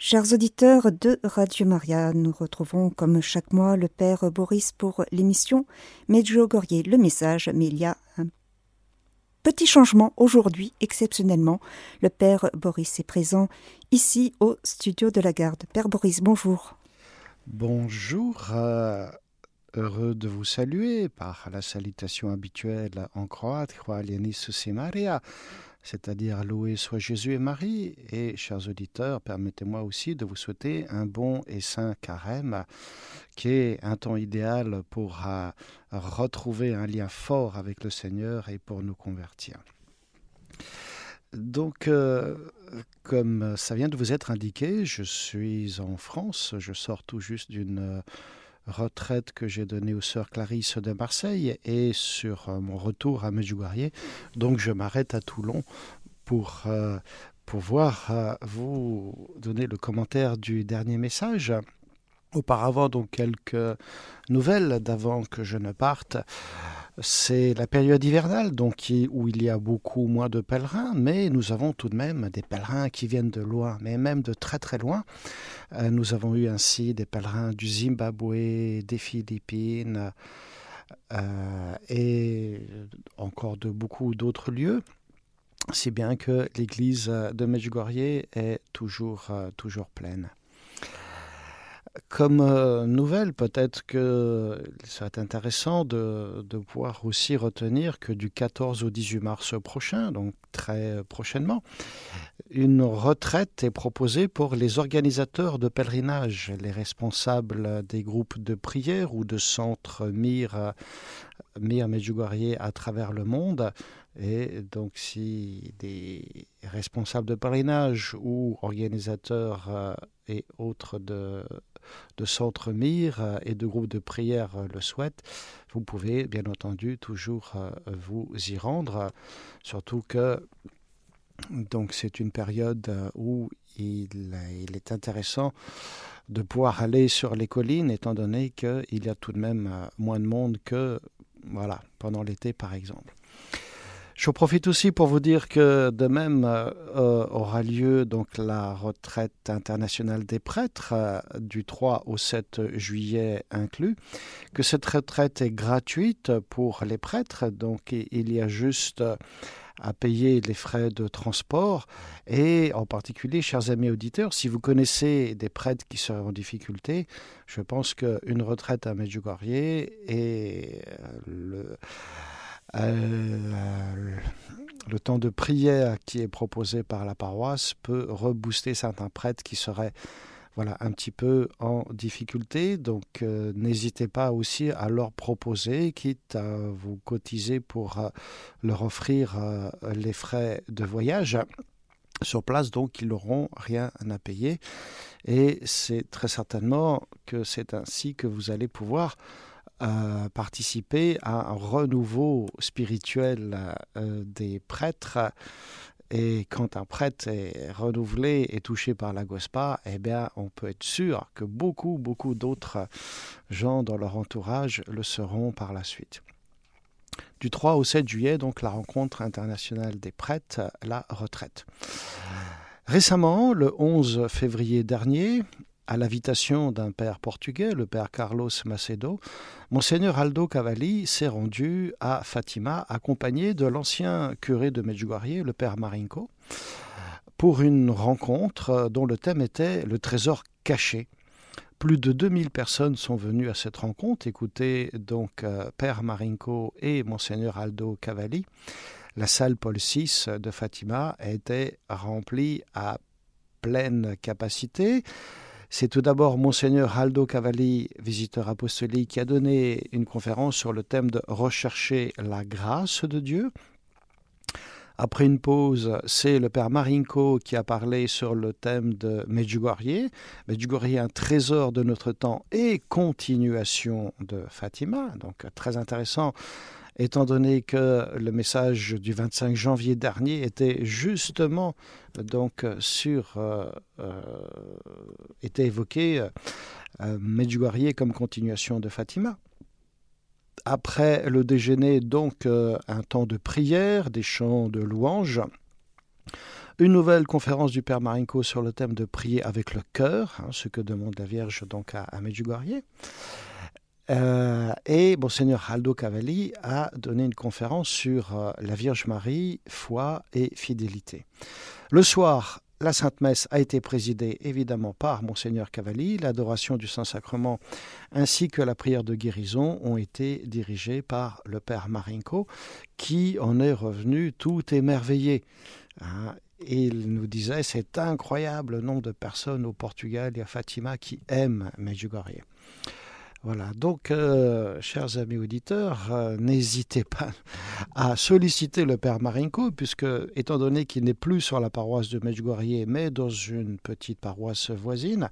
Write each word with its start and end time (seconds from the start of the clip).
Chers 0.00 0.32
auditeurs 0.32 0.92
de 0.92 1.18
Radio 1.24 1.66
Maria, 1.66 2.12
nous 2.12 2.30
retrouvons 2.30 2.88
comme 2.88 3.20
chaque 3.20 3.52
mois 3.52 3.76
le 3.76 3.88
Père 3.88 4.30
Boris 4.30 4.70
pour 4.70 5.04
l'émission 5.10 5.66
Medjugorje 6.06 6.84
le 6.86 6.96
message, 6.96 7.50
mais 7.52 7.66
il 7.66 7.76
y 7.78 7.84
a 7.84 7.96
un 8.16 8.26
petit 9.42 9.66
changement 9.66 10.12
aujourd'hui, 10.16 10.72
exceptionnellement. 10.80 11.58
Le 12.00 12.10
Père 12.10 12.48
Boris 12.54 13.00
est 13.00 13.04
présent 13.04 13.48
ici 13.90 14.34
au 14.38 14.56
studio 14.62 15.10
de 15.10 15.20
la 15.20 15.32
garde. 15.32 15.64
Père 15.72 15.88
Boris, 15.88 16.20
bonjour. 16.20 16.78
Bonjour, 17.48 18.52
euh, 18.52 19.10
heureux 19.74 20.14
de 20.14 20.28
vous 20.28 20.44
saluer 20.44 21.08
par 21.08 21.48
la 21.52 21.60
salutation 21.60 22.30
habituelle 22.30 23.08
en 23.16 23.26
croate, 23.26 23.74
Maria 24.68 25.20
c'est-à-dire 25.82 26.44
loué 26.44 26.76
soit 26.76 26.98
Jésus 26.98 27.32
et 27.32 27.38
Marie. 27.38 27.94
Et, 28.10 28.36
chers 28.36 28.68
auditeurs, 28.68 29.20
permettez-moi 29.20 29.82
aussi 29.82 30.14
de 30.14 30.24
vous 30.24 30.36
souhaiter 30.36 30.86
un 30.90 31.06
bon 31.06 31.42
et 31.46 31.60
saint 31.60 31.94
carême, 32.00 32.64
qui 33.36 33.48
est 33.48 33.84
un 33.84 33.96
temps 33.96 34.16
idéal 34.16 34.82
pour 34.90 35.26
euh, 35.26 35.50
retrouver 35.92 36.74
un 36.74 36.86
lien 36.86 37.08
fort 37.08 37.56
avec 37.56 37.84
le 37.84 37.90
Seigneur 37.90 38.48
et 38.48 38.58
pour 38.58 38.82
nous 38.82 38.94
convertir. 38.94 39.58
Donc, 41.32 41.88
euh, 41.88 42.36
comme 43.02 43.56
ça 43.56 43.74
vient 43.74 43.88
de 43.88 43.96
vous 43.96 44.12
être 44.12 44.30
indiqué, 44.30 44.84
je 44.84 45.02
suis 45.02 45.78
en 45.80 45.96
France, 45.96 46.54
je 46.58 46.72
sors 46.72 47.02
tout 47.02 47.20
juste 47.20 47.50
d'une 47.50 48.02
retraite 48.68 49.32
que 49.32 49.48
j'ai 49.48 49.64
donnée 49.64 49.94
aux 49.94 50.00
sœurs 50.00 50.30
Clarisse 50.30 50.78
de 50.78 50.92
Marseille 50.92 51.58
et 51.64 51.92
sur 51.92 52.48
euh, 52.48 52.60
mon 52.60 52.76
retour 52.76 53.24
à 53.24 53.30
Medjugorje. 53.30 53.90
Donc 54.36 54.58
je 54.58 54.72
m'arrête 54.72 55.14
à 55.14 55.20
Toulon 55.20 55.62
pour 56.24 56.62
euh, 56.66 56.98
pouvoir 57.46 58.06
euh, 58.10 58.34
vous 58.42 59.14
donner 59.38 59.66
le 59.66 59.76
commentaire 59.76 60.36
du 60.36 60.64
dernier 60.64 60.98
message. 60.98 61.52
Auparavant, 62.38 62.88
donc 62.88 63.10
quelques 63.10 63.76
nouvelles 64.28 64.78
d'avant 64.78 65.24
que 65.24 65.42
je 65.42 65.58
ne 65.58 65.72
parte. 65.72 66.16
C'est 67.00 67.52
la 67.54 67.66
période 67.66 68.02
hivernale, 68.04 68.52
donc 68.52 68.92
où 69.10 69.26
il 69.26 69.42
y 69.42 69.50
a 69.50 69.58
beaucoup 69.58 70.06
moins 70.06 70.28
de 70.28 70.40
pèlerins, 70.40 70.92
mais 70.94 71.30
nous 71.30 71.50
avons 71.50 71.72
tout 71.72 71.88
de 71.88 71.96
même 71.96 72.28
des 72.30 72.42
pèlerins 72.42 72.90
qui 72.90 73.08
viennent 73.08 73.30
de 73.30 73.40
loin, 73.40 73.76
mais 73.80 73.98
même 73.98 74.22
de 74.22 74.34
très 74.34 74.60
très 74.60 74.78
loin. 74.78 75.04
Euh, 75.72 75.90
nous 75.90 76.14
avons 76.14 76.36
eu 76.36 76.46
ainsi 76.46 76.94
des 76.94 77.06
pèlerins 77.06 77.50
du 77.50 77.66
Zimbabwe, 77.66 78.82
des 78.84 78.98
Philippines 78.98 80.12
euh, 81.12 81.74
et 81.88 82.60
encore 83.16 83.56
de 83.56 83.70
beaucoup 83.70 84.14
d'autres 84.14 84.52
lieux. 84.52 84.82
Si 85.72 85.90
bien 85.90 86.14
que 86.14 86.48
l'église 86.56 87.08
de 87.08 87.46
Medjugorje 87.46 87.96
est 87.96 88.60
toujours, 88.72 89.26
euh, 89.30 89.50
toujours 89.56 89.88
pleine. 89.88 90.30
Comme 92.08 92.40
euh, 92.40 92.86
nouvelle, 92.86 93.32
peut-être 93.32 93.84
que 93.86 94.62
serait 94.84 95.18
intéressant 95.18 95.84
de, 95.84 96.42
de, 96.42 96.58
pouvoir 96.58 97.04
aussi 97.04 97.36
retenir 97.36 97.98
que 97.98 98.12
du 98.12 98.30
14 98.30 98.84
au 98.84 98.90
18 98.90 99.20
mars 99.20 99.54
prochain, 99.62 100.12
donc 100.12 100.34
très 100.52 101.02
prochainement, 101.08 101.62
une 102.50 102.82
retraite 102.82 103.62
est 103.64 103.70
proposée 103.70 104.28
pour 104.28 104.54
les 104.54 104.78
organisateurs 104.78 105.58
de 105.58 105.68
pèlerinage, 105.68 106.52
les 106.60 106.70
responsables 106.70 107.86
des 107.86 108.02
groupes 108.02 108.38
de 108.38 108.54
prière 108.54 109.14
ou 109.14 109.24
de 109.24 109.38
centres 109.38 110.06
Mir, 110.06 110.74
Mir 111.60 111.88
Medjugorje 111.88 112.56
à 112.58 112.72
travers 112.72 113.12
le 113.12 113.24
monde. 113.24 113.72
Et 114.20 114.62
donc, 114.72 114.92
si 114.96 115.74
des 115.78 116.48
responsables 116.64 117.28
de 117.28 117.36
pèlerinage 117.36 118.16
ou 118.18 118.58
organisateurs 118.62 119.68
euh, 119.68 119.94
et 120.26 120.44
autres 120.58 120.98
de 120.98 121.44
de 122.16 122.24
centres 122.24 122.72
MIR 122.72 123.20
euh, 123.20 123.38
et 123.44 123.54
de 123.54 123.66
groupes 123.66 123.88
de 123.88 123.98
prière 123.98 124.56
euh, 124.56 124.66
le 124.72 124.80
souhaitent, 124.80 125.22
vous 125.72 125.80
pouvez 125.80 126.26
bien 126.26 126.44
entendu 126.46 126.98
toujours 126.98 127.52
euh, 127.56 127.70
vous 127.86 128.28
y 128.48 128.58
rendre, 128.58 129.10
surtout 129.62 130.02
que 130.06 130.46
c'est 131.90 132.18
une 132.18 132.32
période 132.32 132.90
où 133.14 133.48
il, 133.76 134.08
il, 134.60 134.76
est 134.76 134.90
intéressant 134.90 135.52
de 136.28 136.42
pouvoir 136.42 136.82
aller 136.82 137.06
sur 137.06 137.36
les 137.36 137.46
collines 137.46 137.92
étant 137.92 138.12
donné 138.12 138.50
qu'il 138.50 139.04
y 139.04 139.08
a 139.08 139.14
tout 139.14 139.30
de 139.30 139.38
même 139.38 139.70
moins 139.98 140.18
de 140.18 140.26
monde 140.26 140.58
que 140.64 141.00
voilà 141.44 141.80
pendant 142.00 142.24
l'été 142.24 142.52
par 142.52 142.74
exemple. 142.74 143.14
Je 144.18 144.32
profite 144.32 144.66
aussi 144.66 144.90
pour 144.90 145.06
vous 145.06 145.20
dire 145.20 145.46
que 145.46 145.90
de 145.90 146.08
même 146.08 146.44
euh, 146.44 146.72
euh, 146.96 147.24
aura 147.30 147.62
lieu 147.62 148.04
donc 148.04 148.36
la 148.36 148.74
retraite 148.74 149.48
internationale 149.48 150.26
des 150.26 150.40
prêtres 150.40 150.92
euh, 150.92 151.20
du 151.38 151.64
3 151.64 152.02
au 152.06 152.16
7 152.16 152.62
juillet 152.76 153.44
inclus, 153.52 153.94
que 154.54 154.64
cette 154.64 154.86
retraite 154.86 155.40
est 155.40 155.52
gratuite 155.52 156.32
pour 156.50 156.82
les 156.84 156.98
prêtres, 156.98 157.48
donc 157.50 157.92
il 157.92 158.32
y 158.32 158.40
a 158.40 158.48
juste 158.48 159.04
à 159.80 159.92
payer 159.92 160.40
les 160.40 160.54
frais 160.54 160.90
de 160.90 161.06
transport. 161.06 161.86
Et 162.26 162.72
en 162.74 162.86
particulier, 162.86 163.40
chers 163.40 163.70
amis 163.70 163.88
auditeurs, 163.88 164.34
si 164.34 164.48
vous 164.48 164.58
connaissez 164.58 165.36
des 165.36 165.48
prêtres 165.48 165.84
qui 165.88 165.96
seraient 165.96 166.18
en 166.18 166.32
difficulté, 166.32 167.06
je 167.46 167.60
pense 167.60 167.94
qu'une 167.94 168.42
retraite 168.42 168.88
à 168.88 168.94
Medjugorje 168.94 169.44
est 169.44 170.82
le 171.28 171.76
le 172.74 174.18
temps 175.02 175.18
de 175.18 175.28
prière 175.28 175.98
qui 176.04 176.20
est 176.20 176.28
proposé 176.28 176.82
par 176.82 177.04
la 177.04 177.14
paroisse 177.14 177.74
peut 177.82 178.06
rebooster 178.08 178.74
certains 178.74 179.08
prêtres 179.08 179.42
qui 179.42 179.56
seraient 179.56 179.92
voilà, 180.56 180.76
un 180.80 180.90
petit 180.90 181.12
peu 181.12 181.48
en 181.60 181.84
difficulté. 181.92 182.78
Donc 182.78 183.22
euh, 183.22 183.52
n'hésitez 183.54 184.08
pas 184.08 184.32
aussi 184.32 184.72
à 184.72 184.88
leur 184.88 185.12
proposer, 185.12 185.92
quitte 185.92 186.34
à 186.34 186.56
vous 186.56 186.98
cotiser 187.04 187.60
pour 187.60 187.98
euh, 187.98 188.08
leur 188.62 188.82
offrir 188.82 189.36
les 189.94 190.12
frais 190.12 190.64
de 190.68 190.84
voyage. 190.84 191.38
Sur 192.22 192.42
place, 192.42 192.70
donc, 192.72 193.00
ils 193.00 193.06
n'auront 193.08 193.48
rien 193.56 193.92
à 194.10 194.18
payer. 194.18 194.58
Et 195.24 195.60
c'est 195.64 196.10
très 196.10 196.26
certainement 196.26 197.06
que 197.26 197.44
c'est 197.44 197.74
ainsi 197.74 198.14
que 198.16 198.26
vous 198.26 198.50
allez 198.50 198.66
pouvoir 198.66 199.16
participer 200.34 201.18
à 201.22 201.50
un 201.50 201.54
renouveau 201.54 202.46
spirituel 202.58 203.56
euh, 203.96 204.22
des 204.26 204.60
prêtres. 204.60 205.32
Et 206.10 206.46
quand 206.48 206.76
un 206.76 206.84
prêtre 206.84 207.28
est 207.28 207.70
renouvelé 207.70 208.46
et 208.48 208.60
touché 208.60 208.94
par 208.94 209.12
la 209.12 209.24
Gospa, 209.24 209.80
eh 209.84 209.98
bien, 209.98 210.30
on 210.36 210.48
peut 210.48 210.68
être 210.68 210.82
sûr 210.82 211.30
que 211.34 211.44
beaucoup, 211.44 211.98
beaucoup 211.98 212.34
d'autres 212.34 212.88
gens 213.50 213.82
dans 213.82 213.98
leur 213.98 214.16
entourage 214.16 214.82
le 214.86 215.02
seront 215.02 215.52
par 215.52 215.72
la 215.72 215.84
suite. 215.84 216.22
Du 217.40 217.50
3 217.50 217.74
au 217.76 217.84
7 217.84 218.08
juillet, 218.08 218.38
donc 218.38 218.62
la 218.62 218.70
rencontre 218.70 219.22
internationale 219.22 220.00
des 220.00 220.12
prêtres, 220.12 220.72
la 220.82 221.04
retraite. 221.10 221.66
Récemment, 222.86 223.52
le 223.52 223.74
11 223.78 224.28
février 224.28 224.82
dernier, 224.82 225.42
à 225.88 225.96
l'invitation 225.96 226.70
d'un 226.70 226.92
père 226.92 227.18
portugais, 227.18 227.72
le 227.72 227.86
père 227.86 228.10
Carlos 228.10 228.50
Macedo, 228.66 229.20
Monseigneur 229.70 230.18
Aldo 230.18 230.46
Cavalli 230.46 231.06
s'est 231.06 231.28
rendu 231.28 231.94
à 231.98 232.20
Fatima, 232.22 232.84
accompagné 232.90 233.54
de 233.54 233.64
l'ancien 233.64 234.34
curé 234.42 234.70
de 234.70 234.82
Medjugorje, 234.82 235.42
le 235.42 235.52
père 235.54 235.78
Marinko, 235.78 236.28
pour 237.38 237.62
une 237.62 237.90
rencontre 237.90 238.90
dont 238.90 239.06
le 239.06 239.16
thème 239.16 239.40
était 239.40 239.86
le 239.86 239.98
trésor 239.98 240.44
caché. 240.62 241.08
Plus 241.78 241.96
de 241.96 242.12
2000 242.12 242.50
personnes 242.50 242.96
sont 242.96 243.16
venues 243.16 243.48
à 243.48 243.54
cette 243.54 243.78
rencontre, 243.78 244.26
écouter 244.26 244.90
donc 244.92 245.42
euh, 245.42 245.70
Père 245.78 246.02
Marinko 246.02 246.74
et 246.80 247.02
Monseigneur 247.02 247.56
Aldo 247.56 247.96
Cavalli. 247.98 248.44
La 249.16 249.26
salle 249.26 249.56
Paul 249.56 249.78
VI 249.78 250.26
de 250.38 250.50
Fatima 250.50 251.16
était 251.18 251.78
remplie 251.88 252.62
à 252.74 252.98
pleine 253.62 254.16
capacité. 254.20 255.02
C'est 255.70 255.88
tout 255.88 256.00
d'abord 256.00 256.38
Monseigneur 256.38 256.96
Aldo 256.96 257.26
Cavalli, 257.26 257.90
visiteur 257.98 258.48
apostolique, 258.48 259.10
qui 259.10 259.20
a 259.20 259.26
donné 259.26 259.82
une 259.92 260.06
conférence 260.06 260.56
sur 260.56 260.72
le 260.72 260.82
thème 260.82 261.10
de 261.10 261.20
rechercher 261.28 262.14
la 262.16 262.42
grâce 262.42 263.04
de 263.04 263.20
Dieu. 263.20 263.50
Après 264.96 265.26
une 265.26 265.38
pause, 265.38 265.98
c'est 266.06 266.38
le 266.38 266.48
père 266.48 266.70
Marinko 266.70 267.38
qui 267.38 267.54
a 267.54 267.62
parlé 267.62 268.06
sur 268.06 268.34
le 268.34 268.54
thème 268.54 268.94
de 268.94 269.26
Medjugorje. 269.28 270.08
Medjugorje, 270.48 270.96
un 270.96 271.08
trésor 271.08 271.70
de 271.70 271.82
notre 271.82 272.12
temps 272.12 272.46
et 272.50 272.82
continuation 272.88 274.14
de 274.20 274.44
Fatima. 274.48 275.12
Donc 275.20 275.46
très 275.54 275.76
intéressant 275.76 276.32
étant 276.98 277.24
donné 277.24 277.62
que 277.62 278.08
le 278.16 278.32
message 278.32 278.94
du 278.94 279.12
25 279.12 279.54
janvier 279.54 279.94
dernier 279.94 280.42
était 280.42 280.84
justement 280.84 281.74
donc 282.22 282.66
sur 282.80 283.34
euh, 283.36 283.70
euh, 284.00 284.20
était 285.42 285.66
évoqué 285.66 286.26
euh, 287.00 287.18
Medjugorje 287.20 287.94
comme 287.96 288.12
continuation 288.12 288.80
de 288.80 288.88
Fatima. 288.88 289.38
Après 290.64 291.30
le 291.30 291.44
déjeuner, 291.44 292.00
donc 292.00 292.46
un 292.46 293.02
temps 293.08 293.26
de 293.26 293.36
prière, 293.36 294.10
des 294.10 294.22
chants 294.22 294.68
de 294.68 294.80
louanges. 294.80 295.40
Une 296.80 296.92
nouvelle 296.92 297.26
conférence 297.26 297.70
du 297.70 297.82
Père 297.82 298.00
Marinko 298.00 298.42
sur 298.42 298.60
le 298.60 298.72
thème 298.72 298.92
de 298.92 299.04
prier 299.04 299.42
avec 299.42 299.72
le 299.72 299.80
cœur, 299.92 300.36
hein, 300.40 300.48
ce 300.50 300.68
que 300.68 300.80
demande 300.80 301.18
la 301.18 301.24
Vierge 301.24 301.64
donc 301.66 301.94
à, 301.94 302.02
à. 302.02 302.20
Euh, 304.10 304.72
et 304.86 305.16
Monseigneur 305.16 305.70
Aldo 305.70 305.94
Cavalli 305.94 306.52
a 306.62 306.90
donné 306.96 307.24
une 307.24 307.34
conférence 307.34 307.88
sur 307.88 308.36
euh, 308.36 308.52
la 308.60 308.74
Vierge 308.74 309.06
Marie, 309.06 309.60
foi 309.68 310.22
et 310.32 310.50
fidélité. 310.54 311.26
Le 311.90 312.02
soir, 312.02 312.60
la 312.80 312.92
Sainte 312.92 313.20
Messe 313.20 313.48
a 313.50 313.58
été 313.58 313.80
présidée 313.80 314.38
évidemment 314.40 314.94
par 314.94 315.22
Monseigneur 315.22 315.70
Cavalli. 315.70 316.16
L'adoration 316.16 316.76
du 316.76 316.86
Saint-Sacrement 316.86 317.58
ainsi 318.12 318.48
que 318.48 318.62
la 318.62 318.74
prière 318.74 319.04
de 319.04 319.14
guérison 319.14 319.80
ont 319.82 319.96
été 319.96 320.42
dirigées 320.46 321.02
par 321.02 321.42
le 321.44 321.60
Père 321.60 321.88
Marinko, 321.88 322.46
qui 322.96 323.36
en 323.40 323.58
est 323.60 323.72
revenu 323.72 324.32
tout 324.32 324.62
émerveillé. 324.72 325.42
Hein. 326.00 326.36
Il 326.66 327.12
nous 327.12 327.26
disait 327.26 327.62
c'est 327.62 327.98
incroyable 327.98 328.76
le 328.76 328.80
nombre 328.80 329.02
de 329.02 329.12
personnes 329.12 329.66
au 329.66 329.72
Portugal 329.72 330.32
et 330.36 330.40
à 330.40 330.46
Fatima 330.46 330.98
qui 330.98 331.20
aiment 331.28 331.70
Medjugorje. 331.78 332.42
Voilà, 333.44 333.70
donc, 333.76 334.10
euh, 334.10 334.80
chers 334.80 335.16
amis 335.16 335.36
auditeurs, 335.36 336.08
euh, 336.10 336.36
n'hésitez 336.38 337.04
pas 337.04 337.30
à 337.94 338.16
solliciter 338.16 338.84
le 338.84 338.96
Père 338.96 339.22
Marinko, 339.22 339.70
puisque, 339.70 340.06
étant 340.34 340.58
donné 340.58 340.86
qu'il 340.86 341.04
n'est 341.04 341.14
plus 341.14 341.40
sur 341.40 341.60
la 341.60 341.70
paroisse 341.70 342.08
de 342.08 342.18
Medjugorje, 342.24 342.84
mais 342.88 343.10
dans 343.10 343.28
une 343.28 343.78
petite 343.78 344.18
paroisse 344.18 344.70
voisine, 344.70 345.28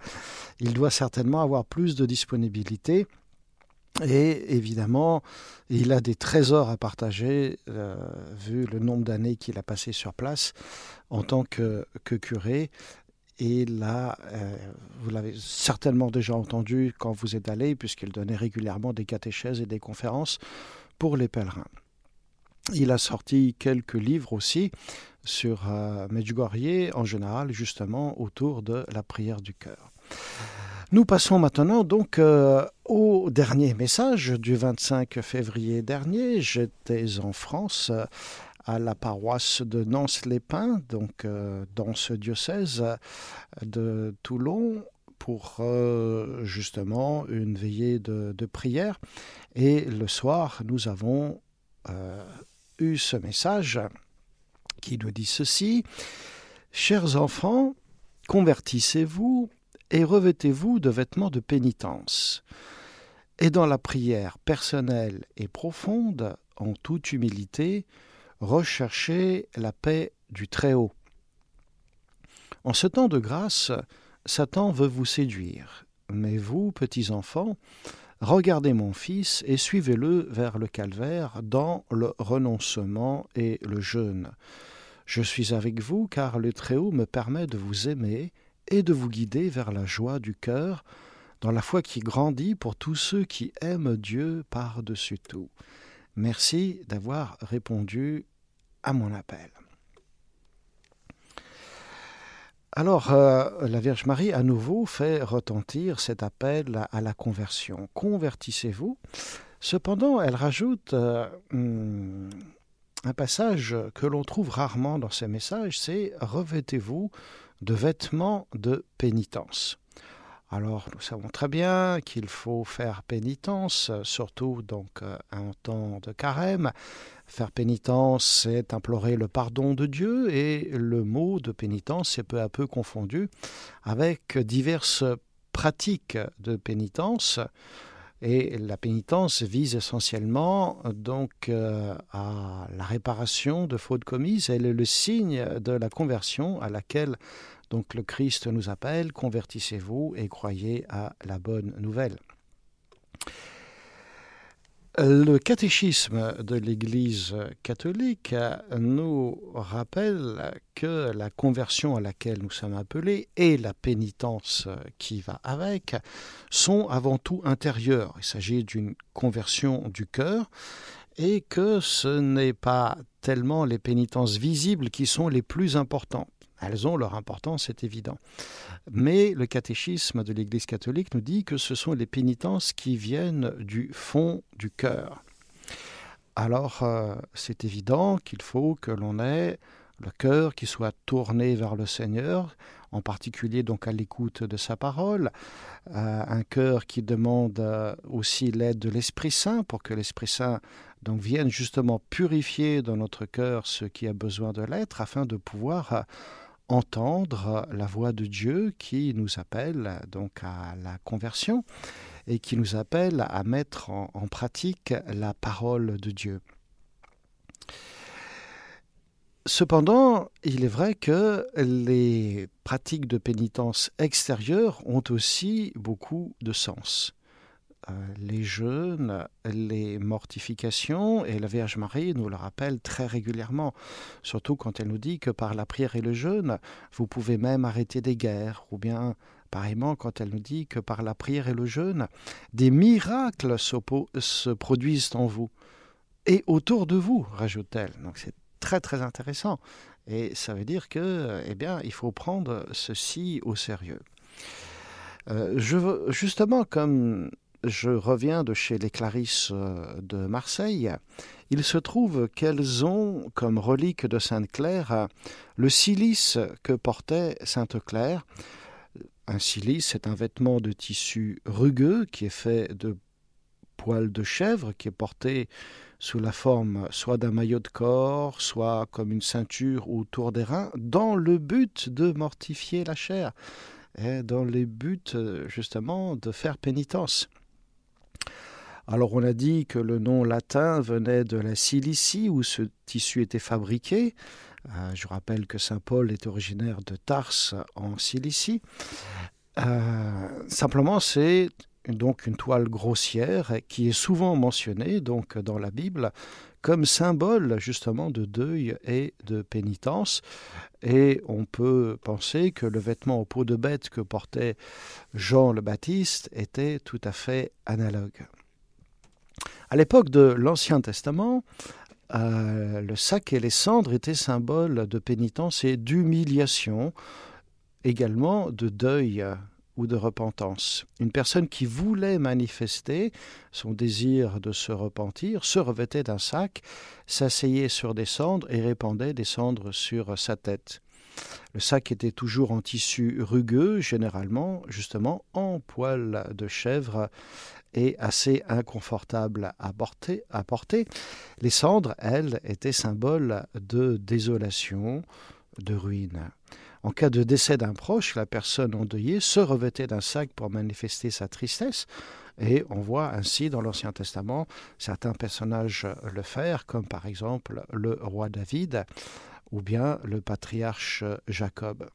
il 0.61 0.73
doit 0.73 0.91
certainement 0.91 1.43
avoir 1.43 1.65
plus 1.65 1.97
de 1.97 2.07
disponibilité. 2.07 3.07
Et 4.05 4.55
évidemment, 4.55 5.23
il 5.69 5.91
a 5.91 6.01
des 6.01 6.15
trésors 6.15 6.71
à 6.71 6.77
partager, 6.77 7.59
euh, 7.69 7.97
vu 8.39 8.67
le 8.67 8.79
nombre 8.79 9.05
d'années 9.05 9.35
qu'il 9.35 9.59
a 9.59 9.63
passé 9.65 9.91
sur 9.91 10.15
place 10.15 10.53
en 11.11 11.25
tant 11.25 11.43
que, 11.43 11.85
que 12.05 12.15
curé. 12.15 12.71
Et 13.39 13.67
là, 13.67 14.17
euh, 14.33 14.57
vous 15.01 15.11
l'avez 15.11 15.35
certainement 15.37 16.11
déjà 16.11 16.35
entendu 16.35 16.95
quand 16.99 17.13
vous 17.13 17.37
êtes 17.37 17.49
allé, 17.49 17.75
puisqu'il 17.75 18.11
donnait 18.11 18.37
régulièrement 18.37 18.93
des 18.93 19.05
catéchèses 19.05 19.61
et 19.61 19.67
des 19.67 19.79
conférences 19.79 20.39
pour 20.99 21.17
les 21.17 21.29
pèlerins. 21.29 21.67
Il 22.75 22.91
a 22.91 22.99
sorti 22.99 23.55
quelques 23.59 23.95
livres 23.95 24.33
aussi 24.33 24.73
sur 25.25 25.69
euh, 25.69 26.09
Medjugorje 26.11 26.91
en 26.95 27.05
général, 27.05 27.53
justement 27.53 28.21
autour 28.21 28.63
de 28.63 28.87
la 28.93 29.03
prière 29.03 29.41
du 29.41 29.55
cœur. 29.55 29.93
Nous 30.93 31.05
passons 31.05 31.39
maintenant 31.39 31.85
donc 31.85 32.19
euh, 32.19 32.65
au 32.85 33.29
dernier 33.31 33.75
message 33.75 34.31
du 34.31 34.55
25 34.55 35.21
février 35.21 35.83
dernier. 35.83 36.41
J'étais 36.41 37.19
en 37.19 37.33
France 37.33 37.91
à 38.67 38.81
la 38.81 38.95
paroisse 38.97 39.63
de 39.63 39.85
Nance-les-Pins, 39.85 40.83
donc 40.89 41.25
euh, 41.25 41.65
dans 41.75 41.95
ce 41.95 42.13
diocèse 42.13 42.85
de 43.63 44.15
Toulon, 44.23 44.85
pour 45.19 45.57
euh, 45.61 46.45
justement 46.45 47.27
une 47.29 47.57
veillée 47.57 47.99
de, 47.99 48.47
prière. 48.47 48.99
Et 49.55 49.85
le 49.85 50.09
soir, 50.09 50.63
nous 50.65 50.89
avons 50.89 51.41
euh, 51.89 52.25
eu 52.79 52.99
ce 52.99 53.17
message 53.17 53.81
qui 54.83 54.99
nous 54.99 55.13
dit 55.13 55.27
ceci. 55.27 55.85
Chers 56.73 57.17
enfants, 57.17 57.75
convertissez-vous 58.29 59.49
et 59.91 60.05
revêtez-vous 60.05 60.81
de 60.81 60.91
vêtements 60.91 61.31
de 61.31 61.41
pénitence. 61.41 62.43
Et 63.39 63.51
dans 63.51 63.67
la 63.67 63.79
prière 63.79 64.39
personnelle 64.39 65.25
et 65.37 65.47
profonde, 65.49 66.37
en 66.57 66.73
toute 66.73 67.13
humilité, 67.13 67.87
recherchez 68.41 69.49
la 69.57 69.73
paix 69.73 70.13
du 70.31 70.49
Très-Haut. 70.49 70.93
En 72.65 72.73
ce 72.73 72.87
temps 72.87 73.09
de 73.09 73.19
grâce, 73.19 73.71
Satan 74.25 74.73
veut 74.73 74.89
vous 74.89 75.05
séduire, 75.05 75.87
mais 76.13 76.37
vous, 76.37 76.73
petits 76.73 77.11
enfants, 77.11 77.57
regardez 78.21 78.73
mon 78.73 78.93
Fils 78.93 79.45
et 79.47 79.57
suivez-le 79.57 80.27
vers 80.31 80.59
le 80.59 80.67
calvaire 80.67 81.41
dans 81.43 81.85
le 81.91 82.13
renoncement 82.19 83.27
et 83.37 83.61
le 83.63 83.81
jeûne. 83.81 84.33
Je 85.05 85.23
suis 85.23 85.55
avec 85.55 85.81
vous 85.81 86.09
car 86.09 86.39
le 86.39 86.53
Très-Haut 86.53 86.91
me 86.91 87.07
permet 87.07 87.47
de 87.47 87.57
vous 87.57 87.89
aimer 87.89 88.33
et 88.69 88.83
de 88.83 88.93
vous 88.93 89.09
guider 89.09 89.49
vers 89.49 89.71
la 89.71 89.87
joie 89.87 90.19
du 90.19 90.35
cœur, 90.35 90.85
dans 91.41 91.53
la 91.53 91.63
foi 91.63 91.83
qui 91.83 92.01
grandit 92.01 92.55
pour 92.57 92.75
tous 92.75 92.97
ceux 92.97 93.25
qui 93.25 93.53
aiment 93.61 93.97
Dieu 93.97 94.43
par-dessus 94.51 95.19
tout. 95.21 95.51
Merci 96.17 96.81
d'avoir 96.89 97.37
répondu 97.43 98.27
à 98.83 98.93
mon 98.93 99.13
appel. 99.15 99.51
Alors, 102.73 103.13
euh, 103.13 103.67
la 103.67 103.81
Vierge 103.81 104.05
Marie, 104.05 104.33
à 104.33 104.43
nouveau, 104.43 104.85
fait 104.85 105.23
retentir 105.23 105.99
cet 105.99 106.23
appel 106.23 106.87
à, 106.91 107.01
la 107.01 107.15
conversion. 107.15 107.89
Convertissez-vous. 107.95 108.99
Cependant, 109.61 110.21
elle 110.21 110.35
rajoute 110.35 110.93
euh, 110.93 111.27
hmm, 111.53 112.29
un 113.05 113.13
passage 113.15 113.75
que 113.95 114.07
l'on 114.07 114.25
trouve 114.25 114.51
rarement 114.51 114.99
dans 114.99 115.11
ces 115.11 115.27
messages, 115.27 115.79
c'est 115.79 116.13
Revêtez-vous 116.21 117.11
de 117.63 117.75
vêtements 117.75 118.47
de 118.55 118.85
pénitence. 118.99 119.79
Alors 120.49 120.89
nous 120.95 121.01
savons 121.01 121.29
très 121.29 121.49
bien 121.49 121.99
qu'il 122.05 122.29
faut 122.29 122.63
faire 122.63 123.03
pénitence, 123.03 123.91
surtout 124.05 124.63
donc 124.63 125.03
euh, 125.03 125.19
en 125.33 125.53
temps 125.63 125.99
de 126.01 126.13
carême. 126.13 126.71
Faire 127.27 127.51
pénitence, 127.51 128.43
c'est 128.43 128.73
implorer 128.73 129.17
le 129.17 129.27
pardon 129.27 129.75
de 129.75 129.87
Dieu 129.87 130.33
et 130.33 130.69
le 130.73 131.03
mot 131.03 131.41
de 131.41 131.51
pénitence 131.51 132.19
est 132.19 132.23
peu 132.23 132.41
à 132.41 132.49
peu 132.49 132.69
confondu 132.69 133.29
avec 133.83 134.39
diverses 134.39 135.03
pratiques 135.51 136.19
de 136.39 136.55
pénitence. 136.55 137.41
Et 138.23 138.57
la 138.57 138.79
pénitence 138.79 139.43
vise 139.43 139.75
essentiellement 139.75 140.81
donc 140.95 141.49
euh, 141.49 141.95
à 142.13 142.67
la 142.75 142.85
réparation 142.85 143.67
de 143.67 143.77
fautes 143.77 144.05
commises. 144.05 144.49
Elle 144.49 144.65
est 144.65 144.73
le 144.73 144.85
signe 144.87 145.45
de 145.59 145.73
la 145.73 145.91
conversion 145.91 146.63
à 146.63 146.71
laquelle 146.71 147.17
donc 147.71 147.95
le 147.95 148.03
Christ 148.03 148.47
nous 148.47 148.69
appelle, 148.69 149.13
convertissez-vous 149.13 150.15
et 150.17 150.29
croyez 150.29 150.85
à 150.89 151.15
la 151.25 151.39
bonne 151.39 151.75
nouvelle. 151.79 152.17
Le 154.99 155.37
catéchisme 155.37 156.43
de 156.43 156.57
l'Église 156.57 157.37
catholique 157.63 158.35
nous 158.79 159.39
rappelle 159.55 160.59
que 160.75 161.13
la 161.15 161.29
conversion 161.29 161.97
à 161.97 162.01
laquelle 162.01 162.43
nous 162.43 162.51
sommes 162.51 162.73
appelés 162.73 163.29
et 163.37 163.59
la 163.59 163.75
pénitence 163.75 164.69
qui 164.97 165.21
va 165.21 165.39
avec 165.45 165.97
sont 166.51 166.89
avant 166.89 167.19
tout 167.19 167.43
intérieures. 167.45 168.15
Il 168.17 168.25
s'agit 168.25 168.65
d'une 168.65 168.95
conversion 169.13 169.87
du 169.91 170.07
cœur 170.07 170.49
et 171.19 171.43
que 171.43 171.81
ce 171.81 172.19
n'est 172.19 172.55
pas 172.55 172.97
tellement 173.21 173.67
les 173.67 173.79
pénitences 173.79 174.39
visibles 174.39 174.89
qui 174.89 175.05
sont 175.05 175.29
les 175.29 175.43
plus 175.43 175.77
importantes. 175.77 176.31
Elles 176.61 176.87
ont 176.87 176.97
leur 176.97 177.15
importance, 177.15 177.67
c'est 177.67 177.85
évident. 177.85 178.19
Mais 178.91 179.33
le 179.35 179.47
catéchisme 179.47 180.25
de 180.25 180.33
l'Église 180.33 180.67
catholique 180.67 181.15
nous 181.15 181.21
dit 181.21 181.45
que 181.45 181.59
ce 181.59 181.75
sont 181.75 181.93
les 181.93 182.07
pénitences 182.07 182.73
qui 182.73 182.97
viennent 182.97 183.51
du 183.59 183.91
fond 183.93 184.43
du 184.59 184.71
cœur. 184.71 185.23
Alors, 186.35 186.83
euh, 186.83 187.15
c'est 187.35 187.65
évident 187.65 188.19
qu'il 188.19 188.43
faut 188.43 188.77
que 188.81 188.91
l'on 188.91 189.19
ait 189.19 189.59
le 189.99 190.11
cœur 190.19 190.55
qui 190.55 190.67
soit 190.67 190.95
tourné 191.07 191.55
vers 191.55 191.77
le 191.77 191.87
Seigneur, 191.87 192.55
en 192.93 193.01
particulier 193.01 193.63
donc 193.63 193.89
à 193.89 193.93
l'écoute 193.93 194.43
de 194.43 194.57
sa 194.59 194.77
parole, 194.77 195.31
euh, 195.95 196.25
un 196.27 196.43
cœur 196.43 196.87
qui 196.87 197.03
demande 197.03 197.59
euh, 197.59 197.97
aussi 198.05 198.51
l'aide 198.51 198.79
de 198.79 198.91
l'Esprit 198.91 199.31
Saint 199.31 199.63
pour 199.63 199.83
que 199.83 199.95
l'Esprit 199.95 200.27
Saint 200.27 200.61
donc 201.03 201.21
vienne 201.21 201.49
justement 201.49 202.03
purifier 202.11 202.83
dans 202.83 202.97
notre 202.97 203.25
cœur 203.25 203.67
ce 203.67 203.87
qui 203.87 204.07
a 204.07 204.13
besoin 204.13 204.53
de 204.53 204.63
l'être 204.63 205.01
afin 205.01 205.25
de 205.25 205.37
pouvoir 205.37 206.05
entendre 206.69 207.67
la 207.73 207.87
voix 207.87 208.13
de 208.13 208.27
Dieu 208.27 208.75
qui 208.79 209.15
nous 209.15 209.39
appelle 209.39 210.01
donc 210.11 210.43
à 210.43 210.75
la 210.83 210.99
conversion 211.05 211.65
et 212.27 212.39
qui 212.39 212.57
nous 212.57 212.77
appelle 212.77 213.25
à 213.29 213.45
mettre 213.45 213.91
en, 213.91 214.27
pratique 214.29 214.95
la 215.07 215.33
parole 215.35 215.99
de 215.99 216.11
Dieu. 216.11 216.41
Cependant, 219.47 220.29
il 220.43 220.65
est 220.65 220.69
vrai 220.69 220.95
que 220.95 221.47
les 221.57 222.49
pratiques 222.65 223.07
de 223.07 223.19
pénitence 223.19 223.91
extérieure 223.99 224.83
ont 224.87 225.05
aussi 225.11 225.73
beaucoup 225.77 226.35
de 226.43 226.53
sens. 226.53 227.15
Euh, 227.89 227.93
les 228.19 228.43
jeûnes, 228.43 229.29
les 229.45 229.99
mortifications, 229.99 231.25
et 231.25 231.39
la 231.39 231.47
Vierge 231.47 231.77
Marie 231.77 232.15
nous 232.15 232.29
le 232.29 232.35
rappelle 232.35 232.81
très 232.81 233.07
régulièrement, 233.07 233.75
surtout 234.23 234.57
quand 234.57 234.81
elle 234.81 234.89
nous 234.89 234.99
dit 234.99 235.21
que 235.21 235.31
par 235.31 235.55
la 235.55 235.67
prière 235.67 235.95
et 235.95 236.01
le 236.01 236.13
jeûne, 236.13 236.59
vous 236.93 237.07
pouvez 237.07 237.39
même 237.39 237.65
arrêter 237.65 238.01
des 238.01 238.17
guerres, 238.17 238.67
ou 238.73 238.79
bien 238.79 239.15
pareillement 239.53 239.95
quand 239.95 240.21
elle 240.21 240.31
nous 240.31 240.41
dit 240.41 240.67
que 240.67 240.81
par 240.81 241.03
la 241.03 241.15
prière 241.15 241.49
et 241.49 241.55
le 241.55 241.65
jeûne, 241.65 242.09
des 242.53 242.73
miracles 242.73 243.57
se 243.59 244.51
produisent 244.51 245.15
en 245.15 245.27
vous 245.27 245.51
et 246.27 246.43
autour 246.47 246.87
de 246.87 246.97
vous, 246.97 247.25
rajoute-t-elle. 247.33 247.93
Donc 248.03 248.19
c'est 248.19 248.35
très 248.59 248.81
très 248.81 249.01
intéressant. 249.01 249.61
Et 250.09 250.35
ça 250.35 250.55
veut 250.55 250.65
dire 250.65 250.89
que, 250.89 251.43
eh 251.47 251.55
bien, 251.55 251.81
il 251.83 251.93
faut 251.93 252.13
prendre 252.13 252.67
ceci 252.73 253.41
au 253.45 253.55
sérieux. 253.57 254.01
Euh, 255.29 255.55
je, 255.57 256.05
justement, 256.09 256.65
comme 256.65 257.31
je 257.69 257.91
reviens 257.91 258.45
de 258.45 258.55
chez 258.55 258.79
les 258.79 258.91
Clarisses 258.91 259.51
euh, 259.53 260.01
de 260.01 260.27
Marseille, 260.27 260.91
il 261.51 261.63
se 261.63 261.79
trouve 261.79 262.29
qu'elles 262.29 262.85
ont 262.85 263.31
comme 263.35 263.59
relique 263.59 264.07
de 264.07 264.19
Sainte-Claire 264.19 265.09
le 265.57 265.69
cilice 265.69 266.39
que 266.63 266.73
portait 266.73 267.37
Sainte-Claire. 267.45 268.27
Un 269.29 269.39
cilice, 269.39 269.89
c'est 269.89 270.07
un 270.07 270.15
vêtement 270.15 270.61
de 270.61 270.73
tissu 270.73 271.41
rugueux 271.47 272.05
qui 272.07 272.27
est 272.27 272.31
fait 272.31 272.77
de 272.77 272.97
poils 273.77 274.11
de 274.11 274.23
chèvre, 274.23 274.73
qui 274.77 274.89
est 274.89 274.93
porté 274.93 275.49
sous 275.99 276.19
la 276.19 276.33
forme 276.33 276.89
soit 276.91 277.17
d'un 277.17 277.31
maillot 277.31 277.61
de 277.61 277.69
corps, 277.69 278.41
soit 278.41 278.87
comme 278.91 279.13
une 279.13 279.23
ceinture 279.23 279.89
autour 279.89 280.33
des 280.33 280.43
reins, 280.43 280.71
dans 280.77 281.15
le 281.15 281.39
but 281.39 281.89
de 281.89 282.13
mortifier 282.13 282.85
la 282.85 282.95
chair, 282.95 283.33
et 283.99 284.23
dans 284.23 284.45
le 284.45 284.65
but 284.65 285.17
justement 285.47 286.17
de 286.17 286.33
faire 286.33 286.59
pénitence. 286.59 287.29
Alors 288.87 289.15
on 289.15 289.23
a 289.23 289.33
dit 289.33 289.67
que 289.67 289.79
le 289.79 289.99
nom 289.99 290.23
latin 290.23 290.81
venait 290.81 291.25
de 291.25 291.39
la 291.39 291.57
Cilicie 291.57 292.29
où 292.29 292.43
ce 292.43 292.63
tissu 292.87 293.23
était 293.23 293.41
fabriqué. 293.41 294.15
Euh, 294.69 294.91
je 294.95 295.09
rappelle 295.09 295.47
que 295.47 295.59
Saint 295.59 295.81
Paul 295.81 296.13
est 296.13 296.27
originaire 296.27 296.79
de 296.87 296.95
Tarse 296.97 297.55
en 297.75 297.99
Cilicie. 297.99 298.63
Euh, 299.59 300.29
simplement 300.49 301.01
c'est 301.01 301.49
donc 301.89 302.27
une 302.27 302.37
toile 302.37 302.69
grossière 302.69 303.55
qui 303.69 303.89
est 303.89 303.93
souvent 303.93 304.37
mentionnée 304.37 305.01
donc 305.01 305.39
dans 305.39 305.59
la 305.59 305.71
Bible 305.71 306.13
comme 306.67 306.85
symbole 306.85 307.61
justement 307.61 308.11
de 308.11 308.25
deuil 308.25 308.77
et 308.85 309.15
de 309.25 309.43
pénitence. 309.43 310.21
Et 310.83 311.23
on 311.29 311.45
peut 311.45 311.97
penser 312.03 312.51
que 312.51 312.67
le 312.67 312.81
vêtement 312.81 313.21
aux 313.21 313.25
peaux 313.25 313.45
de 313.45 313.55
bête 313.55 313.89
que 313.89 314.01
portait 314.01 314.57
Jean 315.15 315.53
le 315.53 315.61
Baptiste 315.61 316.29
était 316.33 316.81
tout 316.81 317.01
à 317.05 317.13
fait 317.13 317.53
analogue. 317.67 318.27
À 319.71 319.77
l'époque 319.77 320.11
de 320.11 320.23
l'Ancien 320.23 320.81
Testament, 320.81 321.45
euh, 322.17 322.81
le 322.81 322.97
sac 322.97 323.33
et 323.33 323.39
les 323.39 323.51
cendres 323.51 323.93
étaient 323.93 324.15
symboles 324.15 324.89
de 324.89 324.99
pénitence 324.99 325.63
et 325.63 325.77
d'humiliation, 325.77 326.93
également 327.85 328.51
de 328.51 328.69
deuil 328.69 329.25
ou 329.77 329.87
de 329.87 329.97
repentance. 329.97 330.87
Une 331.01 331.13
personne 331.13 331.49
qui 331.49 331.67
voulait 331.67 332.19
manifester 332.19 333.13
son 333.53 333.73
désir 333.73 334.41
de 334.41 334.53
se 334.53 334.73
repentir 334.73 335.45
se 335.45 335.59
revêtait 335.59 336.03
d'un 336.03 336.19
sac, 336.19 336.63
s'asseyait 337.07 337.69
sur 337.69 337.95
des 337.95 338.05
cendres 338.05 338.51
et 338.51 338.61
répandait 338.61 339.15
des 339.15 339.25
cendres 339.25 339.73
sur 339.73 340.19
sa 340.19 340.37
tête. 340.37 340.83
Le 341.55 341.61
sac 341.61 341.93
était 341.93 342.13
toujours 342.13 342.53
en 342.53 342.61
tissu 342.61 343.23
rugueux, 343.23 343.81
généralement 343.81 344.63
justement 344.69 345.25
en 345.33 345.61
poil 345.61 346.31
de 346.35 346.49
chèvre 346.49 347.09
et 347.73 347.97
assez 347.99 348.43
inconfortable 348.49 349.53
à 349.59 349.73
porter, 349.73 350.23
à 350.31 350.45
porter. 350.45 350.87
Les 351.41 351.51
cendres, 351.51 351.95
elles, 351.99 352.41
étaient 352.45 352.73
symboles 352.73 353.47
de 353.55 353.97
désolation, 353.97 355.03
de 355.59 355.75
ruine. 355.75 356.31
En 356.83 356.91
cas 356.91 357.11
de 357.11 357.23
décès 357.23 357.57
d'un 357.57 357.73
proche, 357.73 358.15
la 358.15 358.27
personne 358.27 358.75
endeuillée 358.75 359.21
se 359.21 359.41
revêtait 359.41 359.87
d'un 359.87 360.01
sac 360.01 360.31
pour 360.35 360.51
manifester 360.51 361.11
sa 361.11 361.27
tristesse, 361.27 361.87
et 362.39 362.65
on 362.71 362.81
voit 362.81 363.13
ainsi 363.13 363.51
dans 363.51 363.61
l'Ancien 363.61 363.93
Testament 363.93 364.47
certains 364.79 365.13
personnages 365.13 365.87
le 366.13 366.23
faire, 366.23 366.67
comme 366.67 366.87
par 366.87 367.07
exemple 367.07 367.65
le 367.73 367.99
roi 368.01 368.29
David 368.29 368.85
ou 369.53 369.63
bien 369.63 369.99
le 370.05 370.21
patriarche 370.21 371.03
Jacob. 371.29 371.89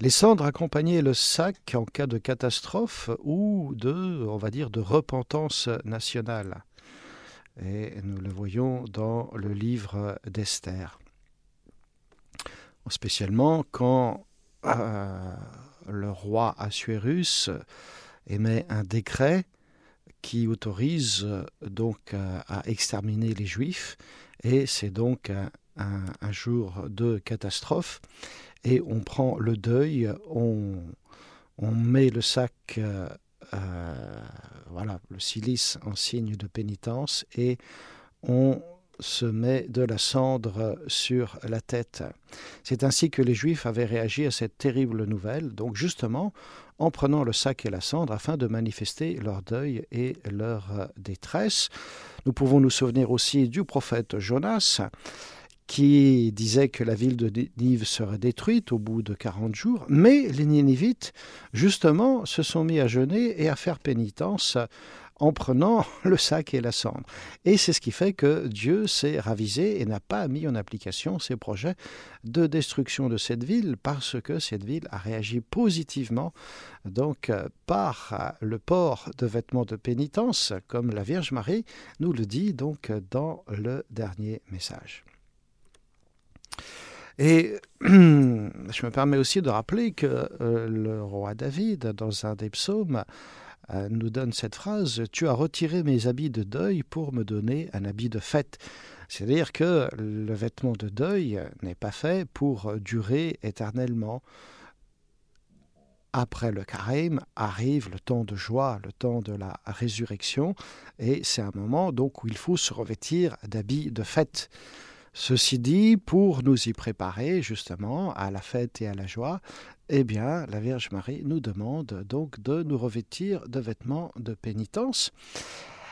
Les 0.00 0.10
cendres 0.10 0.44
accompagnaient 0.44 1.02
le 1.02 1.14
sac 1.14 1.74
en 1.74 1.84
cas 1.84 2.06
de 2.06 2.18
catastrophe 2.18 3.10
ou 3.22 3.74
de, 3.74 4.24
on 4.28 4.36
va 4.36 4.50
dire, 4.50 4.70
de 4.70 4.80
repentance 4.80 5.68
nationale. 5.84 6.64
Et 7.60 8.00
nous 8.02 8.20
le 8.20 8.30
voyons 8.30 8.84
dans 8.84 9.30
le 9.34 9.52
livre 9.52 10.18
d'Esther 10.24 10.98
spécialement 12.90 13.64
quand 13.70 14.26
euh, 14.64 15.34
le 15.88 16.10
roi 16.10 16.54
Assuérus 16.58 17.50
émet 18.26 18.66
un 18.68 18.82
décret 18.82 19.44
qui 20.20 20.46
autorise 20.46 21.24
euh, 21.24 21.44
donc 21.66 22.12
euh, 22.12 22.40
à 22.48 22.62
exterminer 22.68 23.34
les 23.34 23.46
Juifs, 23.46 23.96
et 24.42 24.66
c'est 24.66 24.90
donc 24.90 25.32
un, 25.76 26.32
jour 26.32 26.84
de 26.88 27.18
catastrophe, 27.18 28.00
et 28.64 28.80
on 28.80 29.00
prend 29.00 29.38
le 29.38 29.56
deuil, 29.56 30.12
on, 30.28 30.82
on 31.56 31.70
met 31.70 32.10
le 32.10 32.20
sac, 32.20 32.80
voilà, 34.70 35.00
le 35.08 35.18
silice 35.18 35.78
en 35.84 35.94
signe 35.94 36.36
de 36.36 36.46
pénitence, 36.46 37.24
et 37.36 37.58
on 38.22 38.60
se 39.00 39.26
met 39.26 39.66
de 39.68 39.82
la 39.82 39.98
cendre 39.98 40.78
sur 40.86 41.38
la 41.48 41.60
tête. 41.60 42.02
C'est 42.64 42.84
ainsi 42.84 43.10
que 43.10 43.22
les 43.22 43.34
Juifs 43.34 43.66
avaient 43.66 43.84
réagi 43.84 44.26
à 44.26 44.30
cette 44.30 44.58
terrible 44.58 45.04
nouvelle, 45.04 45.50
donc 45.54 45.76
justement 45.76 46.32
en 46.78 46.90
prenant 46.90 47.24
le 47.24 47.32
sac 47.32 47.66
et 47.66 47.70
la 47.70 47.80
cendre 47.80 48.12
afin 48.12 48.36
de 48.36 48.46
manifester 48.46 49.14
leur 49.14 49.42
deuil 49.42 49.84
et 49.90 50.16
leur 50.30 50.90
détresse. 50.96 51.68
Nous 52.26 52.32
pouvons 52.32 52.60
nous 52.60 52.70
souvenir 52.70 53.10
aussi 53.10 53.48
du 53.48 53.64
prophète 53.64 54.18
Jonas 54.18 54.80
qui 55.68 56.32
disait 56.32 56.70
que 56.70 56.82
la 56.82 56.94
ville 56.94 57.16
de 57.16 57.30
Nive 57.58 57.84
serait 57.84 58.18
détruite 58.18 58.72
au 58.72 58.78
bout 58.78 59.02
de 59.02 59.12
40 59.12 59.54
jours, 59.54 59.84
mais 59.88 60.26
les 60.28 60.46
Ninivites, 60.46 61.12
justement, 61.52 62.24
se 62.24 62.42
sont 62.42 62.64
mis 62.64 62.80
à 62.80 62.88
jeûner 62.88 63.40
et 63.40 63.50
à 63.50 63.54
faire 63.54 63.78
pénitence 63.78 64.56
en 65.18 65.32
prenant 65.32 65.84
le 66.04 66.16
sac 66.16 66.54
et 66.54 66.60
la 66.60 66.72
cendre. 66.72 67.04
Et 67.44 67.56
c'est 67.56 67.72
ce 67.72 67.80
qui 67.80 67.90
fait 67.90 68.12
que 68.12 68.46
Dieu 68.46 68.86
s'est 68.86 69.20
ravisé 69.20 69.80
et 69.80 69.86
n'a 69.86 70.00
pas 70.00 70.28
mis 70.28 70.46
en 70.46 70.54
application 70.54 71.18
ses 71.18 71.36
projets 71.36 71.74
de 72.24 72.46
destruction 72.46 73.08
de 73.08 73.16
cette 73.16 73.44
ville 73.44 73.76
parce 73.82 74.20
que 74.20 74.38
cette 74.38 74.64
ville 74.64 74.88
a 74.90 74.98
réagi 74.98 75.40
positivement 75.40 76.32
donc 76.84 77.30
par 77.66 78.34
le 78.40 78.58
port 78.58 79.10
de 79.18 79.26
vêtements 79.26 79.64
de 79.64 79.76
pénitence 79.76 80.52
comme 80.66 80.90
la 80.90 81.02
Vierge 81.02 81.32
Marie 81.32 81.64
nous 82.00 82.12
le 82.12 82.26
dit 82.26 82.52
donc 82.54 82.92
dans 83.10 83.44
le 83.48 83.84
dernier 83.90 84.42
message. 84.50 85.04
Et 87.18 87.56
je 87.80 87.88
me 87.88 88.90
permets 88.90 89.16
aussi 89.16 89.42
de 89.42 89.50
rappeler 89.50 89.92
que 89.92 90.28
euh, 90.40 90.68
le 90.68 91.02
roi 91.02 91.34
David, 91.34 91.86
dans 91.86 92.26
un 92.26 92.34
des 92.34 92.48
psaumes, 92.50 92.96
euh, 92.96 93.02
nous 93.90 94.10
donne 94.10 94.32
cette 94.32 94.54
phrase 94.54 95.02
Tu 95.12 95.28
as 95.28 95.32
retiré 95.32 95.82
mes 95.82 96.06
habits 96.06 96.30
de 96.30 96.42
deuil 96.42 96.82
pour 96.82 97.12
me 97.12 97.24
donner 97.24 97.68
un 97.72 97.84
habit 97.84 98.08
de 98.08 98.18
fête. 98.18 98.58
C'est-à-dire 99.08 99.52
que 99.52 99.88
le 99.96 100.34
vêtement 100.34 100.72
de 100.72 100.88
deuil 100.88 101.40
n'est 101.62 101.74
pas 101.74 101.90
fait 101.90 102.28
pour 102.28 102.74
durer 102.78 103.38
éternellement. 103.42 104.22
Après 106.12 106.52
le 106.52 106.64
carême 106.64 107.20
arrive 107.36 107.90
le 107.90 108.00
temps 108.00 108.24
de 108.24 108.34
joie, 108.34 108.80
le 108.84 108.92
temps 108.92 109.20
de 109.20 109.34
la 109.34 109.60
résurrection, 109.66 110.54
et 110.98 111.20
c'est 111.22 111.42
un 111.42 111.52
moment 111.54 111.92
donc 111.92 112.24
où 112.24 112.28
il 112.28 112.36
faut 112.36 112.56
se 112.56 112.72
revêtir 112.72 113.36
d'habits 113.46 113.90
de 113.90 114.02
fête. 114.02 114.48
Ceci 115.12 115.58
dit, 115.58 115.96
pour 115.96 116.42
nous 116.42 116.68
y 116.68 116.72
préparer 116.72 117.42
justement 117.42 118.14
à 118.14 118.30
la 118.30 118.40
fête 118.40 118.80
et 118.80 118.88
à 118.88 118.94
la 118.94 119.06
joie, 119.06 119.40
eh 119.88 120.04
bien, 120.04 120.46
la 120.46 120.60
Vierge 120.60 120.90
Marie 120.92 121.22
nous 121.24 121.40
demande 121.40 122.04
donc 122.08 122.40
de 122.40 122.62
nous 122.62 122.78
revêtir 122.78 123.48
de 123.48 123.60
vêtements 123.60 124.12
de 124.16 124.34
pénitence. 124.34 125.12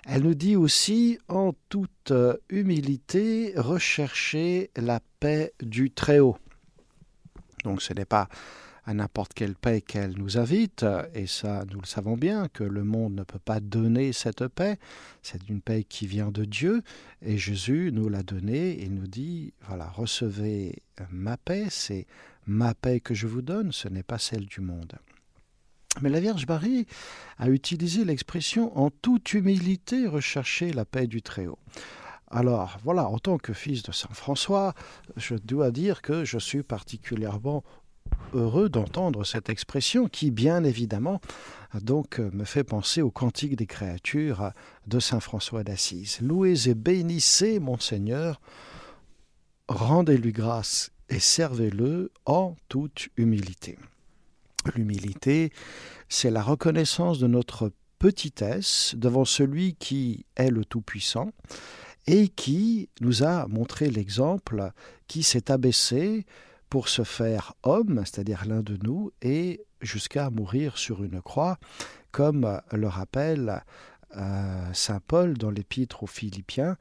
Elle 0.06 0.22
nous 0.22 0.34
dit 0.34 0.56
aussi, 0.56 1.18
en 1.28 1.52
toute 1.68 2.12
humilité, 2.48 3.52
rechercher 3.56 4.70
la 4.76 5.00
paix 5.20 5.52
du 5.62 5.90
Très-Haut. 5.90 6.36
Donc 7.64 7.82
ce 7.82 7.92
n'est 7.92 8.04
pas 8.04 8.28
à 8.84 8.94
n'importe 8.94 9.34
quelle 9.34 9.56
paix 9.56 9.80
qu'elle 9.80 10.16
nous 10.16 10.38
invite, 10.38 10.86
et 11.12 11.26
ça 11.26 11.64
nous 11.72 11.80
le 11.80 11.86
savons 11.86 12.16
bien, 12.16 12.46
que 12.46 12.62
le 12.62 12.84
monde 12.84 13.16
ne 13.16 13.24
peut 13.24 13.40
pas 13.40 13.58
donner 13.58 14.12
cette 14.12 14.46
paix, 14.46 14.78
c'est 15.22 15.48
une 15.48 15.60
paix 15.60 15.82
qui 15.82 16.06
vient 16.06 16.30
de 16.30 16.44
Dieu, 16.44 16.82
et 17.20 17.36
Jésus 17.36 17.90
nous 17.92 18.08
l'a 18.08 18.22
donnée, 18.22 18.80
il 18.80 18.94
nous 18.94 19.08
dit, 19.08 19.52
voilà, 19.66 19.88
recevez 19.88 20.84
ma 21.10 21.36
paix, 21.36 21.66
c'est 21.68 22.06
ma 22.46 22.74
paix 22.74 23.00
que 23.00 23.14
je 23.14 23.26
vous 23.26 23.42
donne, 23.42 23.72
ce 23.72 23.88
n'est 23.88 24.02
pas 24.02 24.18
celle 24.18 24.46
du 24.46 24.60
monde. 24.60 24.94
Mais 26.02 26.10
la 26.10 26.20
Vierge 26.20 26.46
Marie 26.46 26.86
a 27.38 27.48
utilisé 27.48 28.04
l'expression 28.04 28.76
en 28.78 28.90
toute 28.90 29.32
humilité 29.32 30.06
rechercher 30.06 30.72
la 30.72 30.84
paix 30.84 31.06
du 31.06 31.22
Très-Haut. 31.22 31.58
Alors 32.30 32.78
voilà, 32.82 33.08
en 33.08 33.18
tant 33.18 33.38
que 33.38 33.52
fils 33.52 33.82
de 33.82 33.92
Saint 33.92 34.12
François, 34.12 34.74
je 35.16 35.36
dois 35.36 35.70
dire 35.70 36.02
que 36.02 36.24
je 36.24 36.38
suis 36.38 36.62
particulièrement 36.62 37.64
heureux 38.34 38.68
d'entendre 38.68 39.24
cette 39.24 39.48
expression 39.48 40.06
qui, 40.08 40.30
bien 40.30 40.64
évidemment, 40.64 41.20
donc 41.80 42.18
me 42.18 42.44
fait 42.44 42.64
penser 42.64 43.00
au 43.00 43.10
Cantique 43.10 43.56
des 43.56 43.66
créatures 43.66 44.50
de 44.86 45.00
Saint 45.00 45.20
François 45.20 45.64
d'Assise. 45.64 46.18
Louez 46.20 46.68
et 46.68 46.74
bénissez 46.74 47.58
mon 47.58 47.78
Seigneur, 47.78 48.40
rendez-lui 49.68 50.32
grâce 50.32 50.90
et 51.08 51.20
servez-le 51.20 52.10
en 52.24 52.56
toute 52.68 53.08
humilité. 53.16 53.78
L'humilité, 54.74 55.52
c'est 56.08 56.30
la 56.30 56.42
reconnaissance 56.42 57.18
de 57.18 57.26
notre 57.26 57.72
petitesse 57.98 58.94
devant 58.96 59.24
celui 59.24 59.74
qui 59.74 60.26
est 60.36 60.50
le 60.50 60.64
Tout-Puissant 60.64 61.32
et 62.06 62.28
qui 62.28 62.88
nous 63.00 63.24
a 63.24 63.46
montré 63.48 63.90
l'exemple, 63.90 64.70
qui 65.08 65.22
s'est 65.22 65.50
abaissé 65.50 66.26
pour 66.68 66.88
se 66.88 67.04
faire 67.04 67.54
homme, 67.62 68.02
c'est-à-dire 68.04 68.44
l'un 68.46 68.62
de 68.62 68.76
nous, 68.82 69.12
et 69.22 69.64
jusqu'à 69.80 70.30
mourir 70.30 70.78
sur 70.78 71.04
une 71.04 71.20
croix, 71.20 71.58
comme 72.10 72.60
le 72.72 72.88
rappelle 72.88 73.62
euh, 74.16 74.72
Saint 74.72 75.00
Paul 75.06 75.36
dans 75.36 75.50
l'épître 75.50 76.02
aux 76.02 76.08
Philippiens, 76.08 76.76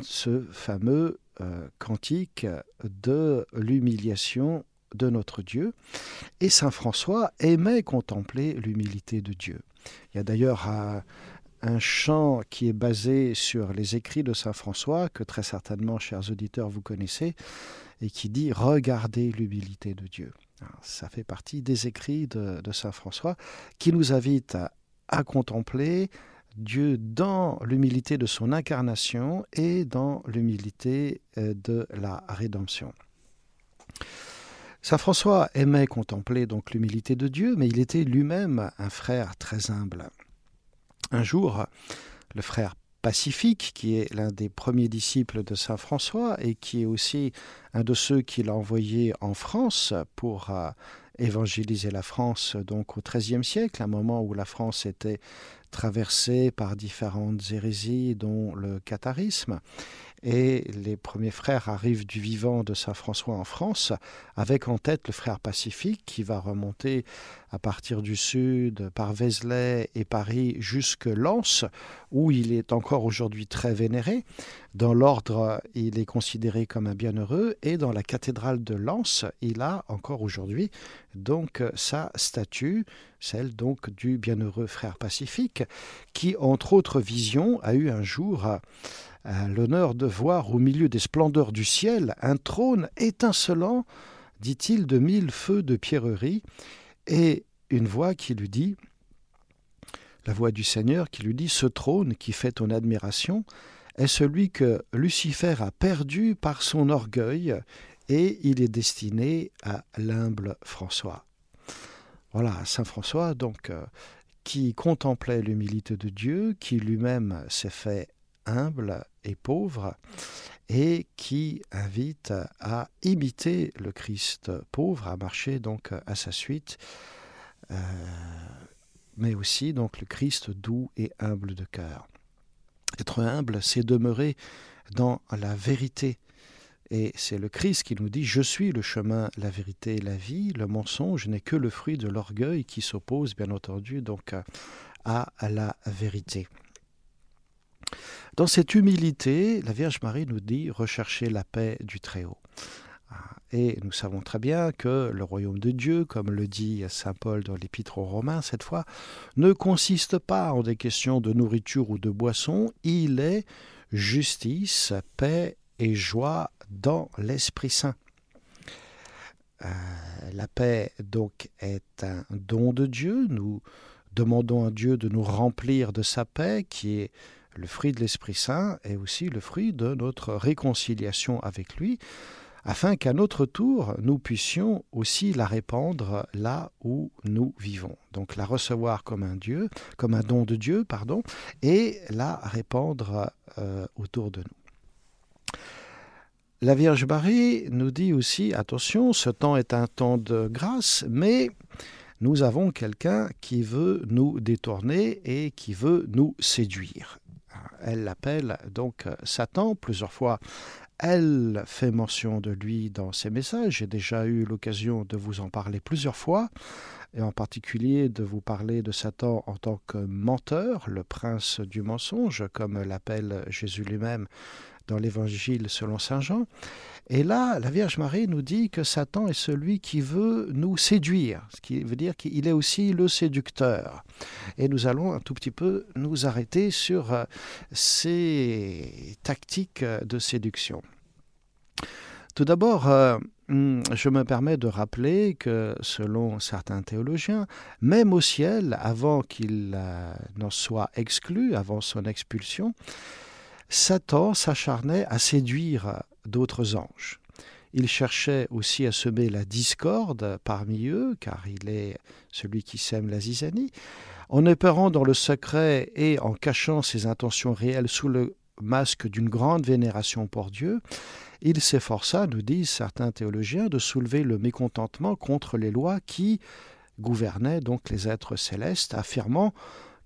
ce 0.00 0.42
fameux 0.50 1.18
cantique 1.78 2.46
de 2.84 3.46
l'humiliation 3.52 4.64
de 4.94 5.10
notre 5.10 5.42
Dieu. 5.42 5.74
Et 6.40 6.48
Saint 6.48 6.70
François 6.70 7.32
aimait 7.38 7.82
contempler 7.82 8.54
l'humilité 8.54 9.20
de 9.20 9.32
Dieu. 9.32 9.60
Il 10.12 10.16
y 10.16 10.20
a 10.20 10.24
d'ailleurs 10.24 10.68
un, 10.68 11.02
un 11.62 11.78
chant 11.78 12.42
qui 12.50 12.68
est 12.68 12.72
basé 12.72 13.34
sur 13.34 13.72
les 13.72 13.96
écrits 13.96 14.22
de 14.22 14.32
Saint 14.32 14.52
François, 14.52 15.08
que 15.08 15.24
très 15.24 15.42
certainement, 15.42 15.98
chers 15.98 16.30
auditeurs, 16.30 16.68
vous 16.68 16.82
connaissez, 16.82 17.34
et 18.00 18.10
qui 18.10 18.28
dit 18.28 18.52
Regardez 18.52 19.32
l'humilité 19.32 19.94
de 19.94 20.06
Dieu. 20.06 20.32
ça 20.82 21.08
fait 21.08 21.24
partie 21.24 21.62
des 21.62 21.86
écrits 21.86 22.26
de, 22.26 22.72
Saint 22.72 22.92
François 22.92 23.36
qui 23.78 23.92
nous 23.92 24.12
invitent 24.12 24.58
à 25.08 25.24
contempler 25.24 26.10
Dieu 26.58 26.98
dans 26.98 27.58
l'humilité 27.64 28.18
de 28.18 28.26
son 28.26 28.52
incarnation 28.52 29.44
et 29.52 29.84
dans 29.84 30.22
l'humilité 30.26 31.22
euh, 31.38 31.54
de 31.54 31.86
la 31.90 32.24
rédemption. 32.28 32.92
Saint 34.82 34.98
François 34.98 35.48
aimait 35.54 35.86
contempler 35.86 36.46
donc 36.46 36.72
l'humilité 36.72 37.16
de 37.16 37.28
Dieu, 37.28 37.54
mais 37.56 37.68
il 37.68 37.78
était 37.78 38.04
lui-même 38.04 38.70
un 38.78 38.90
frère 38.90 39.36
très 39.36 39.70
humble. 39.70 40.10
Un 41.10 41.22
jour, 41.22 41.66
le 42.34 42.42
frère 42.42 42.74
Pacifique, 43.00 43.70
qui 43.74 43.96
est 43.96 44.12
l'un 44.12 44.28
des 44.28 44.48
premiers 44.48 44.88
disciples 44.88 45.44
de 45.44 45.54
Saint 45.54 45.76
François 45.76 46.36
et 46.44 46.56
qui 46.56 46.82
est 46.82 46.86
aussi 46.86 47.32
un 47.72 47.84
de 47.84 47.94
ceux 47.94 48.22
qu'il 48.22 48.50
a 48.50 48.54
envoyé 48.54 49.14
en 49.20 49.34
France 49.34 49.94
pour 50.16 50.50
euh, 50.50 50.70
évangéliser 51.18 51.90
la 51.90 52.02
France 52.02 52.56
donc 52.56 52.96
au 52.96 53.00
XIIIe 53.00 53.44
siècle, 53.44 53.82
un 53.82 53.86
moment 53.86 54.22
où 54.22 54.34
la 54.34 54.44
France 54.44 54.86
était 54.86 55.20
traversée 55.70 56.50
par 56.50 56.76
différentes 56.76 57.42
hérésies, 57.50 58.14
dont 58.14 58.54
le 58.54 58.80
catharisme 58.80 59.60
et 60.22 60.70
les 60.72 60.96
premiers 60.96 61.30
frères 61.30 61.68
arrivent 61.68 62.06
du 62.06 62.20
vivant 62.20 62.64
de 62.64 62.74
Saint 62.74 62.94
François 62.94 63.34
en 63.34 63.44
France, 63.44 63.92
avec 64.36 64.68
en 64.68 64.78
tête 64.78 65.06
le 65.06 65.12
frère 65.12 65.40
Pacifique 65.40 66.02
qui 66.04 66.22
va 66.22 66.40
remonter 66.40 67.04
à 67.50 67.58
partir 67.58 68.02
du 68.02 68.16
sud 68.16 68.90
par 68.94 69.12
Vézelay 69.12 69.90
et 69.94 70.04
Paris 70.04 70.56
jusque 70.58 71.06
Lens, 71.06 71.64
où 72.10 72.30
il 72.30 72.52
est 72.52 72.72
encore 72.72 73.04
aujourd'hui 73.04 73.46
très 73.46 73.72
vénéré. 73.72 74.24
Dans 74.74 74.92
l'ordre, 74.92 75.62
il 75.74 75.98
est 75.98 76.04
considéré 76.04 76.66
comme 76.66 76.86
un 76.86 76.94
bienheureux, 76.94 77.56
et 77.62 77.78
dans 77.78 77.92
la 77.92 78.02
cathédrale 78.02 78.62
de 78.62 78.74
Lens, 78.74 79.24
il 79.40 79.60
a 79.60 79.84
encore 79.88 80.22
aujourd'hui 80.22 80.70
donc 81.14 81.62
sa 81.74 82.12
statue, 82.14 82.84
celle 83.20 83.54
donc 83.54 83.90
du 83.90 84.18
bienheureux 84.18 84.66
frère 84.66 84.98
Pacifique, 84.98 85.64
qui 86.12 86.36
entre 86.38 86.72
autres 86.72 87.00
visions 87.00 87.60
a 87.62 87.74
eu 87.74 87.90
un 87.90 88.02
jour 88.02 88.46
l'honneur 89.48 89.94
de 89.94 90.06
voir 90.06 90.54
au 90.54 90.58
milieu 90.58 90.88
des 90.88 90.98
splendeurs 90.98 91.52
du 91.52 91.64
ciel 91.64 92.14
un 92.22 92.36
trône 92.36 92.88
étincelant, 92.96 93.84
dit-il, 94.40 94.86
de 94.86 94.98
mille 94.98 95.30
feux 95.30 95.62
de 95.62 95.76
pierrerie, 95.76 96.42
et 97.06 97.44
une 97.70 97.86
voix 97.86 98.14
qui 98.14 98.34
lui 98.34 98.48
dit, 98.48 98.76
la 100.26 100.32
voix 100.32 100.50
du 100.50 100.64
Seigneur 100.64 101.10
qui 101.10 101.22
lui 101.22 101.34
dit, 101.34 101.48
ce 101.48 101.66
trône 101.66 102.14
qui 102.14 102.32
fait 102.32 102.52
ton 102.52 102.70
admiration 102.70 103.44
est 103.96 104.06
celui 104.06 104.50
que 104.50 104.82
Lucifer 104.92 105.56
a 105.60 105.70
perdu 105.70 106.34
par 106.34 106.62
son 106.62 106.88
orgueil, 106.88 107.54
et 108.08 108.38
il 108.42 108.62
est 108.62 108.68
destiné 108.68 109.52
à 109.62 109.84
l'humble 109.98 110.56
François. 110.62 111.26
Voilà, 112.32 112.64
Saint 112.64 112.84
François, 112.84 113.34
donc, 113.34 113.70
euh, 113.70 113.84
qui 114.44 114.74
contemplait 114.74 115.42
l'humilité 115.42 115.96
de 115.96 116.08
Dieu, 116.08 116.56
qui 116.58 116.78
lui-même 116.78 117.44
s'est 117.48 117.70
fait 117.70 118.08
humble 118.48 119.04
et 119.24 119.36
pauvre, 119.36 119.94
et 120.68 121.06
qui 121.16 121.62
invite 121.72 122.32
à 122.60 122.88
imiter 123.02 123.72
le 123.78 123.92
Christ 123.92 124.50
pauvre, 124.70 125.08
à 125.08 125.16
marcher 125.16 125.58
donc 125.58 125.92
à 126.06 126.14
sa 126.14 126.32
suite, 126.32 126.78
euh, 127.70 127.76
mais 129.16 129.34
aussi 129.34 129.72
donc 129.72 130.00
le 130.00 130.06
Christ 130.06 130.50
doux 130.50 130.90
et 130.96 131.10
humble 131.18 131.54
de 131.54 131.64
cœur. 131.64 132.08
Être 132.98 133.20
humble, 133.22 133.62
c'est 133.62 133.82
demeurer 133.82 134.36
dans 134.94 135.20
la 135.30 135.54
vérité. 135.54 136.18
Et 136.90 137.12
c'est 137.16 137.38
le 137.38 137.50
Christ 137.50 137.82
qui 137.82 137.94
nous 137.94 138.08
dit 138.08 138.24
Je 138.24 138.40
suis 138.40 138.72
le 138.72 138.80
chemin, 138.80 139.30
la 139.36 139.50
vérité 139.50 139.98
la 139.98 140.16
vie. 140.16 140.52
Le 140.54 140.66
mensonge 140.66 141.28
n'est 141.28 141.40
que 141.40 141.56
le 141.56 141.68
fruit 141.68 141.98
de 141.98 142.08
l'orgueil 142.08 142.64
qui 142.64 142.80
s'oppose, 142.80 143.36
bien 143.36 143.50
entendu, 143.50 144.00
donc 144.00 144.34
à 145.04 145.32
la 145.42 145.76
vérité. 145.86 146.48
Dans 148.38 148.46
cette 148.46 148.76
humilité, 148.76 149.62
la 149.62 149.72
Vierge 149.72 149.98
Marie 150.00 150.24
nous 150.24 150.38
dit 150.38 150.70
rechercher 150.70 151.28
la 151.28 151.42
paix 151.42 151.76
du 151.80 151.98
Très-Haut. 151.98 152.38
Et 153.50 153.80
nous 153.82 153.90
savons 153.90 154.20
très 154.20 154.38
bien 154.38 154.70
que 154.70 155.10
le 155.12 155.24
royaume 155.24 155.58
de 155.58 155.72
Dieu, 155.72 156.04
comme 156.04 156.30
le 156.30 156.46
dit 156.46 156.84
Saint 156.88 157.14
Paul 157.14 157.42
dans 157.42 157.56
l'Épître 157.56 157.98
aux 157.98 158.04
Romains 158.04 158.40
cette 158.40 158.62
fois, 158.62 158.84
ne 159.36 159.52
consiste 159.52 160.18
pas 160.18 160.52
en 160.52 160.62
des 160.62 160.76
questions 160.76 161.20
de 161.20 161.32
nourriture 161.32 161.90
ou 161.90 161.98
de 161.98 162.10
boisson, 162.10 162.72
il 162.84 163.18
est 163.18 163.44
justice, 163.90 164.92
paix 165.16 165.56
et 165.80 165.96
joie 165.96 166.52
dans 166.70 167.10
l'Esprit 167.18 167.70
Saint. 167.70 167.96
Euh, 169.64 169.68
la 170.32 170.46
paix 170.46 170.92
donc 171.00 171.50
est 171.58 172.04
un 172.04 172.24
don 172.30 172.72
de 172.72 172.86
Dieu, 172.86 173.26
nous 173.28 173.62
demandons 174.12 174.64
à 174.64 174.70
Dieu 174.70 174.96
de 174.96 175.08
nous 175.08 175.24
remplir 175.24 175.92
de 175.92 176.02
sa 176.02 176.24
paix 176.24 176.64
qui 176.70 177.00
est 177.00 177.10
le 177.58 177.66
fruit 177.66 177.92
de 177.92 178.00
l'Esprit 178.00 178.34
Saint 178.34 178.78
est 178.84 178.96
aussi 178.96 179.28
le 179.28 179.40
fruit 179.40 179.72
de 179.72 179.94
notre 179.94 180.32
réconciliation 180.34 181.40
avec 181.40 181.76
lui, 181.76 181.98
afin 182.64 182.96
qu'à 182.96 183.12
notre 183.12 183.46
tour, 183.46 183.94
nous 184.00 184.18
puissions 184.18 184.84
aussi 184.92 185.32
la 185.32 185.46
répandre 185.46 186.26
là 186.34 186.70
où 186.84 187.10
nous 187.24 187.54
vivons. 187.58 187.96
Donc 188.12 188.36
la 188.36 188.44
recevoir 188.44 189.04
comme 189.04 189.22
un 189.22 189.36
Dieu, 189.36 189.68
comme 189.96 190.14
un 190.14 190.20
don 190.20 190.44
de 190.44 190.54
Dieu, 190.54 190.84
pardon, 190.84 191.22
et 191.62 191.98
la 192.10 192.36
répandre 192.36 193.32
euh, 193.58 193.86
autour 193.96 194.30
de 194.30 194.40
nous. 194.40 195.58
La 196.60 196.74
Vierge 196.74 197.04
Marie 197.06 197.64
nous 197.70 197.90
dit 197.90 198.12
aussi, 198.12 198.52
attention, 198.52 199.12
ce 199.12 199.30
temps 199.30 199.56
est 199.56 199.72
un 199.72 199.86
temps 199.86 200.18
de 200.18 200.48
grâce, 200.48 201.04
mais 201.08 201.50
nous 202.20 202.42
avons 202.42 202.70
quelqu'un 202.70 203.28
qui 203.40 203.62
veut 203.62 204.02
nous 204.08 204.40
détourner 204.40 205.20
et 205.24 205.52
qui 205.52 205.72
veut 205.72 206.06
nous 206.12 206.34
séduire 206.40 207.18
elle 207.82 208.04
l'appelle 208.04 208.58
donc 208.70 209.06
euh, 209.06 209.14
Satan 209.22 209.74
plusieurs 209.74 210.12
fois. 210.12 210.38
Elle 210.98 211.62
fait 211.66 211.92
mention 211.92 212.40
de 212.40 212.50
lui 212.50 212.90
dans 212.90 213.12
ses 213.12 213.30
messages. 213.30 213.78
J'ai 213.78 213.86
déjà 213.86 214.26
eu 214.26 214.44
l'occasion 214.44 215.04
de 215.04 215.16
vous 215.16 215.40
en 215.40 215.48
parler 215.48 215.78
plusieurs 215.78 216.16
fois, 216.16 216.48
et 217.14 217.22
en 217.22 217.30
particulier 217.30 218.08
de 218.08 218.24
vous 218.24 218.40
parler 218.40 218.82
de 218.82 218.90
Satan 218.90 219.44
en 219.46 219.56
tant 219.56 219.80
que 219.86 219.98
menteur, 219.98 220.84
le 220.88 221.04
prince 221.04 221.60
du 221.60 221.82
mensonge, 221.82 222.44
comme 222.52 222.82
l'appelle 222.82 223.44
Jésus 223.48 223.84
lui-même 223.84 224.26
dans 224.88 224.96
l'Évangile 224.96 225.66
selon 225.68 225.98
Saint 225.98 226.20
Jean. 226.20 226.46
Et 227.10 227.22
là, 227.22 227.58
la 227.58 227.70
Vierge 227.70 227.96
Marie 227.96 228.28
nous 228.28 228.42
dit 228.42 228.68
que 228.68 228.84
Satan 228.84 229.28
est 229.28 229.32
celui 229.32 229.80
qui 229.80 230.00
veut 230.00 230.50
nous 230.52 230.76
séduire, 230.76 231.46
ce 231.54 231.60
qui 231.60 231.82
veut 231.82 231.96
dire 231.96 232.16
qu'il 232.16 232.46
est 232.46 232.52
aussi 232.52 232.92
le 232.92 233.08
séducteur. 233.08 234.04
Et 234.58 234.68
nous 234.68 234.86
allons 234.86 235.12
un 235.12 235.20
tout 235.20 235.32
petit 235.32 235.50
peu 235.50 235.86
nous 235.96 236.26
arrêter 236.26 236.70
sur 236.70 237.14
euh, 237.14 237.24
ces 237.72 239.16
tactiques 239.22 239.84
de 239.84 240.18
séduction. 240.18 240.82
Tout 242.38 242.44
d'abord, 242.44 242.88
euh, 242.88 243.18
hmm, 243.48 243.82
je 243.92 244.08
me 244.10 244.22
permets 244.22 244.56
de 244.56 244.68
rappeler 244.68 245.34
que, 245.34 245.74
selon 245.80 246.38
certains 246.38 246.82
théologiens, 246.82 247.48
même 247.80 248.12
au 248.12 248.20
ciel, 248.20 248.78
avant 248.80 249.22
qu'il 249.22 249.72
euh, 249.74 250.12
n'en 250.36 250.50
soit 250.50 250.88
exclu, 250.94 251.56
avant 251.56 251.80
son 251.80 252.04
expulsion, 252.04 252.74
Satan 253.68 254.34
s'acharnait 254.34 255.04
à 255.06 255.18
séduire 255.18 256.02
d'autres 256.24 256.76
anges. 256.76 257.20
Il 257.74 257.86
cherchait 257.86 258.46
aussi 258.50 258.86
à 258.86 258.92
semer 258.92 259.28
la 259.28 259.44
discorde 259.44 260.38
parmi 260.42 260.86
eux, 260.86 261.16
car 261.20 261.44
il 261.46 261.68
est 261.68 261.98
celui 262.32 262.62
qui 262.62 262.78
sème 262.78 263.10
la 263.10 263.20
zizanie, 263.20 263.70
en 264.30 264.46
opérant 264.46 264.90
dans 264.90 265.04
le 265.04 265.14
secret 265.14 265.92
et 265.94 266.18
en 266.18 266.32
cachant 266.32 266.82
ses 266.82 267.06
intentions 267.06 267.52
réelles 267.52 267.88
sous 267.88 268.08
le 268.08 268.36
masque 268.60 269.06
d'une 269.06 269.28
grande 269.28 269.66
vénération 269.66 270.26
pour 270.26 270.50
Dieu, 270.50 270.80
il 271.40 271.60
s'efforça, 271.60 272.26
nous 272.26 272.42
disent 272.42 272.70
certains 272.70 273.12
théologiens, 273.12 273.66
de 273.66 273.78
soulever 273.78 274.24
le 274.24 274.38
mécontentement 274.38 275.14
contre 275.14 275.56
les 275.56 275.70
lois 275.70 276.00
qui 276.00 276.40
gouvernaient 276.98 277.60
donc 277.60 277.90
les 277.90 278.08
êtres 278.08 278.36
célestes, 278.36 278.94
affirmant 278.94 279.54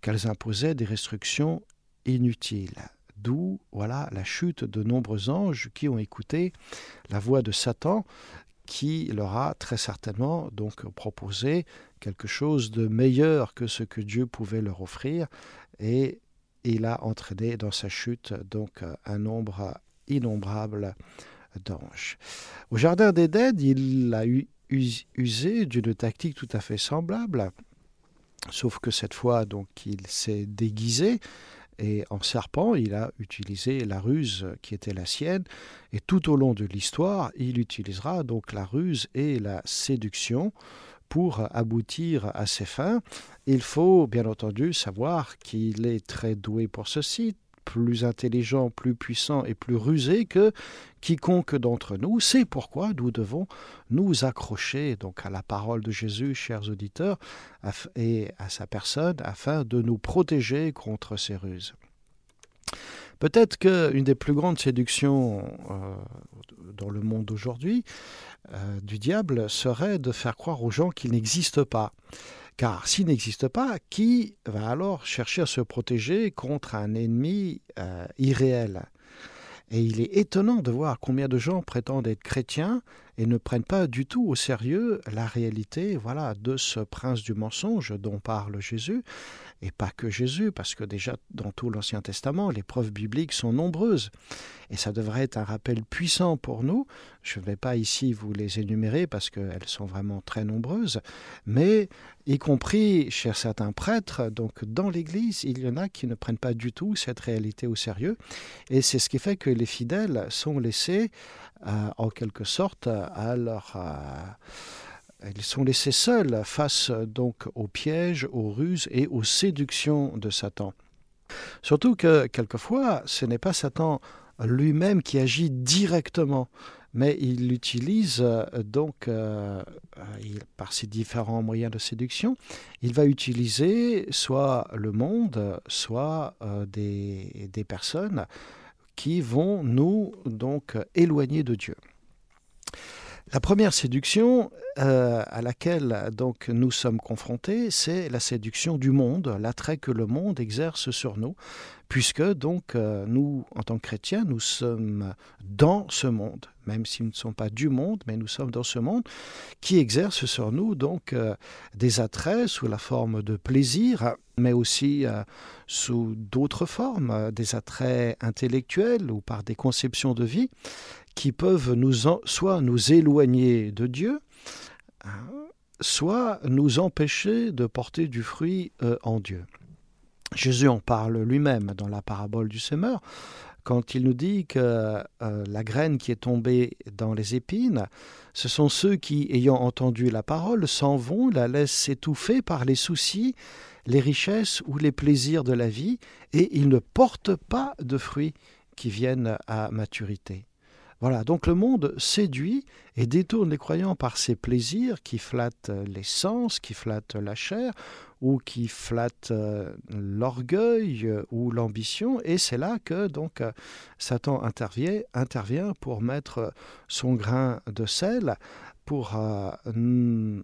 qu'elles 0.03 0.27
imposaient 0.27 0.75
des 0.75 0.85
restrictions 0.85 1.63
inutiles. 2.05 2.91
D'où 3.23 3.61
voilà 3.71 4.09
la 4.13 4.25
chute 4.25 4.65
de 4.65 4.83
nombreux 4.83 5.31
anges 5.31 5.71
qui 5.75 5.89
ont 5.89 5.99
écouté 5.99 6.53
la 7.11 7.21
voix 7.21 7.43
de 7.43 7.53
Satan 7.53 8.05
qui 8.67 9.07
leur 9.07 9.37
a 9.37 9.55
très 9.55 9.77
certainement 9.77 10.49
donc 10.53 10.89
proposé 10.91 11.67
quelque 12.01 12.27
chose 12.27 12.71
de 12.71 12.89
meilleur 12.89 13.55
que 13.55 13.67
ce 13.67 13.85
que 13.85 14.01
Dieu 14.01 14.27
pouvait 14.27 14.61
leur 14.61 14.83
offrir 14.83 15.27
et 15.79 16.21
il 16.65 16.85
a 16.85 17.03
entraîné 17.05 17.57
dans 17.57 17.71
sa 17.71 17.89
chute 17.89 18.35
donc 18.51 18.85
un 19.05 19.19
nombre 19.19 19.79
innombrable 20.09 20.95
d'anges. 21.65 22.19
Au 22.71 22.77
jardin 22.77 23.13
d'Éden, 23.13 23.55
il 23.59 24.15
a 24.15 24.25
usé 25.17 25.67
d'une 25.67 25.95
tactique 25.95 26.35
tout 26.35 26.49
à 26.53 26.61
fait 26.61 26.79
semblable, 26.79 27.51
sauf 28.51 28.79
que 28.79 28.91
cette 28.91 29.15
fois 29.15 29.45
donc 29.45 29.69
il 29.87 30.07
s'est 30.07 30.47
déguisé 30.47 31.21
et 31.79 32.05
en 32.11 32.21
serpent, 32.23 32.75
il 32.75 32.95
a 32.95 33.11
utilisé 33.19 33.85
la 33.85 34.01
ruse 34.01 34.47
qui 34.63 34.75
était 34.75 34.95
la 34.95 35.07
sienne. 35.07 35.45
Et 35.93 36.01
tout 36.01 36.31
au 36.31 36.37
long 36.37 36.55
de 36.55 36.65
l'histoire, 36.65 37.31
il 37.37 37.59
utilisera 37.59 38.23
donc 38.23 38.53
la 38.53 38.65
ruse 38.65 39.09
et 39.15 39.39
la 39.39 39.63
séduction 39.65 40.53
pour 41.09 41.47
aboutir 41.55 42.31
à 42.35 42.47
ses 42.47 42.65
fins. 42.65 43.03
Il 43.47 43.61
faut 43.61 44.07
bien 44.07 44.25
entendu 44.25 44.73
savoir 44.73 45.37
qu'il 45.39 45.87
est 45.87 46.07
très 46.07 46.35
doué 46.35 46.69
pour 46.69 46.89
ceci, 46.89 47.37
plus 47.65 48.05
intelligent, 48.05 48.71
plus 48.71 48.95
puissant 48.95 49.45
et 49.45 49.55
plus 49.55 49.77
rusé 49.77 50.25
que 50.25 50.53
quiconque 51.01 51.57
d'entre 51.57 51.97
nous. 51.97 52.21
C'est 52.21 52.45
pourquoi 52.45 52.93
nous 52.97 53.11
devons 53.11 53.47
nous 53.91 54.25
accrocher 54.25 54.97
donc 54.97 55.25
à 55.25 55.31
la 55.31 55.43
parole 55.43 55.83
de 55.83 55.91
Jésus, 55.91 56.35
chers 56.35 56.69
auditeurs, 56.69 57.19
et 57.97 58.31
à 58.39 58.49
sa 58.49 58.67
personne, 58.67 59.17
afin 59.23 59.65
de 59.65 59.83
nous 59.83 59.99
protéger 59.99 60.73
contre 60.73 61.17
ces 61.17 61.37
ruses. 61.37 61.75
Peut-être 63.19 63.57
qu'une 63.57 64.03
des 64.03 64.17
plus 64.17 64.35
grandes 64.35 64.59
séductions 64.59 65.45
euh, 65.71 65.95
dans 66.77 66.91
le 66.91 67.01
monde 67.01 67.25
d'aujourd'hui 67.25 67.85
euh, 68.53 68.81
du 68.81 68.99
diable 68.99 69.49
serait 69.49 70.01
de 70.01 70.11
faire 70.11 70.37
croire 70.37 70.63
aux 70.65 70.73
gens 70.73 70.91
qu'il 70.91 71.13
n'existe 71.13 71.63
pas. 71.63 71.93
Car 72.57 72.87
s'il 72.87 73.07
n'existe 73.07 73.49
pas, 73.49 73.79
qui 73.91 74.37
va 74.47 74.69
alors 74.69 75.07
chercher 75.07 75.43
à 75.43 75.47
se 75.47 75.61
protéger 75.61 76.31
contre 76.31 76.75
un 76.75 76.95
ennemi 76.95 77.61
euh, 77.79 78.07
irréel? 78.19 78.85
Et 79.71 79.81
il 79.81 80.03
est 80.03 80.19
étonnant 80.19 80.57
de 80.57 80.71
voir 80.71 81.01
combien 81.01 81.29
de 81.29 81.39
gens 81.39 81.63
prétendent 81.63 82.07
être 82.07 82.23
chrétiens 82.23 82.83
et 83.17 83.25
ne 83.25 83.39
prennent 83.39 83.65
pas 83.65 83.87
du 83.87 84.05
tout 84.05 84.27
au 84.27 84.35
sérieux 84.35 85.01
la 85.11 85.25
réalité 85.25 85.97
voilà, 85.97 86.35
de 86.35 86.59
ce 86.59 86.81
prince 86.81 87.23
du 87.23 87.33
mensonge 87.33 87.95
dont 87.99 88.19
parle 88.19 88.61
Jésus 88.61 89.03
et 89.63 89.71
pas 89.71 89.91
que 89.97 90.11
Jésus, 90.11 90.51
parce 90.51 90.75
que 90.75 90.83
déjà 90.83 91.17
dans 91.31 91.53
tout 91.53 91.71
l'Ancien 91.71 92.03
Testament, 92.03 92.51
les 92.51 92.65
preuves 92.65 92.91
bibliques 92.91 93.33
sont 93.33 93.53
nombreuses. 93.53 94.11
Et 94.71 94.77
ça 94.77 94.93
devrait 94.93 95.23
être 95.23 95.37
un 95.37 95.45
rappel 95.45 95.85
puissant 95.85 96.37
pour 96.37 96.65
nous. 96.65 96.87
Je 97.23 97.39
ne 97.39 97.45
vais 97.45 97.57
pas 97.57 97.77
ici 97.77 98.13
vous 98.13 98.33
les 98.33 98.59
énumérer 98.59 99.07
parce 99.07 99.31
qu'elles 99.31 99.69
sont 99.69 99.85
vraiment 99.85 100.21
très 100.23 100.45
nombreuses, 100.45 101.01
mais 101.47 101.89
y 102.27 102.39
compris 102.39 103.11
chez 103.11 103.33
certains 103.35 103.73
prêtres, 103.73 104.31
donc 104.31 104.65
dans 104.65 104.91
l'Église, 104.91 105.45
il 105.45 105.61
y 105.61 105.69
en 105.69 105.77
a 105.77 105.89
qui 105.89 106.09
ne 106.09 106.15
prennent 106.17 106.39
pas 106.39 106.55
du 106.55 106.73
tout 106.73 106.97
cette 106.97 107.21
réalité 107.21 107.69
au 107.69 107.77
sérieux. 107.77 108.17
Et 108.69 108.83
c'est 108.83 108.99
ce 108.99 109.09
qui 109.09 109.21
fait 109.21 109.37
que 109.37 109.51
les 109.51 109.67
fidèles 109.67 110.27
sont 110.29 110.59
laissés, 110.59 111.13
euh, 111.67 111.91
en 111.99 112.09
quelque 112.09 112.45
sorte, 112.45 112.89
à 112.89 113.37
leur... 113.37 113.75
Euh, 113.77 114.33
ils 115.35 115.43
sont 115.43 115.65
laissés 115.65 115.93
seuls 115.93 116.43
face 116.45 116.91
donc 116.91 117.45
aux 117.55 117.69
pièges, 117.69 118.29
aux 118.33 118.51
ruses 118.51 118.89
et 118.91 119.07
aux 119.07 119.23
séductions 119.23 120.17
de 120.17 120.31
Satan. 120.31 120.73
Surtout 121.63 121.95
que 121.95 122.27
quelquefois, 122.27 123.03
ce 123.07 123.25
n'est 123.25 123.39
pas 123.39 123.53
Satan 123.53 124.01
lui-même 124.45 125.03
qui 125.03 125.19
agit 125.19 125.51
directement, 125.51 126.49
mais 126.95 127.17
il 127.21 127.53
utilise 127.53 128.21
euh, 128.21 128.45
donc 128.63 129.09
euh, 129.09 129.63
par 130.57 130.73
ses 130.73 130.87
différents 130.87 131.43
moyens 131.43 131.73
de 131.73 131.79
séduction, 131.79 132.37
il 132.83 132.93
va 132.93 133.07
utiliser 133.07 134.07
soit 134.11 134.69
le 134.75 134.93
monde, 134.93 135.61
soit 135.67 136.37
euh, 136.43 136.67
des, 136.67 137.49
des 137.53 137.65
personnes 137.65 138.27
qui 138.95 139.21
vont 139.21 139.63
nous 139.63 140.13
donc 140.27 140.77
éloigner 140.95 141.43
de 141.43 141.55
Dieu. 141.55 141.77
La 143.33 143.41
première 143.41 143.73
séduction 143.73 144.51
euh, 144.79 145.23
à 145.27 145.41
laquelle 145.41 146.11
donc 146.13 146.49
nous 146.49 146.71
sommes 146.71 146.99
confrontés, 146.99 147.71
c'est 147.71 148.11
la 148.11 148.21
séduction 148.21 148.77
du 148.77 148.91
monde, 148.91 149.39
l'attrait 149.41 149.79
que 149.79 149.91
le 149.91 150.05
monde 150.05 150.39
exerce 150.39 150.91
sur 150.91 151.17
nous, 151.17 151.35
puisque 151.89 152.23
donc 152.23 152.75
euh, 152.75 153.07
nous, 153.07 153.47
en 153.57 153.63
tant 153.63 153.77
que 153.77 153.83
chrétiens, 153.83 154.25
nous 154.27 154.39
sommes 154.39 155.15
dans 155.43 155.87
ce 155.89 156.09
monde, 156.09 156.45
même 156.67 156.85
si 156.85 157.03
nous 157.03 157.09
ne 157.09 157.15
sommes 157.15 157.35
pas 157.35 157.49
du 157.49 157.71
monde, 157.71 158.03
mais 158.07 158.19
nous 158.19 158.29
sommes 158.29 158.51
dans 158.51 158.63
ce 158.63 158.79
monde 158.79 159.05
qui 159.63 159.79
exerce 159.79 160.27
sur 160.27 160.53
nous 160.53 160.75
donc 160.75 161.15
euh, 161.15 161.35
des 161.75 162.01
attraits 162.01 162.49
sous 162.49 162.67
la 162.67 162.79
forme 162.79 163.23
de 163.23 163.37
plaisir, 163.37 164.15
mais 164.43 164.53
aussi 164.53 165.07
sous 165.67 166.15
d'autres 166.17 166.67
formes, 166.67 167.31
des 167.31 167.55
attraits 167.55 168.17
intellectuels 168.21 169.11
ou 169.11 169.21
par 169.21 169.43
des 169.43 169.55
conceptions 169.55 170.15
de 170.15 170.25
vie 170.25 170.51
qui 171.15 171.33
peuvent 171.33 171.75
nous 171.75 171.93
soit 172.25 172.61
nous 172.61 172.93
éloigner 172.93 173.73
de 173.73 173.87
Dieu, 173.87 174.21
hein, 175.05 175.11
soit 175.81 176.41
nous 176.45 176.79
empêcher 176.79 177.53
de 177.53 177.67
porter 177.67 178.09
du 178.09 178.23
fruit 178.23 178.73
euh, 178.83 178.97
en 179.03 179.21
Dieu. 179.21 179.45
Jésus 180.35 180.69
en 180.69 180.79
parle 180.79 181.19
lui-même 181.23 181.73
dans 181.77 181.89
la 181.89 182.01
parabole 182.01 182.49
du 182.49 182.59
semeur, 182.59 183.01
quand 183.65 183.95
il 183.95 184.05
nous 184.05 184.15
dit 184.15 184.47
que 184.47 184.59
euh, 184.59 185.45
la 185.47 185.63
graine 185.63 185.99
qui 185.99 186.11
est 186.11 186.17
tombée 186.17 186.77
dans 186.97 187.13
les 187.13 187.35
épines, 187.35 187.87
ce 188.33 188.49
sont 188.49 188.69
ceux 188.69 188.97
qui, 188.97 189.29
ayant 189.31 189.57
entendu 189.57 190.11
la 190.11 190.23
parole, 190.23 190.67
s'en 190.67 190.97
vont, 190.97 191.29
la 191.29 191.47
laissent 191.49 191.71
s'étouffer 191.71 192.43
par 192.43 192.65
les 192.65 192.75
soucis, 192.75 193.35
les 193.87 194.01
richesses 194.01 194.63
ou 194.67 194.79
les 194.79 194.93
plaisirs 194.93 195.45
de 195.45 195.53
la 195.53 195.69
vie, 195.69 195.99
et 196.33 196.57
ils 196.57 196.69
ne 196.69 196.79
portent 196.79 197.37
pas 197.37 197.75
de 197.81 197.99
fruits 197.99 198.35
qui 198.77 198.91
viennent 198.91 199.37
à 199.47 199.71
maturité. 199.71 200.47
Voilà, 201.01 201.25
donc 201.25 201.49
le 201.49 201.57
monde 201.57 201.97
séduit 201.99 202.65
et 202.97 203.09
détourne 203.09 203.51
les 203.51 203.59
croyants 203.59 203.97
par 203.97 204.17
ses 204.17 204.37
plaisirs 204.37 205.03
qui 205.03 205.19
flattent 205.19 205.73
les 205.85 206.05
sens, 206.05 206.61
qui 206.61 206.75
flattent 206.75 207.17
la 207.17 207.35
chair, 207.35 207.73
ou 208.21 208.39
qui 208.39 208.69
flattent 208.69 209.33
euh, 209.33 209.75
l'orgueil 209.91 211.07
euh, 211.07 211.25
ou 211.33 211.51
l'ambition, 211.51 212.21
et 212.23 212.39
c'est 212.39 212.57
là 212.57 212.79
que 212.85 213.09
donc 213.09 213.41
euh, 213.41 213.51
Satan 213.99 214.45
intervient, 214.45 215.01
intervient 215.13 215.73
pour 215.81 216.03
mettre 216.03 216.55
son 216.87 217.15
grain 217.15 217.61
de 217.67 217.85
sel, 217.85 218.37
pour 218.85 219.17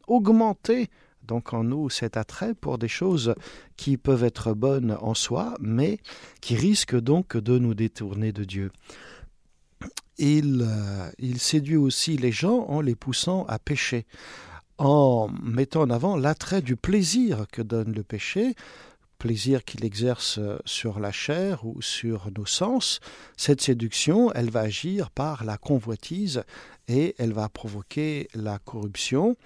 augmenter 0.08 0.90
donc 1.28 1.52
en 1.52 1.62
nous 1.62 1.90
cet 1.90 2.16
attrait 2.16 2.54
pour 2.54 2.78
des 2.78 2.88
choses 2.88 3.34
qui 3.76 3.96
peuvent 3.96 4.24
être 4.24 4.54
bonnes 4.54 4.96
en 5.00 5.14
soi, 5.14 5.54
mais 5.60 5.98
qui 6.40 6.56
risquent 6.56 6.98
donc 6.98 7.36
de 7.36 7.58
nous 7.58 7.74
détourner 7.74 8.32
de 8.32 8.44
Dieu. 8.44 8.72
Euh, 10.20 11.10
il, 11.18 11.38
séduit 11.38 11.76
aussi 11.76 12.16
les 12.16 12.32
gens 12.32 12.64
en 12.68 12.80
les 12.80 12.96
poussant 12.96 13.44
à 13.46 13.60
pécher, 13.60 14.04
en 14.78 15.28
mettant 15.42 15.82
en 15.82 15.90
avant 15.90 16.16
l'attrait 16.16 16.62
du 16.62 16.74
plaisir 16.74 17.46
que 17.52 17.62
donne 17.62 17.92
le 17.92 18.02
péché, 18.02 18.54
plaisir 19.18 19.64
qu'il 19.64 19.84
exerce 19.84 20.40
sur 20.64 20.98
la 20.98 21.12
chair 21.12 21.64
ou 21.64 21.82
sur 21.82 22.30
nos 22.36 22.46
sens. 22.46 23.00
Cette 23.36 23.60
séduction, 23.60 24.32
elle 24.32 24.50
va 24.50 24.60
agir 24.60 25.10
par 25.10 25.44
la 25.44 25.56
convoitise 25.56 26.42
et 26.88 27.14
elle 27.18 27.32
va 27.32 27.48
provoquer 27.48 28.28
la 28.34 28.58
corruption. 28.58 29.36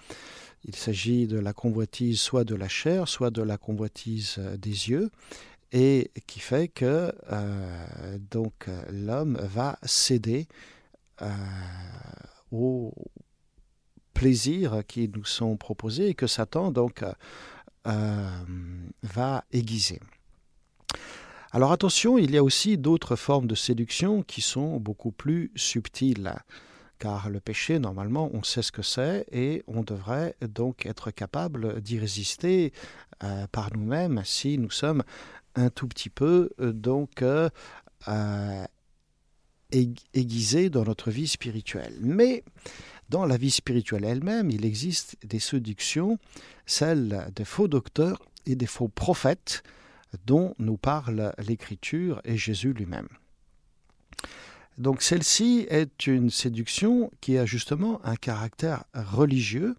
Il 0.65 0.77
s'agit 0.77 1.27
de 1.27 1.39
la 1.39 1.53
convoitise 1.53 2.21
soit 2.21 2.45
de 2.45 2.55
la 2.55 2.69
chair, 2.69 3.09
soit 3.09 3.31
de 3.31 3.43
la 3.43 3.59
convoitise 3.59 4.39
des 4.59 4.91
yeux 4.91 5.11
et 5.73 6.11
qui 6.27 6.39
fait 6.39 6.69
que 6.69 7.13
euh, 7.33 8.19
donc 8.31 8.69
l'homme 8.91 9.39
va 9.43 9.79
céder 9.83 10.47
euh, 11.23 11.31
aux 12.51 12.93
plaisirs 14.13 14.83
qui 14.87 15.09
nous 15.09 15.25
sont 15.25 15.57
proposés 15.57 16.09
et 16.09 16.15
que 16.15 16.27
Satan 16.27 16.71
donc 16.71 17.03
euh, 17.87 18.31
va 19.03 19.45
aiguiser. 19.51 19.99
Alors 21.51 21.73
attention, 21.73 22.19
il 22.19 22.31
y 22.31 22.39
a 22.39 22.45
aussi 22.45 22.79
d'autres 22.79 23.17
formes 23.17 23.47
de 23.47 23.55
séduction 23.55 24.23
qui 24.23 24.43
sont 24.43 24.79
beaucoup 24.79 25.11
plus 25.11 25.51
subtiles 25.57 26.35
car 27.03 27.31
le 27.31 27.41
péché, 27.41 27.81
normalement, 27.81 28.31
on 28.33 28.45
sait 28.45 28.63
ce 28.63 28.71
que 28.71 28.83
c'est 28.83 29.27
et 29.33 29.65
on 29.67 29.83
devrait 29.83 30.37
donc 30.41 30.87
être 30.87 31.11
capable 31.11 31.81
d'y 31.81 31.99
résister 31.99 32.73
par 33.51 33.77
nous-mêmes 33.77 34.23
si 34.25 34.57
nous 34.57 34.71
sommes 34.71 35.03
un 35.57 35.69
tout 35.69 35.89
petit 35.89 36.11
peu 36.11 36.51
euh, 36.61 36.73
donc 36.73 37.23
euh, 37.23 37.49
aiguisée 39.73 40.71
dans 40.71 40.85
notre 40.85 41.11
vie 41.11 41.27
spirituelle. 41.27 41.97
Mais 42.01 42.45
dans 43.09 43.27
la 43.27 43.37
vie 43.37 43.51
spirituelle 43.51 44.05
elle-même, 44.05 44.49
il 44.53 44.65
existe 44.65 45.17
des 45.27 45.41
séductions, 45.41 46.21
celles 46.67 47.33
des 47.35 47.45
faux 47.45 47.67
docteurs 47.67 48.23
et 48.47 48.55
des 48.55 48.67
faux 48.67 48.87
prophètes 48.87 49.65
dont 50.25 50.55
nous 50.61 50.77
parle 50.77 51.33
l'Écriture 51.39 52.21
et 52.25 52.37
Jésus 52.37 52.73
lui-même. 52.73 53.09
Donc 54.79 55.03
celle-ci 55.03 55.67
est 55.69 56.07
une 56.07 56.31
séduction 56.31 57.11
qui 57.21 57.37
a 57.39 57.45
justement 57.45 58.01
un 58.05 58.17
caractère 58.17 58.85
religieux 58.95 59.77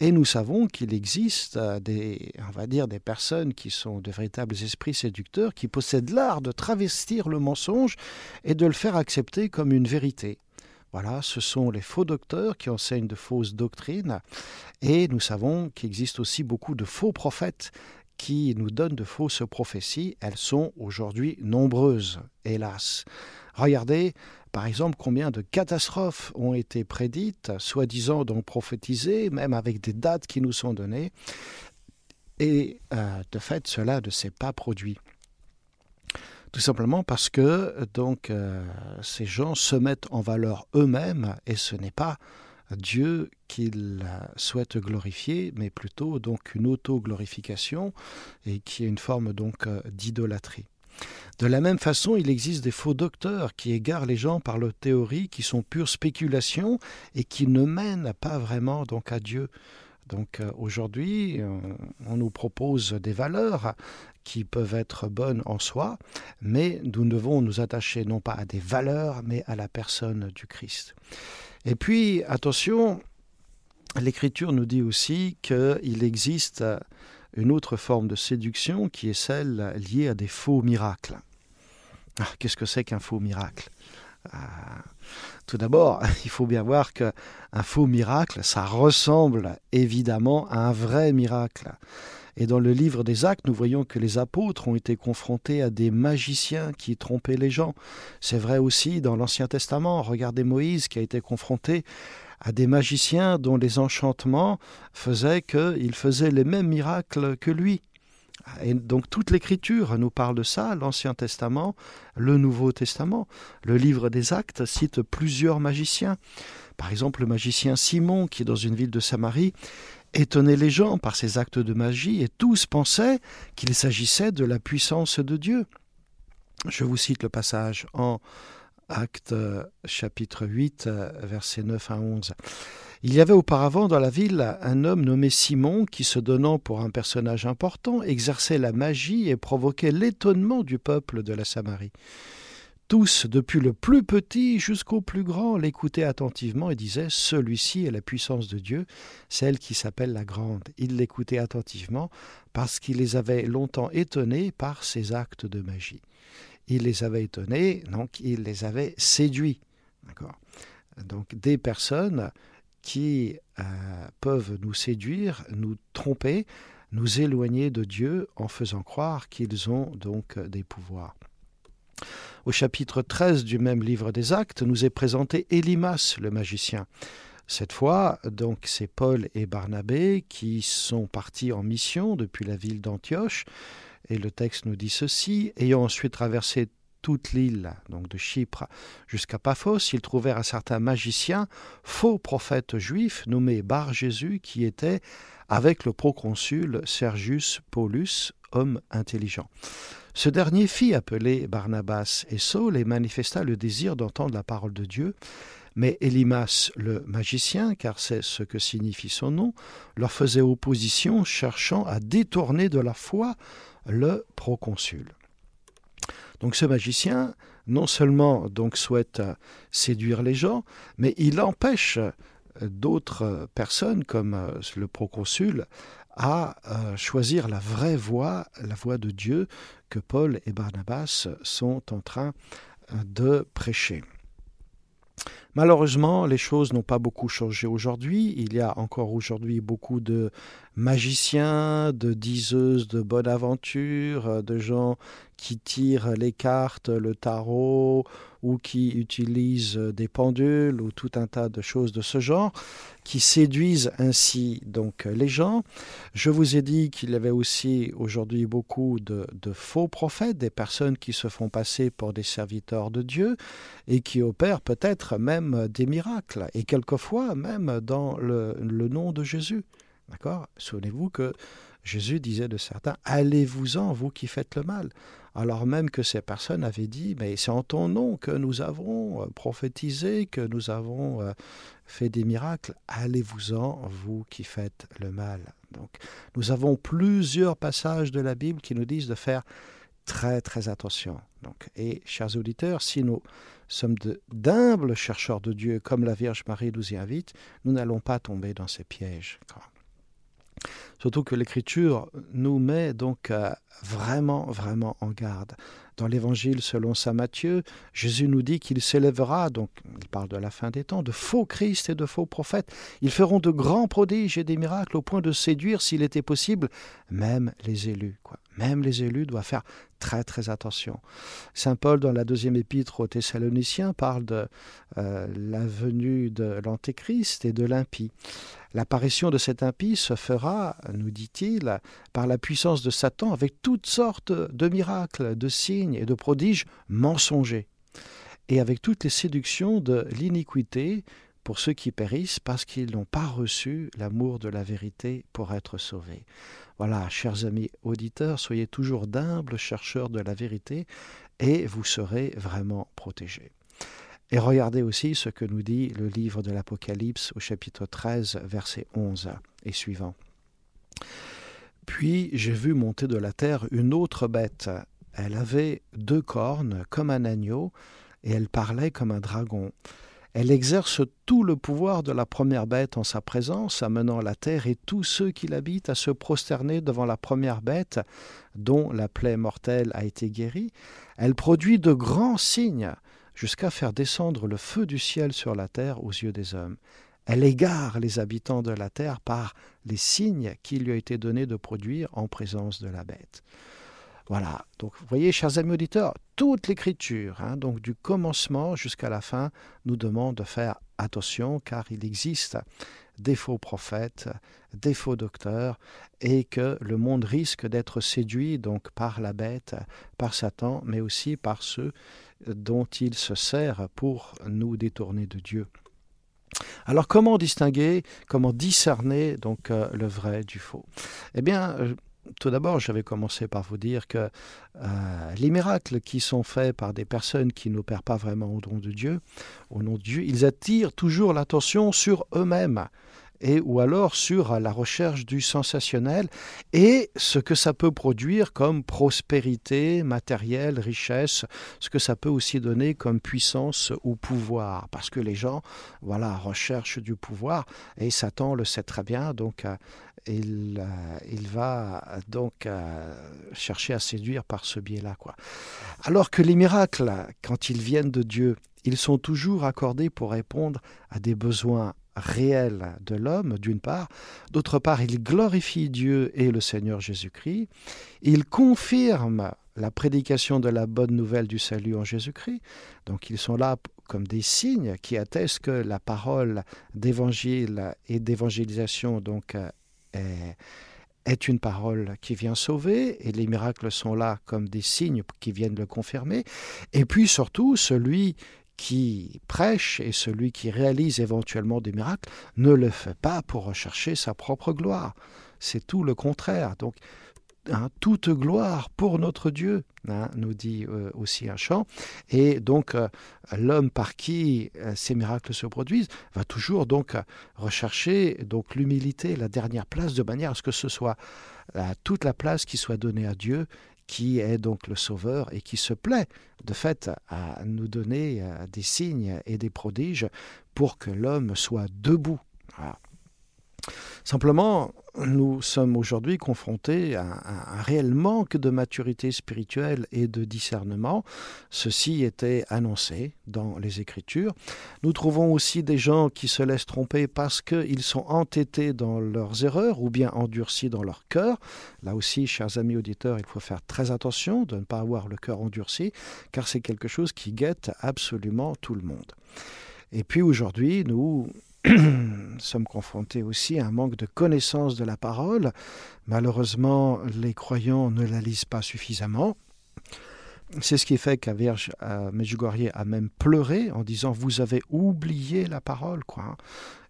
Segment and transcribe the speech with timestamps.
[0.00, 4.54] et nous savons qu'il existe des, on va dire, des personnes qui sont de véritables
[4.54, 7.96] esprits séducteurs qui possèdent l'art de travestir le mensonge
[8.44, 10.38] et de le faire accepter comme une vérité.
[10.92, 14.20] Voilà, ce sont les faux docteurs qui enseignent de fausses doctrines
[14.80, 17.72] et nous savons qu'il existe aussi beaucoup de faux prophètes
[18.18, 20.16] qui nous donnent de fausses prophéties.
[20.20, 23.04] Elles sont aujourd'hui nombreuses, hélas.
[23.54, 24.12] Regardez,
[24.52, 30.26] par exemple, combien de catastrophes ont été prédites, soi-disant donc prophétisées, même avec des dates
[30.26, 31.12] qui nous sont données.
[32.38, 34.98] Et euh, de fait, cela ne s'est pas produit.
[36.52, 38.64] Tout simplement parce que donc euh,
[39.02, 42.16] ces gens se mettent en valeur eux-mêmes et ce n'est pas
[42.76, 44.04] Dieu qu'ils
[44.36, 47.92] souhaitent glorifier, mais plutôt donc une auto-glorification
[48.46, 50.66] et qui est une forme donc euh, d'idolâtrie.
[51.38, 54.74] De la même façon, il existe des faux docteurs qui égarent les gens par leurs
[54.74, 56.78] théories qui sont pure spéculation
[57.14, 59.48] et qui ne mènent pas vraiment donc à Dieu.
[60.08, 61.40] Donc euh, aujourd'hui,
[62.06, 63.74] on nous propose des valeurs
[64.24, 65.98] qui peuvent être bonnes en soi,
[66.42, 70.46] mais nous devons nous attacher non pas à des valeurs, mais à la personne du
[70.46, 70.94] Christ.
[71.64, 73.00] Et puis, attention,
[74.00, 76.64] l'Écriture nous dit aussi qu'il existe
[77.36, 81.18] une autre forme de séduction qui est celle liée à des faux miracles.
[82.20, 83.70] Ah, qu'est-ce que c'est qu'un faux miracle?
[84.32, 84.82] Ah,
[85.46, 87.12] Tout d'abord, il faut bien voir qu'un
[87.62, 91.70] faux miracle, ça ressemble évidemment à un vrai miracle.
[92.40, 95.70] Et dans le livre des actes, nous voyons que les apôtres ont été confrontés à
[95.70, 97.74] des magiciens qui trompaient les gens.
[98.20, 100.02] C'est vrai aussi dans l'Ancien Testament.
[100.02, 101.82] Regardez Moïse qui a été confronté
[102.40, 104.60] à des magiciens dont les enchantements
[104.92, 107.82] faisaient qu'il faisait les mêmes miracles que lui.
[108.62, 111.74] Et donc toute l'écriture nous parle de ça, l'Ancien Testament,
[112.14, 113.26] le Nouveau Testament.
[113.64, 116.16] Le livre des actes cite plusieurs magiciens.
[116.76, 119.52] Par exemple, le magicien Simon, qui est dans une ville de Samarie,
[120.14, 123.18] étonnait les gens par ses actes de magie, et tous pensaient
[123.56, 125.66] qu'il s'agissait de la puissance de Dieu.
[126.68, 128.20] Je vous cite le passage en
[128.88, 129.34] Acte
[129.84, 130.88] chapitre 8,
[131.22, 132.32] versets 9 à 11.
[133.02, 136.80] Il y avait auparavant dans la ville un homme nommé Simon qui, se donnant pour
[136.80, 141.92] un personnage important, exerçait la magie et provoquait l'étonnement du peuple de la Samarie.
[142.88, 148.00] Tous, depuis le plus petit jusqu'au plus grand, l'écoutaient attentivement et disaient Celui-ci est la
[148.00, 148.86] puissance de Dieu,
[149.28, 150.64] celle qui s'appelle la grande.
[150.78, 152.10] Ils l'écoutaient attentivement
[152.54, 156.00] parce qu'il les avait longtemps étonnés par ses actes de magie.
[156.66, 159.60] Il les avait étonnés, donc il les avait séduits.
[160.06, 160.38] D'accord?
[161.04, 162.30] Donc des personnes
[162.80, 163.64] qui euh,
[164.22, 166.46] peuvent nous séduire, nous tromper,
[166.92, 171.17] nous éloigner de Dieu en faisant croire qu'ils ont donc des pouvoirs.
[172.44, 176.86] Au chapitre 13 du même livre des Actes, nous est présenté Élimas, le magicien.
[177.46, 182.80] Cette fois, donc, c'est Paul et Barnabé qui sont partis en mission depuis la ville
[182.80, 183.44] d'Antioche.
[184.08, 186.68] Et le texte nous dit ceci ayant ensuite traversé
[187.02, 188.66] toute l'île, donc de Chypre,
[189.06, 191.48] jusqu'à Paphos, ils trouvèrent un certain magicien,
[191.82, 195.00] faux prophète juif, nommé Bar Jésus, qui était
[195.48, 199.48] avec le proconsul Sergius Paulus, homme intelligent.
[200.18, 204.84] Ce dernier fit appeler Barnabas et Saul et manifesta le désir d'entendre la parole de
[204.84, 205.14] Dieu.
[205.76, 209.54] Mais Élimas, le magicien, car c'est ce que signifie son nom,
[209.96, 213.36] leur faisait opposition, cherchant à détourner de la foi
[213.86, 215.06] le proconsul.
[216.40, 217.36] Donc ce magicien,
[217.68, 219.22] non seulement donc souhaite
[219.70, 220.64] séduire les gens,
[220.96, 222.00] mais il empêche
[222.60, 224.36] d'autres personnes, comme
[224.74, 225.66] le proconsul,
[226.18, 229.46] à euh, choisir la vraie voie, la voie de Dieu
[229.88, 232.32] que Paul et Barnabas sont en train
[233.04, 234.02] de prêcher.
[235.58, 238.32] Malheureusement, les choses n'ont pas beaucoup changé aujourd'hui.
[238.36, 240.30] Il y a encore aujourd'hui beaucoup de
[240.76, 244.96] magiciens, de diseuses de bonne aventure, euh, de gens
[245.36, 248.04] qui tirent les cartes, le tarot,
[248.42, 252.52] ou qui utilisent des pendules, ou tout un tas de choses de ce genre,
[253.04, 255.62] qui séduisent ainsi donc les gens.
[256.12, 260.50] Je vous ai dit qu'il y avait aussi aujourd'hui beaucoup de, de, faux prophètes, des
[260.50, 263.36] personnes qui se font passer pour des serviteurs de Dieu
[263.86, 269.22] et qui opèrent peut-être même des miracles, et quelquefois même dans le, le nom de
[269.22, 269.64] Jésus.
[270.08, 270.48] D'accord?
[270.56, 271.32] Souvenez-vous que
[271.84, 274.90] Jésus disait de certains Allez-vous-en, vous qui faites le mal.
[275.34, 279.22] alors même que ces personnes avaient dit, mais c'est en ton nom que nous avons
[279.22, 281.32] euh, prophétisé, que nous avons euh,
[281.86, 285.54] fait des miracles, allez-vous-en, vous qui faites le mal.
[285.72, 285.90] Donc
[286.36, 289.42] nous avons plusieurs passages de la Bible qui nous disent de faire
[290.04, 291.20] très très attention.
[291.42, 293.22] Donc, et chers auditeurs, si nous
[293.68, 293.96] sommes
[294.32, 297.32] d'humbles chercheurs de Dieu, comme la Vierge Marie nous y invite,
[297.64, 299.38] nous n'allons pas tomber dans ces pièges.
[301.00, 303.52] Surtout que l'Écriture nous met donc euh,
[303.82, 305.54] vraiment, vraiment en garde.
[305.96, 310.50] Dans l'Évangile selon Saint Matthieu, Jésus nous dit qu'il s'élèvera, donc il parle de la
[310.50, 312.72] fin des temps, de faux Christ et de faux prophètes.
[313.00, 316.68] Ils feront de grands prodiges et des miracles au point de séduire, s'il était possible,
[317.10, 318.18] même les élus.
[318.22, 318.38] Quoi.
[318.56, 319.62] Même les élus doivent faire
[319.98, 321.00] très très attention.
[321.54, 324.48] Saint Paul, dans la deuxième épître aux Thessaloniciens, parle de
[324.96, 328.10] euh, la venue de l'Antéchrist et de l'impie.
[328.74, 331.78] L'apparition de cet impie se fera, nous dit-il,
[332.12, 336.66] par la puissance de Satan avec toutes sortes de miracles, de signes et de prodiges
[336.88, 337.66] mensongers,
[338.48, 341.04] et avec toutes les séductions de l'iniquité
[341.48, 345.78] pour ceux qui périssent parce qu'ils n'ont pas reçu l'amour de la vérité pour être
[345.78, 346.26] sauvés.
[346.76, 350.86] Voilà, chers amis auditeurs, soyez toujours d'humbles chercheurs de la vérité
[351.38, 353.50] et vous serez vraiment protégés.
[354.30, 358.86] Et regardez aussi ce que nous dit le livre de l'Apocalypse au chapitre 13, verset
[358.94, 359.30] 11
[359.64, 360.14] et suivant.
[361.86, 364.68] Puis j'ai vu monter de la terre une autre bête.
[365.14, 367.72] Elle avait deux cornes comme un agneau,
[368.22, 369.72] et elle parlait comme un dragon.
[370.34, 374.66] Elle exerce tout le pouvoir de la première bête en sa présence, amenant la terre
[374.66, 378.00] et tous ceux qui l'habitent à se prosterner devant la première bête,
[378.54, 380.70] dont la plaie mortelle a été guérie.
[381.16, 382.92] Elle produit de grands signes
[383.34, 386.76] jusqu'à faire descendre le feu du ciel sur la terre aux yeux des hommes.
[387.24, 391.46] Elle égare les habitants de la terre par les signes qui lui ont été donnés
[391.46, 393.42] de produire en présence de la bête.
[394.28, 399.22] Voilà, donc vous voyez, chers amis auditeurs, toute l'écriture, hein, donc du commencement jusqu'à la
[399.22, 399.50] fin,
[399.86, 402.58] nous demande de faire attention car il existe
[403.18, 404.28] des faux prophètes,
[404.74, 405.78] des faux docteurs,
[406.20, 409.74] et que le monde risque d'être séduit donc par la bête,
[410.18, 411.92] par Satan, mais aussi par ceux
[412.46, 415.66] dont il se sert pour nous détourner de Dieu.
[416.86, 420.86] Alors comment distinguer, comment discerner donc euh, le vrai du faux?
[421.34, 421.94] Eh bien, euh,
[422.40, 424.28] tout d'abord, j'avais commencé par vous dire que
[424.76, 428.78] euh, les miracles qui sont faits par des personnes qui n'opèrent pas vraiment au nom
[428.78, 429.20] de Dieu,
[429.70, 432.88] au nom de Dieu, ils attirent toujours l'attention sur eux-mêmes
[433.40, 436.28] et ou alors sur la recherche du sensationnel
[436.72, 441.44] et ce que ça peut produire comme prospérité matérielle, richesse,
[441.80, 445.62] ce que ça peut aussi donner comme puissance ou pouvoir parce que les gens
[446.02, 449.76] voilà recherchent du pouvoir et Satan le sait très bien donc euh,
[450.26, 453.14] il, euh, il, va donc euh,
[453.52, 455.34] chercher à séduire par ce biais-là quoi.
[456.04, 460.80] Alors que les miracles quand ils viennent de Dieu, ils sont toujours accordés pour répondre
[461.10, 464.08] à des besoins réel de l'homme, d'une part.
[464.52, 467.68] D'autre part, il glorifie Dieu et le Seigneur Jésus-Christ.
[468.22, 472.60] Il confirme la prédication de la bonne nouvelle du salut en Jésus-Christ.
[473.06, 473.76] Donc ils sont là
[474.08, 479.56] comme des signes qui attestent que la parole d'évangile et d'évangélisation donc
[480.14, 480.56] est,
[481.28, 485.52] est une parole qui vient sauver, et les miracles sont là comme des signes qui
[485.52, 486.44] viennent le confirmer.
[486.92, 488.34] Et puis surtout, celui
[488.78, 494.14] qui prêche et celui qui réalise éventuellement des miracles ne le fait pas pour rechercher
[494.14, 495.14] sa propre gloire.
[495.58, 496.76] C'est tout le contraire.
[496.78, 496.94] Donc,
[497.70, 501.86] hein, toute gloire pour notre Dieu, hein, nous dit euh, aussi un chant.
[502.30, 503.08] Et donc, euh,
[503.58, 507.16] l'homme par qui euh, ces miracles se produisent va toujours donc
[507.56, 511.16] rechercher donc l'humilité, la dernière place, de manière à ce que ce soit
[512.02, 513.66] toute la place qui soit donnée à Dieu
[514.08, 516.26] qui est donc le Sauveur et qui se plaît
[516.64, 520.26] de fait à nous donner euh, des signes et des prodiges
[520.74, 522.40] pour que l'homme soit debout.
[524.24, 524.92] Simplement,
[525.26, 531.24] nous sommes aujourd'hui confrontés à un, réel manque de maturité spirituelle et de discernement.
[531.70, 534.54] Ceci était annoncé dans les Écritures.
[535.02, 539.64] Nous trouvons aussi des gens qui se laissent tromper parce qu'ils sont entêtés dans leurs
[539.64, 541.58] erreurs ou bien endurcis dans leur cœur.
[542.02, 545.36] Là aussi, chers amis auditeurs, il faut faire très attention de ne pas avoir le
[545.36, 546.12] cœur endurci,
[546.52, 549.32] car c'est quelque chose qui guette absolument tout le monde.
[550.12, 551.48] Et puis aujourd'hui, nous
[552.58, 555.72] sommes confrontés aussi à un manque de connaissance de la parole.
[556.26, 559.56] Malheureusement, les croyants ne la lisent pas suffisamment.
[560.80, 564.82] C'est ce qui fait qu'à Vierge euh, Medjugorje a même pleuré en disant Vous avez
[564.90, 566.24] oublié la parole.
[566.24, 566.56] quoi.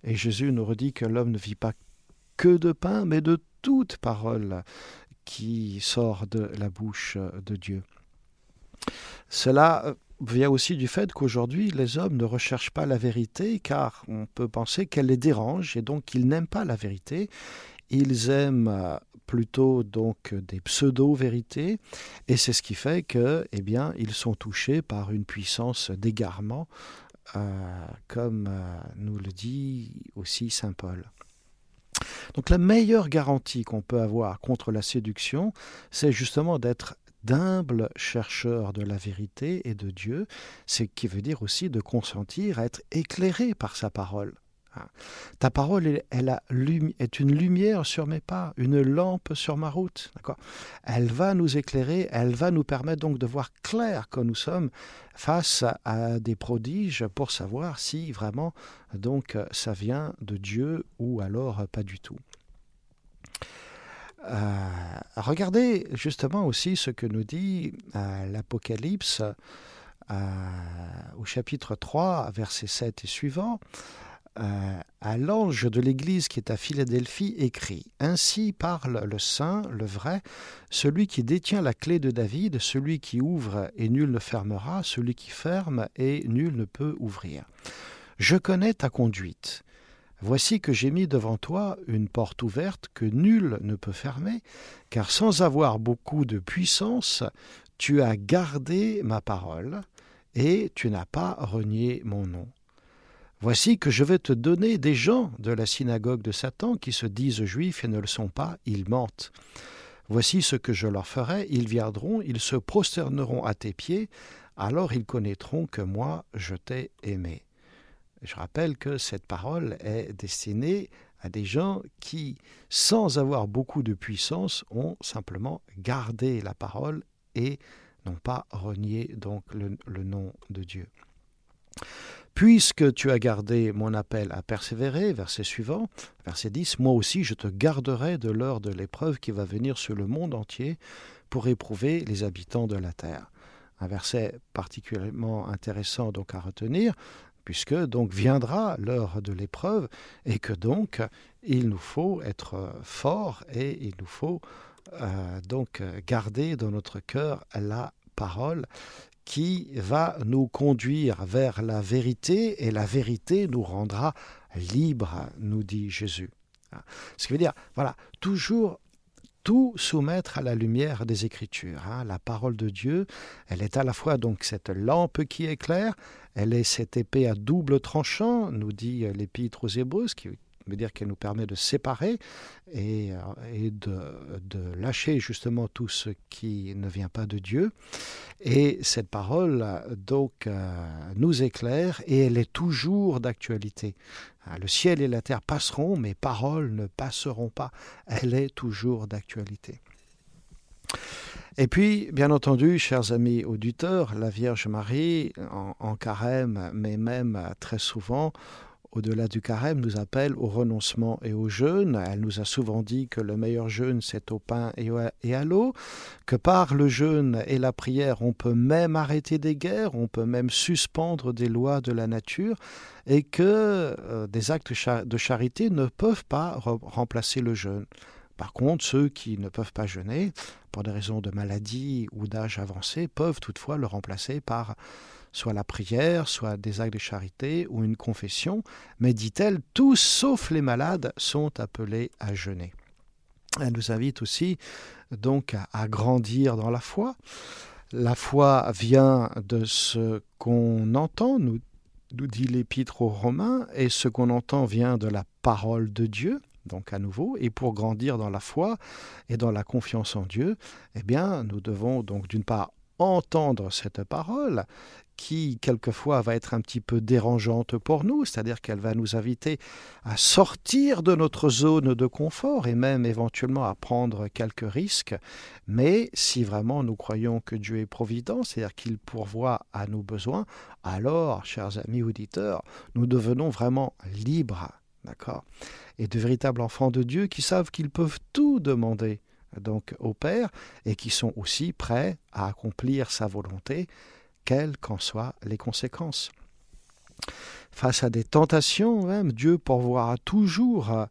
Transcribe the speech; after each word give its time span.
Et 0.04 0.14
Jésus 0.14 0.52
nous 0.52 0.64
redit 0.64 0.92
que 0.92 1.04
l'homme 1.04 1.32
ne 1.32 1.38
vit 1.38 1.56
pas 1.56 1.72
que 2.36 2.56
de 2.56 2.70
pain, 2.70 3.04
mais 3.04 3.20
de 3.20 3.38
toute 3.62 3.96
parole 3.96 4.62
qui 5.24 5.80
sort 5.80 6.26
de 6.28 6.50
la 6.58 6.70
bouche 6.70 7.18
de 7.44 7.56
Dieu. 7.56 7.82
Cela 9.28 9.96
vient 10.20 10.50
aussi 10.50 10.76
du 10.76 10.88
fait 10.88 11.12
qu'aujourd'hui, 11.12 11.70
les 11.70 11.98
hommes 11.98 12.16
ne 12.16 12.24
recherchent 12.24 12.70
pas 12.70 12.86
la 12.86 12.98
vérité 12.98 13.60
car 13.60 14.04
on 14.08 14.26
peut 14.26 14.48
penser 14.48 14.86
qu'elle 14.86 15.06
les 15.06 15.16
dérange 15.16 15.76
et 15.76 15.82
donc 15.82 16.14
ils 16.14 16.26
n'aiment 16.26 16.46
pas 16.46 16.64
la 16.64 16.76
vérité. 16.76 17.30
Ils 17.90 18.30
aiment 18.30 18.68
euh, 18.68 18.96
plutôt 19.26 19.84
donc 19.84 20.34
des 20.34 20.60
pseudo-vérités 20.60 21.78
et 22.26 22.36
c'est 22.36 22.52
ce 22.52 22.62
qui 22.62 22.74
fait 22.74 23.02
que, 23.02 23.46
eh 23.52 23.62
bien, 23.62 23.94
ils 23.96 24.12
sont 24.12 24.34
touchés 24.34 24.82
par 24.82 25.12
une 25.12 25.24
puissance 25.24 25.90
d'égarement, 25.90 26.66
euh, 27.36 27.86
comme 28.08 28.48
euh, 28.48 28.80
nous 28.96 29.18
le 29.18 29.30
dit 29.30 29.92
aussi 30.16 30.50
saint 30.50 30.72
Paul. 30.72 31.10
Donc 32.34 32.50
la 32.50 32.58
meilleure 32.58 33.08
garantie 33.08 33.64
qu'on 33.64 33.82
peut 33.82 34.00
avoir 34.00 34.40
contre 34.40 34.72
la 34.72 34.82
séduction, 34.82 35.52
c'est 35.90 36.12
justement 36.12 36.58
d'être 36.58 36.96
d'humble 37.28 37.90
chercheur 37.94 38.72
de 38.72 38.82
la 38.82 38.96
vérité 38.96 39.68
et 39.68 39.74
de 39.74 39.90
Dieu, 39.90 40.26
ce 40.66 40.82
qui 40.82 41.06
veut 41.08 41.20
dire 41.20 41.42
aussi 41.42 41.68
de 41.68 41.80
consentir 41.80 42.58
à 42.58 42.64
être 42.64 42.82
éclairé 42.90 43.54
par 43.54 43.76
sa 43.76 43.90
parole. 43.90 44.34
Hein. 44.76 44.86
Ta 45.38 45.50
parole, 45.50 46.02
elle, 46.08 46.40
est 46.98 47.20
une 47.20 47.34
lumière 47.34 47.84
sur 47.84 48.06
mes 48.06 48.20
pas, 48.20 48.54
une 48.56 48.80
lampe 48.80 49.34
sur 49.34 49.58
ma 49.58 49.68
route. 49.68 50.10
Elle 50.84 51.08
va 51.08 51.34
nous 51.34 51.58
éclairer, 51.58 52.08
elle 52.10 52.34
va 52.34 52.50
nous 52.50 52.64
permettre 52.64 53.00
donc 53.00 53.18
de 53.18 53.26
voir 53.26 53.52
clair 53.62 54.08
quand 54.08 54.24
nous 54.24 54.34
sommes 54.34 54.70
face 55.14 55.64
à 55.84 56.20
des 56.20 56.34
prodiges 56.34 57.06
pour 57.08 57.30
savoir 57.30 57.78
si 57.78 58.10
vraiment 58.10 58.54
donc 58.94 59.36
ça 59.50 59.74
vient 59.74 60.14
de 60.22 60.38
Dieu 60.38 60.86
ou 60.98 61.20
alors 61.20 61.66
pas 61.68 61.82
du 61.82 62.00
tout. 62.00 62.16
Euh, 64.24 64.68
regardez 65.16 65.86
justement 65.92 66.46
aussi 66.46 66.76
ce 66.76 66.90
que 66.90 67.06
nous 67.06 67.24
dit 67.24 67.72
euh, 67.94 68.26
l'Apocalypse 68.26 69.22
euh, 70.10 70.14
au 71.18 71.24
chapitre 71.24 71.76
3, 71.76 72.30
verset 72.32 72.66
7 72.66 73.04
et 73.04 73.06
suivant. 73.06 73.60
à 75.00 75.16
l'ange 75.16 75.68
de 75.68 75.80
l'Église 75.80 76.28
qui 76.28 76.38
est 76.38 76.50
à 76.50 76.56
Philadelphie 76.56 77.34
écrit 77.38 77.86
Ainsi 77.98 78.52
parle 78.52 79.04
le 79.04 79.18
Saint, 79.18 79.62
le 79.70 79.84
vrai, 79.84 80.22
celui 80.70 81.06
qui 81.08 81.24
détient 81.24 81.60
la 81.60 81.74
clé 81.74 81.98
de 81.98 82.12
David, 82.12 82.60
celui 82.60 83.00
qui 83.00 83.20
ouvre 83.20 83.70
et 83.76 83.88
nul 83.88 84.10
ne 84.10 84.18
fermera, 84.20 84.82
celui 84.84 85.14
qui 85.14 85.30
ferme 85.30 85.88
et 85.96 86.24
nul 86.28 86.54
ne 86.54 86.64
peut 86.64 86.94
ouvrir. 87.00 87.44
Je 88.18 88.36
connais 88.36 88.74
ta 88.74 88.90
conduite 88.90 89.64
Voici 90.20 90.60
que 90.60 90.72
j'ai 90.72 90.90
mis 90.90 91.06
devant 91.06 91.38
toi 91.38 91.76
une 91.86 92.08
porte 92.08 92.42
ouverte 92.42 92.88
que 92.92 93.04
nul 93.04 93.58
ne 93.60 93.76
peut 93.76 93.92
fermer, 93.92 94.42
car 94.90 95.10
sans 95.10 95.42
avoir 95.42 95.78
beaucoup 95.78 96.24
de 96.24 96.38
puissance, 96.38 97.22
tu 97.78 98.02
as 98.02 98.16
gardé 98.16 99.00
ma 99.04 99.20
parole, 99.20 99.82
et 100.34 100.70
tu 100.74 100.90
n'as 100.90 101.06
pas 101.06 101.36
renié 101.38 102.02
mon 102.04 102.26
nom. 102.26 102.48
Voici 103.40 103.78
que 103.78 103.90
je 103.90 104.02
vais 104.02 104.18
te 104.18 104.32
donner 104.32 104.78
des 104.78 104.94
gens 104.94 105.30
de 105.38 105.52
la 105.52 105.66
synagogue 105.66 106.22
de 106.22 106.32
Satan 106.32 106.74
qui 106.74 106.92
se 106.92 107.06
disent 107.06 107.44
juifs 107.44 107.84
et 107.84 107.88
ne 107.88 108.00
le 108.00 108.06
sont 108.08 108.28
pas, 108.28 108.58
ils 108.66 108.88
mentent. 108.88 109.30
Voici 110.08 110.42
ce 110.42 110.56
que 110.56 110.72
je 110.72 110.88
leur 110.88 111.06
ferai, 111.06 111.46
ils 111.50 111.68
viendront, 111.68 112.20
ils 112.22 112.40
se 112.40 112.56
prosterneront 112.56 113.44
à 113.44 113.54
tes 113.54 113.72
pieds, 113.72 114.08
alors 114.56 114.92
ils 114.92 115.04
connaîtront 115.04 115.66
que 115.66 115.82
moi 115.82 116.24
je 116.34 116.56
t'ai 116.56 116.90
aimé. 117.04 117.44
Je 118.22 118.34
rappelle 118.34 118.76
que 118.76 118.98
cette 118.98 119.26
parole 119.26 119.76
est 119.80 120.12
destinée 120.12 120.90
à 121.20 121.28
des 121.28 121.44
gens 121.44 121.82
qui, 122.00 122.36
sans 122.68 123.18
avoir 123.18 123.48
beaucoup 123.48 123.82
de 123.82 123.94
puissance, 123.94 124.64
ont 124.70 124.96
simplement 125.00 125.62
gardé 125.78 126.40
la 126.40 126.54
parole 126.54 127.02
et 127.34 127.58
n'ont 128.06 128.16
pas 128.16 128.46
renié 128.50 129.14
donc 129.16 129.42
le, 129.52 130.04
nom 130.04 130.32
de 130.50 130.62
Dieu. 130.62 130.86
Puisque 132.34 132.94
tu 132.94 133.10
as 133.10 133.18
gardé 133.18 133.72
mon 133.72 133.94
appel 133.94 134.28
à 134.32 134.42
persévérer, 134.42 135.12
verset 135.12 135.44
suivant, 135.44 135.88
verset 136.24 136.50
10, 136.50 136.78
moi 136.78 136.92
aussi 136.92 137.24
je 137.24 137.34
te 137.34 137.48
garderai 137.48 138.16
de 138.16 138.30
l'heure 138.30 138.60
de 138.60 138.70
l'épreuve 138.70 139.18
qui 139.18 139.32
va 139.32 139.44
venir 139.44 139.76
sur 139.76 139.94
le 139.94 140.06
monde 140.06 140.34
entier 140.34 140.78
pour 141.30 141.48
éprouver 141.48 142.00
les 142.00 142.22
habitants 142.22 142.66
de 142.66 142.76
la 142.76 142.92
terre. 142.92 143.30
Un 143.80 143.86
verset 143.86 144.40
particulièrement 144.54 145.48
intéressant 145.48 146.10
donc 146.10 146.34
à 146.34 146.40
retenir, 146.40 146.94
puisque 147.48 147.72
donc 147.72 148.12
viendra 148.12 148.76
l'heure 148.76 149.22
de 149.22 149.32
l'épreuve 149.32 149.88
et 150.26 150.38
que 150.38 150.52
donc 150.52 151.00
il 151.42 151.70
nous 151.70 151.78
faut 151.78 152.20
être 152.20 152.74
forts 152.82 153.42
et 153.50 153.82
il 153.86 153.94
nous 153.98 154.06
faut 154.06 154.42
euh, 155.00 155.40
donc 155.48 155.82
garder 156.06 156.56
dans 156.56 156.70
notre 156.70 157.00
cœur 157.00 157.46
la 157.54 157.94
parole 158.16 158.66
qui 159.24 159.70
va 159.76 160.18
nous 160.26 160.46
conduire 160.46 161.24
vers 161.24 161.62
la 161.62 161.80
vérité 161.80 162.66
et 162.66 162.70
la 162.70 162.84
vérité 162.84 163.48
nous 163.48 163.62
rendra 163.62 164.12
libres, 164.54 165.30
nous 165.38 165.62
dit 165.62 165.88
Jésus. 165.88 166.28
Ce 167.16 167.28
qui 167.28 167.32
veut 167.32 167.38
dire, 167.38 167.54
voilà, 167.74 167.96
toujours 168.20 168.78
tout 169.48 169.72
soumettre 169.76 170.36
à 170.36 170.42
la 170.42 170.54
lumière 170.54 171.06
des 171.06 171.24
Écritures. 171.24 171.80
Hein. 171.86 172.04
La 172.04 172.18
parole 172.18 172.54
de 172.54 172.68
Dieu, 172.68 173.06
elle 173.46 173.62
est 173.62 173.78
à 173.78 173.82
la 173.82 173.94
fois 173.94 174.18
donc 174.18 174.44
cette 174.44 174.68
lampe 174.68 175.24
qui 175.24 175.46
éclaire, 175.46 175.94
elle 176.38 176.54
est 176.54 176.62
cette 176.62 176.96
épée 176.96 177.26
à 177.26 177.34
double 177.34 177.80
tranchant, 177.80 178.52
nous 178.52 178.72
dit 178.72 179.04
l'Épître 179.12 179.64
aux 179.64 179.68
Hébreux, 179.68 180.06
ce 180.06 180.14
qui 180.14 180.28
veut 180.28 180.76
dire 180.76 180.92
qu'elle 180.92 181.08
nous 181.08 181.16
permet 181.16 181.46
de 181.46 181.56
séparer 181.56 182.18
et, 182.72 183.12
euh, 183.12 183.70
de, 183.72 184.58
lâcher 184.76 185.18
justement 185.18 185.66
tout 185.66 185.88
ce 185.88 186.10
qui 186.30 186.74
ne 186.76 186.88
vient 186.88 187.08
pas 187.08 187.26
de 187.26 187.38
Dieu. 187.38 187.72
Et 188.40 188.78
cette 188.82 189.08
parole, 189.08 189.66
donc, 189.96 190.46
euh, 190.46 190.86
nous 191.16 191.42
éclaire 191.42 192.02
et 192.06 192.20
elle 192.20 192.38
est 192.38 192.52
toujours 192.52 193.18
d'actualité. 193.18 193.96
Ah, 194.44 194.58
le 194.58 194.68
ciel 194.68 195.02
et 195.02 195.08
la 195.08 195.22
terre 195.22 195.42
passeront, 195.42 195.96
mais 195.96 196.14
paroles 196.14 196.72
ne 196.72 196.86
passeront 196.86 197.50
pas. 197.50 197.72
Elle 198.06 198.34
est 198.34 198.54
toujours 198.54 199.08
d'actualité. 199.08 199.80
Et 201.60 201.66
puis, 201.66 202.08
bien 202.12 202.30
entendu, 202.30 202.78
chers 202.78 203.10
amis 203.10 203.44
auditeurs, 203.44 204.14
la 204.14 204.30
Vierge 204.30 204.68
Marie, 204.68 205.32
en, 205.80 205.96
carême, 205.96 206.70
mais 206.72 206.96
même 206.96 207.36
très 207.58 207.80
souvent, 207.80 208.32
au-delà 208.92 209.26
du 209.26 209.40
carême, 209.40 209.80
nous 209.80 209.98
appelle 209.98 210.36
au 210.36 210.46
renoncement 210.46 211.18
et 211.24 211.32
au 211.32 211.48
jeûne. 211.48 212.00
Elle 212.08 212.20
nous 212.20 212.38
a 212.38 212.44
souvent 212.44 212.84
dit 212.84 213.08
que 213.08 213.20
le 213.20 213.36
meilleur 213.36 213.68
jeûne, 213.68 214.00
c'est 214.02 214.30
au 214.30 214.38
pain 214.38 214.72
et 214.76 215.34
à 215.34 215.44
l'eau, 215.44 215.72
que 216.26 216.36
par 216.36 216.74
le 216.74 216.86
jeûne 216.86 217.42
et 217.48 217.58
la 217.58 217.72
prière, 217.72 218.22
on 218.22 218.32
peut 218.32 218.54
même 218.54 218.94
arrêter 218.94 219.38
des 219.38 219.56
guerres, 219.56 219.96
on 219.96 220.06
peut 220.06 220.26
même 220.26 220.50
suspendre 220.50 221.32
des 221.32 221.48
lois 221.48 221.80
de 221.80 221.90
la 221.90 222.06
nature, 222.06 222.54
et 223.08 223.24
que 223.24 223.42
euh, 223.42 224.28
des 224.28 224.52
actes 224.52 224.72
de 225.04 225.16
charité 225.16 225.70
ne 225.70 225.86
peuvent 225.86 226.24
pas 226.24 226.56
remplacer 226.60 227.40
le 227.40 227.54
jeûne. 227.54 227.86
Par 228.38 228.52
contre, 228.54 228.84
ceux 228.84 229.08
qui 229.08 229.36
ne 229.36 229.50
peuvent 229.50 229.72
pas 229.72 229.86
jeûner, 229.86 230.32
pour 230.72 230.84
des 230.84 230.92
raisons 230.92 231.20
de 231.20 231.30
maladie 231.30 232.06
ou 232.12 232.28
d'âge 232.28 232.58
avancé, 232.58 233.08
peuvent 233.08 233.40
toutefois 233.40 233.76
le 233.76 233.86
remplacer 233.86 234.40
par 234.40 234.76
soit 235.32 235.52
la 235.52 235.64
prière, 235.64 236.28
soit 236.28 236.56
des 236.56 236.80
actes 236.80 236.94
de 236.94 236.98
charité 236.98 237.66
ou 237.68 237.84
une 237.84 237.96
confession, 237.96 238.62
mais 239.00 239.12
dit-elle, 239.12 239.58
tous 239.74 239.96
sauf 239.96 240.50
les 240.50 240.62
malades 240.62 241.12
sont 241.16 241.58
appelés 241.60 242.10
à 242.20 242.32
jeûner. 242.32 242.72
Elle 243.60 243.72
nous 243.72 243.90
invite 243.90 244.22
aussi 244.22 244.56
donc 245.10 245.56
à, 245.72 245.88
grandir 245.88 246.56
dans 246.56 246.70
la 246.70 246.80
foi. 246.80 247.16
La 247.92 248.14
foi 248.14 248.70
vient 248.72 249.30
de 249.42 249.64
ce 249.64 250.22
qu'on 250.38 250.94
entend, 250.94 251.40
nous, 251.40 251.58
nous 252.12 252.26
dit 252.28 252.44
l'épître 252.44 253.02
aux 253.02 253.08
Romains, 253.08 253.66
et 253.74 253.88
ce 253.88 254.06
qu'on 254.06 254.30
entend 254.30 254.64
vient 254.64 254.96
de 254.96 255.08
la 255.08 255.24
parole 255.42 255.92
de 255.92 256.06
Dieu 256.06 256.40
donc 256.68 256.92
à 256.92 256.98
nouveau, 256.98 257.36
et 257.40 257.50
pour 257.50 257.74
grandir 257.74 258.18
dans 258.18 258.30
la 258.30 258.40
foi 258.40 258.76
et 259.28 259.36
dans 259.36 259.50
la 259.50 259.64
confiance 259.64 260.14
en 260.14 260.22
Dieu, 260.22 260.56
eh 260.94 261.02
bien, 261.02 261.42
nous 261.42 261.60
devons 261.60 262.02
donc 262.02 262.28
d'une 262.28 262.44
part 262.44 262.70
entendre 262.98 263.70
cette 263.70 264.02
parole 264.04 264.64
qui 265.16 265.58
quelquefois 265.60 266.22
va 266.22 266.36
être 266.36 266.54
un 266.54 266.60
petit 266.60 266.80
peu 266.80 267.00
dérangeante 267.00 267.76
pour 267.76 268.04
nous, 268.04 268.24
c'est-à-dire 268.24 268.60
qu'elle 268.60 268.78
va 268.78 268.94
nous 268.94 269.16
inviter 269.16 269.58
à 270.04 270.16
sortir 270.16 271.02
de 271.02 271.14
notre 271.16 271.48
zone 271.48 271.94
de 271.94 272.06
confort 272.06 272.68
et 272.68 272.76
même 272.76 273.04
éventuellement 273.04 273.64
à 273.64 273.74
prendre 273.74 274.28
quelques 274.28 274.70
risques. 274.70 275.16
Mais 275.66 276.08
si 276.14 276.44
vraiment 276.44 276.84
nous 276.84 276.94
croyons 276.94 277.40
que 277.40 277.56
Dieu 277.56 277.78
est 277.78 277.86
provident, 277.86 278.44
c'est-à-dire 278.44 278.76
qu'il 278.76 278.98
pourvoit 278.98 279.66
à 279.72 279.88
nos 279.88 280.02
besoins, 280.02 280.46
alors, 280.84 281.44
chers 281.44 281.78
amis 281.78 282.02
auditeurs, 282.02 282.62
nous 282.94 283.06
devenons 283.06 283.48
vraiment 283.48 283.94
libres, 284.14 284.68
Et 285.98 286.08
de 286.08 286.18
véritables 286.18 286.60
enfants 286.60 286.90
de 286.90 287.02
Dieu 287.02 287.26
qui 287.26 287.42
savent 287.42 287.70
qu'ils 287.70 287.90
peuvent 287.90 288.18
tout 288.32 288.60
demander 288.60 289.20
donc 289.60 289.94
au 289.98 290.14
Père 290.14 290.50
et 290.84 290.94
qui 290.94 291.10
sont 291.10 291.32
aussi 291.36 291.72
prêts 291.72 292.18
à 292.32 292.46
accomplir 292.46 293.10
sa 293.10 293.26
volonté 293.26 293.86
quelles 294.44 294.76
qu'en 294.76 294.98
soient 294.98 295.34
les 295.42 295.56
conséquences. 295.56 296.30
Face 297.70 298.02
à 298.02 298.10
des 298.10 298.24
tentations, 298.24 299.06
même, 299.06 299.32
Dieu 299.32 299.58
pourvoira 299.58 300.16
toujours 300.24 301.08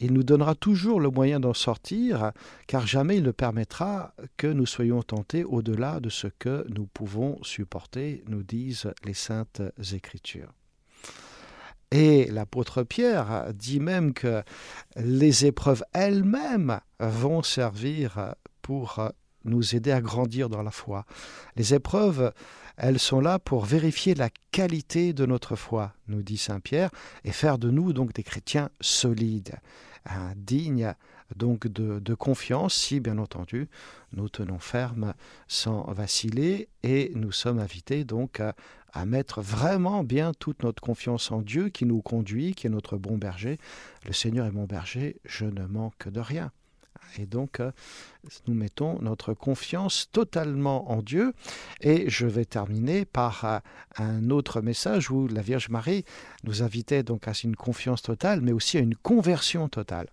il 0.00 0.12
nous 0.12 0.22
donnera 0.22 0.54
toujours 0.54 1.00
le 1.00 1.10
moyen 1.10 1.40
d'en 1.40 1.54
sortir, 1.54 2.32
car 2.66 2.86
jamais 2.86 3.16
il 3.16 3.24
ne 3.24 3.32
permettra 3.32 4.14
que 4.36 4.46
nous 4.46 4.66
soyons 4.66 5.02
tentés 5.02 5.44
au-delà 5.44 5.98
de 5.98 6.08
ce 6.08 6.28
que 6.28 6.64
nous 6.68 6.86
pouvons 6.86 7.42
supporter, 7.42 8.22
nous 8.28 8.44
disent 8.44 8.92
les 9.04 9.14
saintes 9.14 9.62
Écritures. 9.92 10.52
Et 11.90 12.26
l'apôtre 12.26 12.82
Pierre 12.82 13.52
dit 13.54 13.80
même 13.80 14.12
que 14.12 14.42
les 14.96 15.46
épreuves 15.46 15.84
elles-mêmes 15.92 16.80
vont 17.00 17.42
servir 17.42 18.34
pour 18.60 19.10
nous 19.44 19.74
aider 19.74 19.92
à 19.92 20.00
grandir 20.00 20.48
dans 20.48 20.62
la 20.62 20.70
foi. 20.70 21.06
Les 21.56 21.74
épreuves, 21.74 22.32
elles 22.76 22.98
sont 22.98 23.20
là 23.20 23.38
pour 23.38 23.64
vérifier 23.64 24.14
la 24.14 24.28
qualité 24.52 25.12
de 25.12 25.26
notre 25.26 25.56
foi, 25.56 25.94
nous 26.08 26.22
dit 26.22 26.36
Saint 26.36 26.60
Pierre, 26.60 26.90
et 27.24 27.32
faire 27.32 27.58
de 27.58 27.70
nous 27.70 27.92
donc 27.92 28.12
des 28.12 28.22
chrétiens 28.22 28.68
solides, 28.80 29.56
hein, 30.06 30.32
dignes 30.36 30.94
donc 31.36 31.66
de, 31.66 31.98
de, 31.98 32.14
confiance 32.14 32.74
si 32.74 33.00
bien 33.00 33.18
entendu 33.18 33.68
nous 34.14 34.30
tenons 34.30 34.58
ferme 34.58 35.12
sans 35.46 35.82
vaciller 35.92 36.70
et 36.82 37.12
nous 37.14 37.32
sommes 37.32 37.58
invités 37.58 38.04
donc 38.04 38.40
à, 38.40 38.54
à 38.92 39.06
mettre 39.06 39.40
vraiment 39.40 40.04
bien 40.04 40.32
toute 40.38 40.62
notre 40.62 40.82
confiance 40.82 41.30
en 41.30 41.42
Dieu 41.42 41.68
qui 41.68 41.84
nous 41.84 42.02
conduit, 42.02 42.54
qui 42.54 42.66
est 42.66 42.70
notre 42.70 42.96
bon 42.96 43.18
berger. 43.18 43.58
Le 44.06 44.12
Seigneur 44.12 44.46
est 44.46 44.52
mon 44.52 44.64
berger, 44.64 45.16
je 45.24 45.44
ne 45.44 45.66
manque 45.66 46.08
de 46.08 46.20
rien. 46.20 46.50
Et 47.16 47.26
donc, 47.26 47.60
euh, 47.60 47.70
nous 48.46 48.54
mettons 48.54 49.00
notre 49.00 49.32
confiance 49.32 50.08
totalement 50.12 50.90
en 50.90 51.02
Dieu. 51.02 51.32
Et 51.80 52.10
je 52.10 52.26
vais 52.26 52.44
terminer 52.44 53.04
par 53.04 53.44
euh, 53.44 53.58
un 53.96 54.30
autre 54.30 54.60
message 54.60 55.10
où 55.10 55.26
la 55.28 55.40
Vierge 55.40 55.68
Marie 55.70 56.04
nous 56.44 56.62
invitait 56.62 57.02
donc 57.02 57.28
à 57.28 57.32
une 57.42 57.56
confiance 57.56 58.02
totale, 58.02 58.40
mais 58.40 58.52
aussi 58.52 58.76
à 58.76 58.80
une 58.80 58.96
conversion 58.96 59.68
totale. 59.68 60.08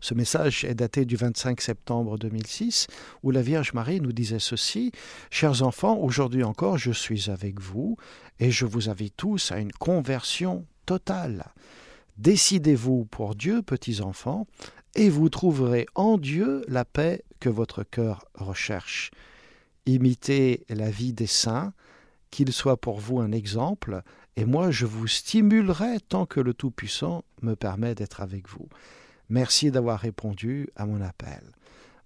Ce 0.00 0.14
message 0.14 0.64
est 0.64 0.74
daté 0.74 1.04
du 1.04 1.16
25 1.16 1.60
septembre 1.60 2.18
2006, 2.18 2.86
où 3.22 3.30
la 3.30 3.42
Vierge 3.42 3.72
Marie 3.72 4.00
nous 4.00 4.12
disait 4.12 4.38
ceci 4.38 4.92
Chers 5.30 5.62
enfants, 5.62 5.98
aujourd'hui 5.98 6.44
encore, 6.44 6.78
je 6.78 6.92
suis 6.92 7.30
avec 7.30 7.60
vous, 7.60 7.96
et 8.38 8.50
je 8.50 8.66
vous 8.66 8.88
invite 8.88 9.16
tous 9.16 9.52
à 9.52 9.58
une 9.58 9.72
conversion 9.72 10.66
totale. 10.84 11.46
Décidez-vous 12.18 13.06
pour 13.06 13.34
Dieu, 13.34 13.62
petits 13.62 14.00
enfants, 14.00 14.46
et 14.94 15.10
vous 15.10 15.28
trouverez 15.28 15.86
en 15.94 16.18
Dieu 16.18 16.64
la 16.68 16.84
paix 16.84 17.22
que 17.40 17.48
votre 17.48 17.82
cœur 17.82 18.24
recherche. 18.34 19.10
Imitez 19.84 20.64
la 20.68 20.90
vie 20.90 21.12
des 21.12 21.26
saints, 21.26 21.72
qu'il 22.30 22.52
soit 22.52 22.80
pour 22.80 22.98
vous 22.98 23.20
un 23.20 23.32
exemple, 23.32 24.02
et 24.36 24.44
moi 24.44 24.70
je 24.70 24.86
vous 24.86 25.06
stimulerai 25.06 26.00
tant 26.00 26.26
que 26.26 26.40
le 26.40 26.54
Tout-Puissant 26.54 27.24
me 27.42 27.54
permet 27.54 27.94
d'être 27.94 28.20
avec 28.20 28.48
vous. 28.48 28.68
Merci 29.28 29.70
d'avoir 29.70 30.00
répondu 30.00 30.68
à 30.76 30.86
mon 30.86 31.00
appel. 31.00 31.42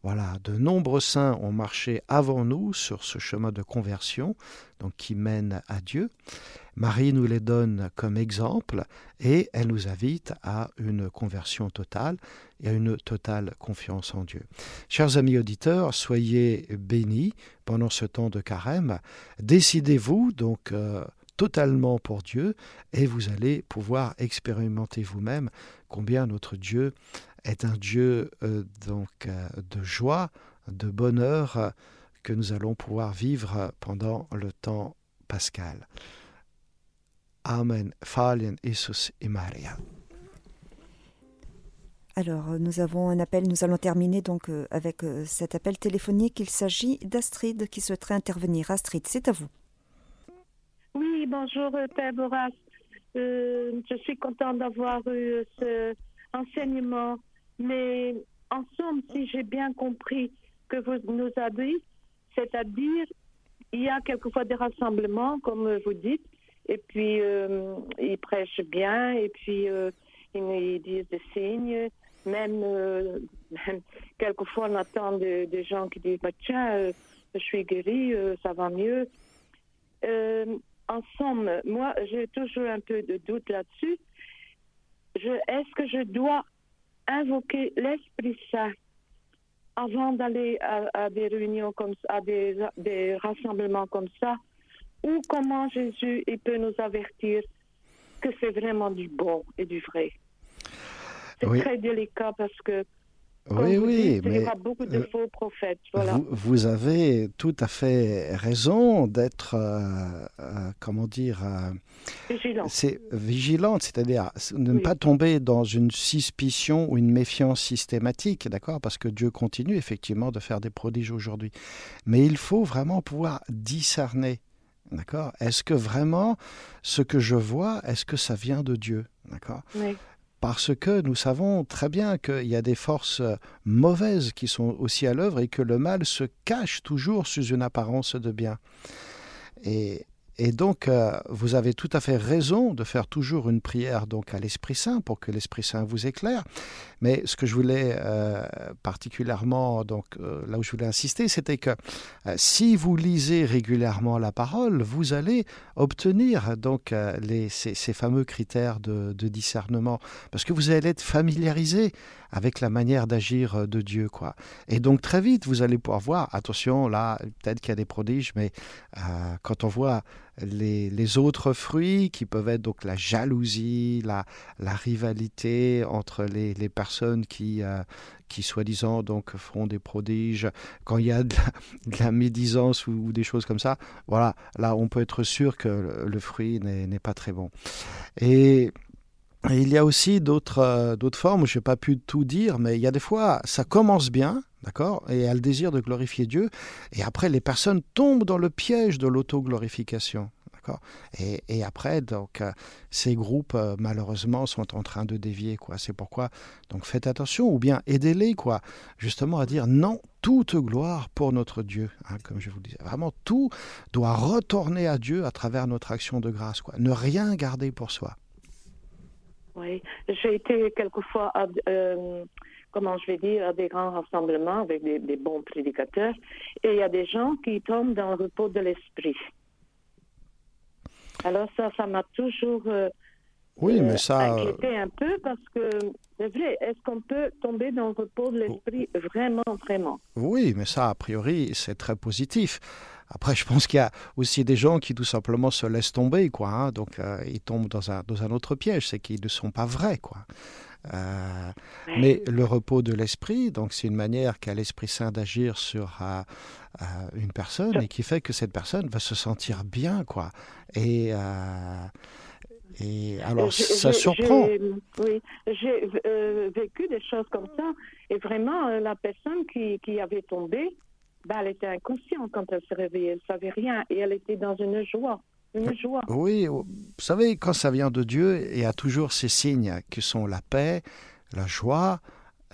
Voilà, 0.03 0.39
de 0.45 0.57
nombreux 0.57 1.01
saints 1.01 1.39
ont 1.43 1.53
marché 1.53 2.01
avant 2.09 2.47
nous 2.47 2.73
sur 2.73 3.05
ce 3.05 3.19
chemin 3.19 3.53
de 3.53 3.63
conversion, 3.63 4.35
donc 4.79 4.95
qui 4.97 5.15
mène 5.15 5.61
à 5.69 5.83
Dieu. 5.83 6.11
Marie 6.75 7.13
nous 7.13 7.27
les 7.27 7.41
donne 7.41 7.91
comme 7.97 8.17
exemple 8.17 8.85
et 9.19 9.51
elle 9.53 9.67
nous 9.67 9.89
invite 9.89 10.33
à 10.43 10.71
une 10.79 11.11
conversion 11.11 11.69
totale 11.69 12.17
et 12.63 12.71
à 12.71 12.73
une 12.73 12.97
totale 12.97 13.55
confiance 13.59 14.15
en 14.15 14.25
Dieu. 14.25 14.43
Chers 14.89 15.19
amis 15.19 15.37
auditeurs, 15.37 15.93
soyez 15.93 16.67
bénis 16.79 17.35
pendant 17.67 17.91
ce 17.91 18.07
temps 18.07 18.31
de 18.31 18.41
carême. 18.41 19.01
Décidez-vous 19.39 20.33
donc 20.33 20.73
euh, 20.73 21.05
totalement 21.41 21.99
pour 21.99 22.21
Dieu 22.21 22.55
et 22.93 23.07
vous 23.07 23.31
allez 23.31 23.63
pouvoir 23.63 24.15
expérimenter 24.19 25.03
vous-même 25.03 25.49
combien 25.89 26.27
notre 26.27 26.55
Dieu 26.55 26.93
est 27.45 27.65
un 27.65 27.79
Dieu 27.79 28.31
euh, 28.43 28.65
donc 28.87 29.09
euh, 29.25 29.49
de 29.71 29.83
joie, 29.83 30.29
de 30.69 30.91
bonheur 30.91 31.57
euh, 31.57 31.71
que 32.23 32.35
nous 32.35 32.53
allons 32.53 32.75
pouvoir 32.75 33.15
vivre 33.15 33.73
pendant 33.81 34.29
le 34.33 34.53
temps 34.53 34.97
pascal. 35.29 35.89
Amen. 37.45 37.95
Fallen 38.05 38.57
Jesus 38.63 39.11
et 39.23 39.29
Maria. 39.29 39.79
Alors, 42.17 42.59
nous 42.59 42.81
avons 42.81 43.09
un 43.09 43.19
appel, 43.19 43.49
nous 43.49 43.65
allons 43.65 43.79
terminer 43.79 44.21
donc 44.21 44.51
avec 44.71 45.01
cet 45.25 45.55
appel 45.55 45.79
téléphonique. 45.79 46.39
Il 46.39 46.51
s'agit 46.51 46.99
d'Astrid 46.99 47.67
qui 47.71 47.81
souhaiterait 47.81 48.13
intervenir. 48.13 48.71
Astrid, 48.71 49.07
c'est 49.07 49.27
à 49.29 49.33
vous. 49.33 49.49
Oui, 50.95 51.27
bonjour 51.27 51.71
Père 51.95 52.13
Boras. 52.13 52.49
je 53.15 53.97
suis 54.03 54.17
contente 54.17 54.59
d'avoir 54.59 55.01
eu 55.09 55.45
ce 55.59 55.95
enseignement 56.33 57.19
mais 57.61 58.15
en 58.51 58.65
somme, 58.77 59.03
si 59.13 59.27
j'ai 59.27 59.43
bien 59.43 59.73
compris 59.75 60.33
que 60.69 60.79
vous 60.79 61.13
nous 61.13 61.31
avez 61.37 61.67
dit, 61.67 61.83
c'est-à-dire, 62.35 63.05
il 63.73 63.83
y 63.83 63.89
a 63.89 64.01
quelquefois 64.01 64.45
des 64.45 64.55
rassemblements, 64.55 65.39
comme 65.41 65.77
vous 65.85 65.93
dites, 65.93 66.25
et 66.69 66.79
puis 66.79 67.21
euh, 67.21 67.77
ils 67.99 68.17
prêchent 68.17 68.63
bien, 68.67 69.13
et 69.13 69.29
puis 69.29 69.69
euh, 69.69 69.91
ils, 70.35 70.81
disent 70.83 71.09
des 71.11 71.21
signes. 71.35 71.89
Même, 72.25 72.63
euh, 72.65 73.19
quelquefois, 74.19 74.69
on 74.71 74.75
attend 74.77 75.19
des, 75.19 75.65
gens 75.65 75.89
qui 75.89 76.01
disent 76.01 76.21
bah, 76.23 76.31
Tiens, 76.45 76.91
je 77.35 77.39
suis 77.39 77.65
guéri, 77.65 78.15
ça 78.43 78.53
va 78.55 78.71
mieux. 78.71 79.07
En 80.91 81.03
somme, 81.17 81.49
moi, 81.65 81.95
j'ai 82.11 82.27
toujours 82.29 82.69
un 82.69 82.81
peu 82.81 83.03
de 83.03 83.19
doute 83.19 83.49
là-dessus. 83.49 83.97
Est-ce 85.15 85.75
que 85.75 85.87
je 85.87 86.03
dois 86.03 86.45
invoquer 87.07 87.73
l'Esprit 87.77 88.37
Saint 88.51 88.73
avant 89.77 90.13
d'aller 90.13 90.59
à, 90.61 91.09
des 91.11 91.29
réunions 91.29 91.73
comme 91.73 91.95
ça, 91.95 92.17
à 92.17 92.21
des, 92.21 92.57
des, 92.77 93.17
rassemblements 93.17 93.87
comme 93.87 94.09
ça, 94.19 94.35
ou 95.05 95.21
comment 95.29 95.69
Jésus 95.69 96.25
il 96.27 96.39
peut 96.39 96.59
nous 96.59 96.75
avertir 96.79 97.43
que 98.21 98.29
c'est 98.41 98.51
vraiment 98.51 98.91
du 98.91 99.09
bon 99.09 99.45
et 99.59 99.65
du 99.65 99.81
vrai? 99.81 100.11
C'est 101.41 101.61
très 101.61 101.79
délicat 101.79 102.33
parce 102.37 102.57
que 102.65 102.85
oui, 103.49 103.79
oui, 103.79 104.21
mais 104.23 104.37
il 104.37 104.41
y 104.43 104.45
aura 104.45 104.55
beaucoup 104.55 104.87
de 104.87 105.01
faux 105.11 105.27
prophètes. 105.33 105.81
Vous, 106.31 106.67
avez 106.67 107.29
tout 107.37 107.57
à 107.59 107.67
fait 107.67 108.37
raison 108.37 109.07
d'être, 109.07 109.55
euh, 109.55 110.27
euh, 110.41 110.71
comment 110.79 111.07
dire, 111.07 111.43
euh, 111.45 112.37
c'est 112.69 113.01
vigilante, 113.13 113.83
c'est-à-dire 113.83 114.31
ne 114.55 114.79
pas 114.79 114.95
tomber 114.95 115.41
dans 115.41 115.65
une 115.65 115.91
suspicion 115.91 116.91
ou 116.91 116.99
une 116.99 117.11
méfiance 117.11 117.61
systématique, 117.61 118.49
d'accord 118.49 118.81
Parce 118.81 118.99
que 118.99 119.09
Dieu 119.09 119.31
continue 119.31 119.77
effectivement 119.77 120.31
de 120.31 120.39
faire 120.39 120.61
des 120.61 120.71
prodiges 120.71 121.11
aujourd'hui, 121.11 121.51
mais 122.07 122.25
il 122.25 122.37
faut 122.37 122.63
vraiment 122.63 123.03
pouvoir 123.03 123.43
discerner. 123.49 124.41
D'accord. 124.93 125.33
Est-ce 125.39 125.63
que 125.63 125.75
vraiment 125.75 126.37
ce 126.83 127.03
que 127.03 127.21
je 127.21 127.37
vois, 127.37 127.81
est-ce 127.87 128.05
que 128.05 128.17
ça 128.17 128.35
vient 128.35 128.65
de 128.65 128.75
Dieu 128.75 129.07
D'accord. 129.31 129.63
Oui 129.77 129.97
parce 130.41 130.75
que 130.75 131.01
nous 131.03 131.15
savons 131.15 131.65
très 131.65 131.89
bien 131.89 132.19
qu'il 132.19 132.47
y 132.47 132.57
a 132.57 132.63
des 132.63 132.75
forces 132.75 133.23
mauvaises 133.65 134.33
qui 134.33 134.49
sont 134.49 134.77
aussi 134.79 135.07
à 135.07 135.15
l'œuvre 135.15 135.41
et 135.41 135.49
que 135.49 135.63
le 135.63 135.79
mal 135.79 136.05
se 136.05 136.25
cache 136.45 136.83
toujours 136.83 137.27
sous 137.27 137.45
une 137.45 137.63
apparence 137.63 138.17
de 138.17 138.33
bien. 138.33 138.59
Et 140.43 140.53
donc, 140.53 140.89
euh, 140.89 141.21
vous 141.29 141.55
avez 141.55 141.75
tout 141.75 141.91
à 141.93 142.01
fait 142.01 142.17
raison 142.17 142.73
de 142.73 142.83
faire 142.83 143.07
toujours 143.07 143.51
une 143.51 143.61
prière 143.61 144.07
donc 144.07 144.33
à 144.33 144.39
l'Esprit 144.39 144.75
Saint 144.75 145.03
pour 145.03 145.21
que 145.21 145.31
l'Esprit 145.31 145.63
Saint 145.63 145.85
vous 145.85 146.07
éclaire. 146.07 146.45
Mais 147.03 147.21
ce 147.27 147.37
que 147.37 147.45
je 147.45 147.55
voulais 147.55 147.95
euh, 147.99 148.47
particulièrement, 148.83 149.85
donc 149.85 150.07
euh, 150.19 150.41
là 150.49 150.57
où 150.57 150.63
je 150.63 150.71
voulais 150.71 150.87
insister, 150.87 151.29
c'était 151.29 151.59
que 151.59 151.77
si 152.37 152.75
vous 152.75 152.97
lisez 152.97 153.45
régulièrement 153.45 154.17
la 154.17 154.33
parole, 154.33 154.81
vous 154.81 155.13
allez 155.13 155.45
obtenir 155.77 156.57
donc 156.57 156.95
ces, 157.51 157.93
fameux 157.93 158.25
critères 158.25 158.81
de, 158.81 159.13
discernement, 159.13 160.01
parce 160.31 160.45
que 160.45 160.55
vous 160.55 160.71
allez 160.71 160.89
être 160.89 161.03
familiarisé 161.03 161.93
avec 162.33 162.61
la 162.61 162.71
manière 162.71 163.07
d'agir 163.07 163.67
de 163.67 163.81
Dieu, 163.81 164.09
quoi. 164.09 164.35
Et 164.69 164.81
donc 164.81 165.01
très 165.01 165.21
vite, 165.21 165.47
vous 165.47 165.63
allez 165.63 165.79
pouvoir 165.79 166.01
voir. 166.01 166.29
Attention, 166.33 166.89
là, 166.89 167.19
peut-être 167.43 167.61
qu'il 167.61 167.71
y 167.71 167.73
a 167.73 167.77
des 167.77 167.85
prodiges, 167.85 168.33
mais 168.35 168.51
quand 169.43 169.65
on 169.65 169.69
voit 169.69 170.03
les, 170.45 171.19
autres 171.19 171.53
fruits 171.53 172.11
qui 172.11 172.27
peuvent 172.27 172.49
être 172.49 172.63
donc 172.63 172.85
la 172.85 172.97
jalousie, 172.97 174.03
la, 174.05 174.25
rivalité 174.59 175.85
entre 175.85 176.25
les, 176.25 176.69
personnes 176.69 177.27
qui, 177.27 177.63
euh, 177.63 177.83
qui 178.29 178.43
soi-disant 178.43 179.03
donc 179.03 179.37
feront 179.37 179.67
des 179.67 179.79
prodiges, 179.79 180.49
quand 180.85 180.99
il 180.99 181.07
y 181.07 181.13
a 181.13 181.23
de 181.23 181.35
la, 181.99 182.13
médisance 182.13 182.87
ou, 182.87 183.13
des 183.13 183.25
choses 183.25 183.47
comme 183.47 183.59
ça, 183.59 183.77
voilà, 184.07 184.35
là 184.59 184.77
on 184.77 184.89
peut 184.89 185.01
être 185.01 185.23
sûr 185.23 185.57
que 185.57 186.05
le, 186.07 186.21
fruit 186.21 186.61
n'est 186.61 186.99
pas 186.99 187.15
très 187.15 187.33
bon. 187.33 187.51
Et, 188.21 188.73
il 189.49 189.69
y 189.69 189.79
a 189.79 189.85
aussi 189.85 190.21
d'autres 190.21 190.59
euh, 190.59 191.11
formes, 191.15 191.47
je 191.47 191.59
n'ai 191.59 191.63
pas 191.63 191.77
pu 191.77 191.99
tout 191.99 192.25
dire, 192.25 192.59
mais 192.59 192.77
il 192.77 192.81
y 192.81 192.87
a 192.87 192.91
des 192.91 193.01
fois, 193.01 193.41
ça 193.45 193.65
commence 193.65 194.11
bien, 194.11 194.43
D'accord 194.63 195.05
Et 195.09 195.27
a 195.27 195.35
le 195.35 195.41
désir 195.41 195.71
de 195.71 195.81
glorifier 195.81 196.27
Dieu. 196.27 196.51
Et 196.93 197.03
après, 197.03 197.29
les 197.29 197.41
personnes 197.41 197.81
tombent 197.95 198.25
dans 198.25 198.39
le 198.39 198.51
piège 198.51 198.99
de 198.99 199.09
l'auto-glorification. 199.09 200.31
et, 201.19 201.43
et, 201.49 201.65
après, 201.65 202.03
donc, 202.03 202.43
euh, 202.43 202.53
ces 202.91 203.15
groupes, 203.15 203.55
euh, 203.55 203.77
malheureusement, 203.79 204.45
sont 204.45 204.77
en 204.77 204.83
train 204.83 205.07
de 205.07 205.17
dévier. 205.17 205.57
Quoi. 205.57 205.79
C'est 205.79 205.95
pourquoi, 205.95 206.29
donc, 206.69 206.85
faites 206.85 207.07
attention, 207.07 207.49
ou 207.49 207.59
bien 207.59 207.81
aidez-les, 207.87 208.35
quoi, 208.35 208.61
justement, 208.99 209.39
à 209.39 209.47
dire 209.47 209.67
non, 209.67 210.01
toute 210.21 210.55
gloire 210.55 211.09
pour 211.09 211.33
notre 211.33 211.63
Dieu. 211.63 211.91
Hein, 212.11 212.19
comme 212.23 212.39
je 212.39 212.51
vous 212.51 212.61
disais, 212.61 212.77
vraiment, 212.85 213.13
tout 213.25 213.49
doit 213.95 214.15
retourner 214.15 214.87
à 214.87 214.99
Dieu 214.99 215.25
à 215.25 215.31
travers 215.31 215.67
notre 215.67 215.91
action 215.93 216.21
de 216.21 216.31
grâce. 216.31 216.61
Quoi. 216.61 216.75
Ne 216.79 216.91
rien 216.91 217.35
garder 217.35 217.73
pour 217.73 217.91
soi. 217.91 218.17
Oui, 219.61 219.83
j'ai 220.09 220.35
été 220.37 220.71
quelquefois 220.73 221.31
à, 221.35 221.47
euh, 221.69 222.25
comment 222.73 222.97
je 222.99 223.13
vais 223.13 223.19
dire, 223.19 223.47
à 223.49 223.53
des 223.53 223.69
grands 223.69 223.91
rassemblements 223.91 224.63
avec 224.63 224.83
des, 224.83 224.99
des 224.99 225.17
bons 225.17 225.43
prédicateurs, 225.43 226.15
et 226.63 226.71
il 226.73 226.77
y 226.77 226.83
a 226.83 226.89
des 226.89 227.07
gens 227.07 227.37
qui 227.45 227.61
tombent 227.61 227.95
dans 227.95 228.11
le 228.11 228.25
repos 228.25 228.49
de 228.49 228.61
l'esprit. 228.61 229.17
Alors 231.25 231.49
ça, 231.57 231.71
ça 231.77 231.87
m'a 231.87 232.03
toujours 232.15 232.63
euh, 232.67 232.89
oui, 233.61 233.81
mais 233.81 233.99
ça, 233.99 234.21
euh, 234.21 234.37
inquiété 234.37 234.77
un 234.77 234.89
peu 234.89 235.19
parce 235.23 235.49
que 235.55 235.69
c'est 236.21 236.29
vrai, 236.29 236.59
est-ce 236.61 236.79
qu'on 236.85 237.01
peut 237.01 237.31
tomber 237.41 237.73
dans 237.73 237.87
le 237.87 237.93
repos 237.93 238.31
de 238.31 238.41
l'esprit 238.41 238.91
vraiment, 239.11 239.43
vraiment? 239.67 240.01
Oui, 240.17 240.53
mais 240.55 240.67
ça, 240.67 240.91
a 240.91 240.95
priori, 240.95 241.53
c'est 241.55 241.77
très 241.77 241.97
positif. 241.97 242.61
Après, 243.09 243.35
je 243.35 243.47
pense 243.47 243.67
qu'il 243.67 243.79
y 243.79 243.81
a 243.81 243.91
aussi 244.17 244.45
des 244.45 244.55
gens 244.55 244.79
qui 244.79 244.95
tout 244.95 245.05
simplement 245.05 245.51
se 245.51 245.67
laissent 245.67 245.93
tomber, 245.93 246.29
quoi. 246.29 246.51
Hein, 246.51 246.73
donc, 246.73 246.99
euh, 246.99 247.25
ils 247.27 247.41
tombent 247.41 247.69
dans 247.69 247.91
un, 247.91 248.03
dans 248.07 248.23
un 248.23 248.31
autre 248.33 248.55
piège, 248.55 248.89
c'est 248.89 248.99
qu'ils 248.99 249.23
ne 249.23 249.29
sont 249.29 249.51
pas 249.51 249.65
vrais, 249.65 249.97
quoi. 249.97 250.19
Euh, 250.95 251.53
mais 251.99 252.23
le 252.27 252.45
repos 252.45 252.83
de 252.83 252.93
l'esprit, 252.93 253.51
donc 253.51 253.73
c'est 253.73 253.89
une 253.89 253.97
manière 253.97 254.39
qu'a 254.39 254.55
l'Esprit 254.55 254.89
Saint 254.89 255.13
d'agir 255.13 255.59
sur 255.59 255.99
euh, 256.01 256.23
euh, 256.81 256.85
une 257.15 257.33
personne 257.33 257.83
et 257.83 257.89
qui 257.89 258.03
fait 258.03 258.21
que 258.21 258.33
cette 258.33 258.53
personne 258.53 258.89
va 258.89 258.99
se 258.99 259.15
sentir 259.15 259.65
bien, 259.65 260.05
quoi. 260.05 260.31
Et 260.75 261.13
et 262.79 263.19
alors, 263.23 263.53
ça 263.53 263.93
surprend. 263.93 264.47
Oui, 264.99 265.23
j'ai 265.47 265.87
vécu 266.55 266.89
des 266.89 267.01
choses 267.01 267.27
comme 267.31 267.47
ça. 267.57 267.73
Et 268.11 268.19
vraiment, 268.19 268.69
la 268.69 268.95
personne 268.95 269.45
qui, 269.53 269.79
qui 269.81 270.01
avait 270.01 270.23
tombé, 270.23 270.77
ben, 271.27 271.39
elle 271.41 271.49
était 271.49 271.67
inconsciente 271.67 272.31
quand 272.33 272.45
elle 272.53 272.63
se 272.69 272.75
réveillait. 272.75 273.13
Elle 273.13 273.15
ne 273.17 273.35
savait 273.35 273.51
rien. 273.51 273.85
Et 273.91 273.99
elle 273.99 274.13
était 274.13 274.37
dans 274.37 274.57
une 274.57 274.85
joie. 274.85 275.21
Une 275.55 275.77
joie. 275.77 276.03
Oui, 276.09 276.47
vous 276.47 276.65
savez, 276.99 277.37
quand 277.37 277.53
ça 277.53 277.73
vient 277.73 277.91
de 277.91 278.05
Dieu, 278.05 278.49
il 278.53 278.61
y 278.61 278.65
a 278.65 278.73
toujours 278.73 279.13
ces 279.13 279.29
signes 279.29 279.81
qui 279.91 280.01
sont 280.01 280.27
la 280.27 280.41
paix, 280.49 280.83
la 281.35 281.47
joie, 281.47 282.01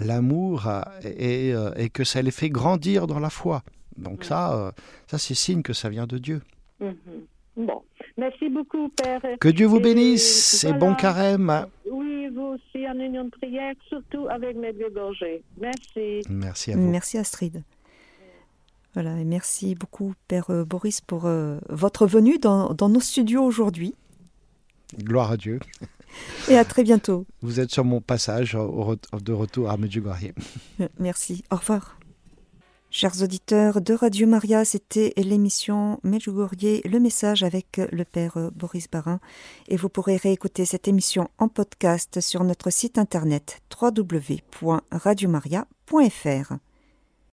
l'amour, 0.01 0.67
et, 1.05 1.53
et, 1.77 1.91
que 1.91 2.05
ça 2.05 2.23
les 2.23 2.31
fait 2.31 2.49
grandir 2.49 3.07
dans 3.07 3.19
la 3.19 3.29
foi. 3.29 3.63
Donc 3.99 4.25
ça, 4.25 4.73
ça 5.07 5.19
c'est 5.19 5.35
signe 5.35 5.61
que 5.61 5.75
ça 5.75 5.91
vient 5.91 6.07
de 6.07 6.17
Dieu. 6.17 6.41
Mm 6.81 6.87
-hmm. 6.89 7.36
Bon, 7.57 7.83
merci 8.19 8.49
beaucoup, 8.49 8.89
Père. 8.91 9.23
Que 9.41 9.49
Dieu 9.49 9.67
vous 9.67 9.81
bénisse 9.81 10.65
et, 10.65 10.69
voilà. 10.69 10.79
bon 10.79 10.95
carême. 10.95 11.67
Oui, 11.91 12.29
vous 12.35 12.57
aussi 12.57 12.87
en 12.87 12.99
union 12.99 13.25
de 13.25 13.31
prière, 13.31 13.75
surtout 13.89 14.27
avec 14.29 14.57
mes 14.57 14.73
deux 14.73 14.91
gorgées. 14.91 15.43
Merci. 15.59 16.23
Merci 16.29 16.73
à 16.73 16.77
vous. 16.77 16.91
Merci 16.91 17.19
Astrid. 17.19 17.63
Voilà, 18.95 19.19
et 19.19 19.25
merci 19.25 19.75
beaucoup, 19.75 20.15
Père 20.29 20.51
Boris, 20.67 21.01
pour 21.01 21.27
euh, 21.27 21.59
votre 21.69 22.07
venue 22.07 22.39
dans, 22.39 22.73
dans 22.73 22.89
nos 22.89 23.01
studios 23.01 23.43
aujourd'hui. 23.43 23.95
Gloire 24.99 25.33
à 25.33 25.37
Dieu. 25.37 25.61
Et 26.49 26.57
à 26.57 26.65
très 26.65 26.83
bientôt. 26.83 27.27
Vous 27.43 27.61
êtes 27.61 27.71
sur 27.71 27.85
mon 27.85 28.01
passage 28.01 28.55
au, 28.55 28.97
de 29.21 29.33
retour 29.33 29.71
à 29.71 29.77
Medjugorje. 29.77 30.33
Merci. 30.99 31.45
Au 31.51 31.57
revoir. 31.57 31.96
Chers 32.99 33.23
auditeurs 33.23 33.83
de 33.83 33.93
Radio 33.93 34.27
Maria, 34.27 34.65
c'était 34.65 35.13
l'émission 35.19 36.01
Medjugorje, 36.03 36.81
le 36.83 36.99
message 36.99 37.43
avec 37.43 37.79
le 37.93 38.07
Père 38.07 38.39
Boris 38.55 38.89
Barin. 38.91 39.21
Et 39.69 39.77
vous 39.77 39.91
pourrez 39.91 40.17
réécouter 40.17 40.65
cette 40.65 40.89
émission 40.89 41.29
en 41.37 41.49
podcast 41.49 42.23
sur 42.23 42.43
notre 42.43 42.71
site 42.71 42.97
internet 42.97 43.61
www.radiomaria.fr. 43.79 46.55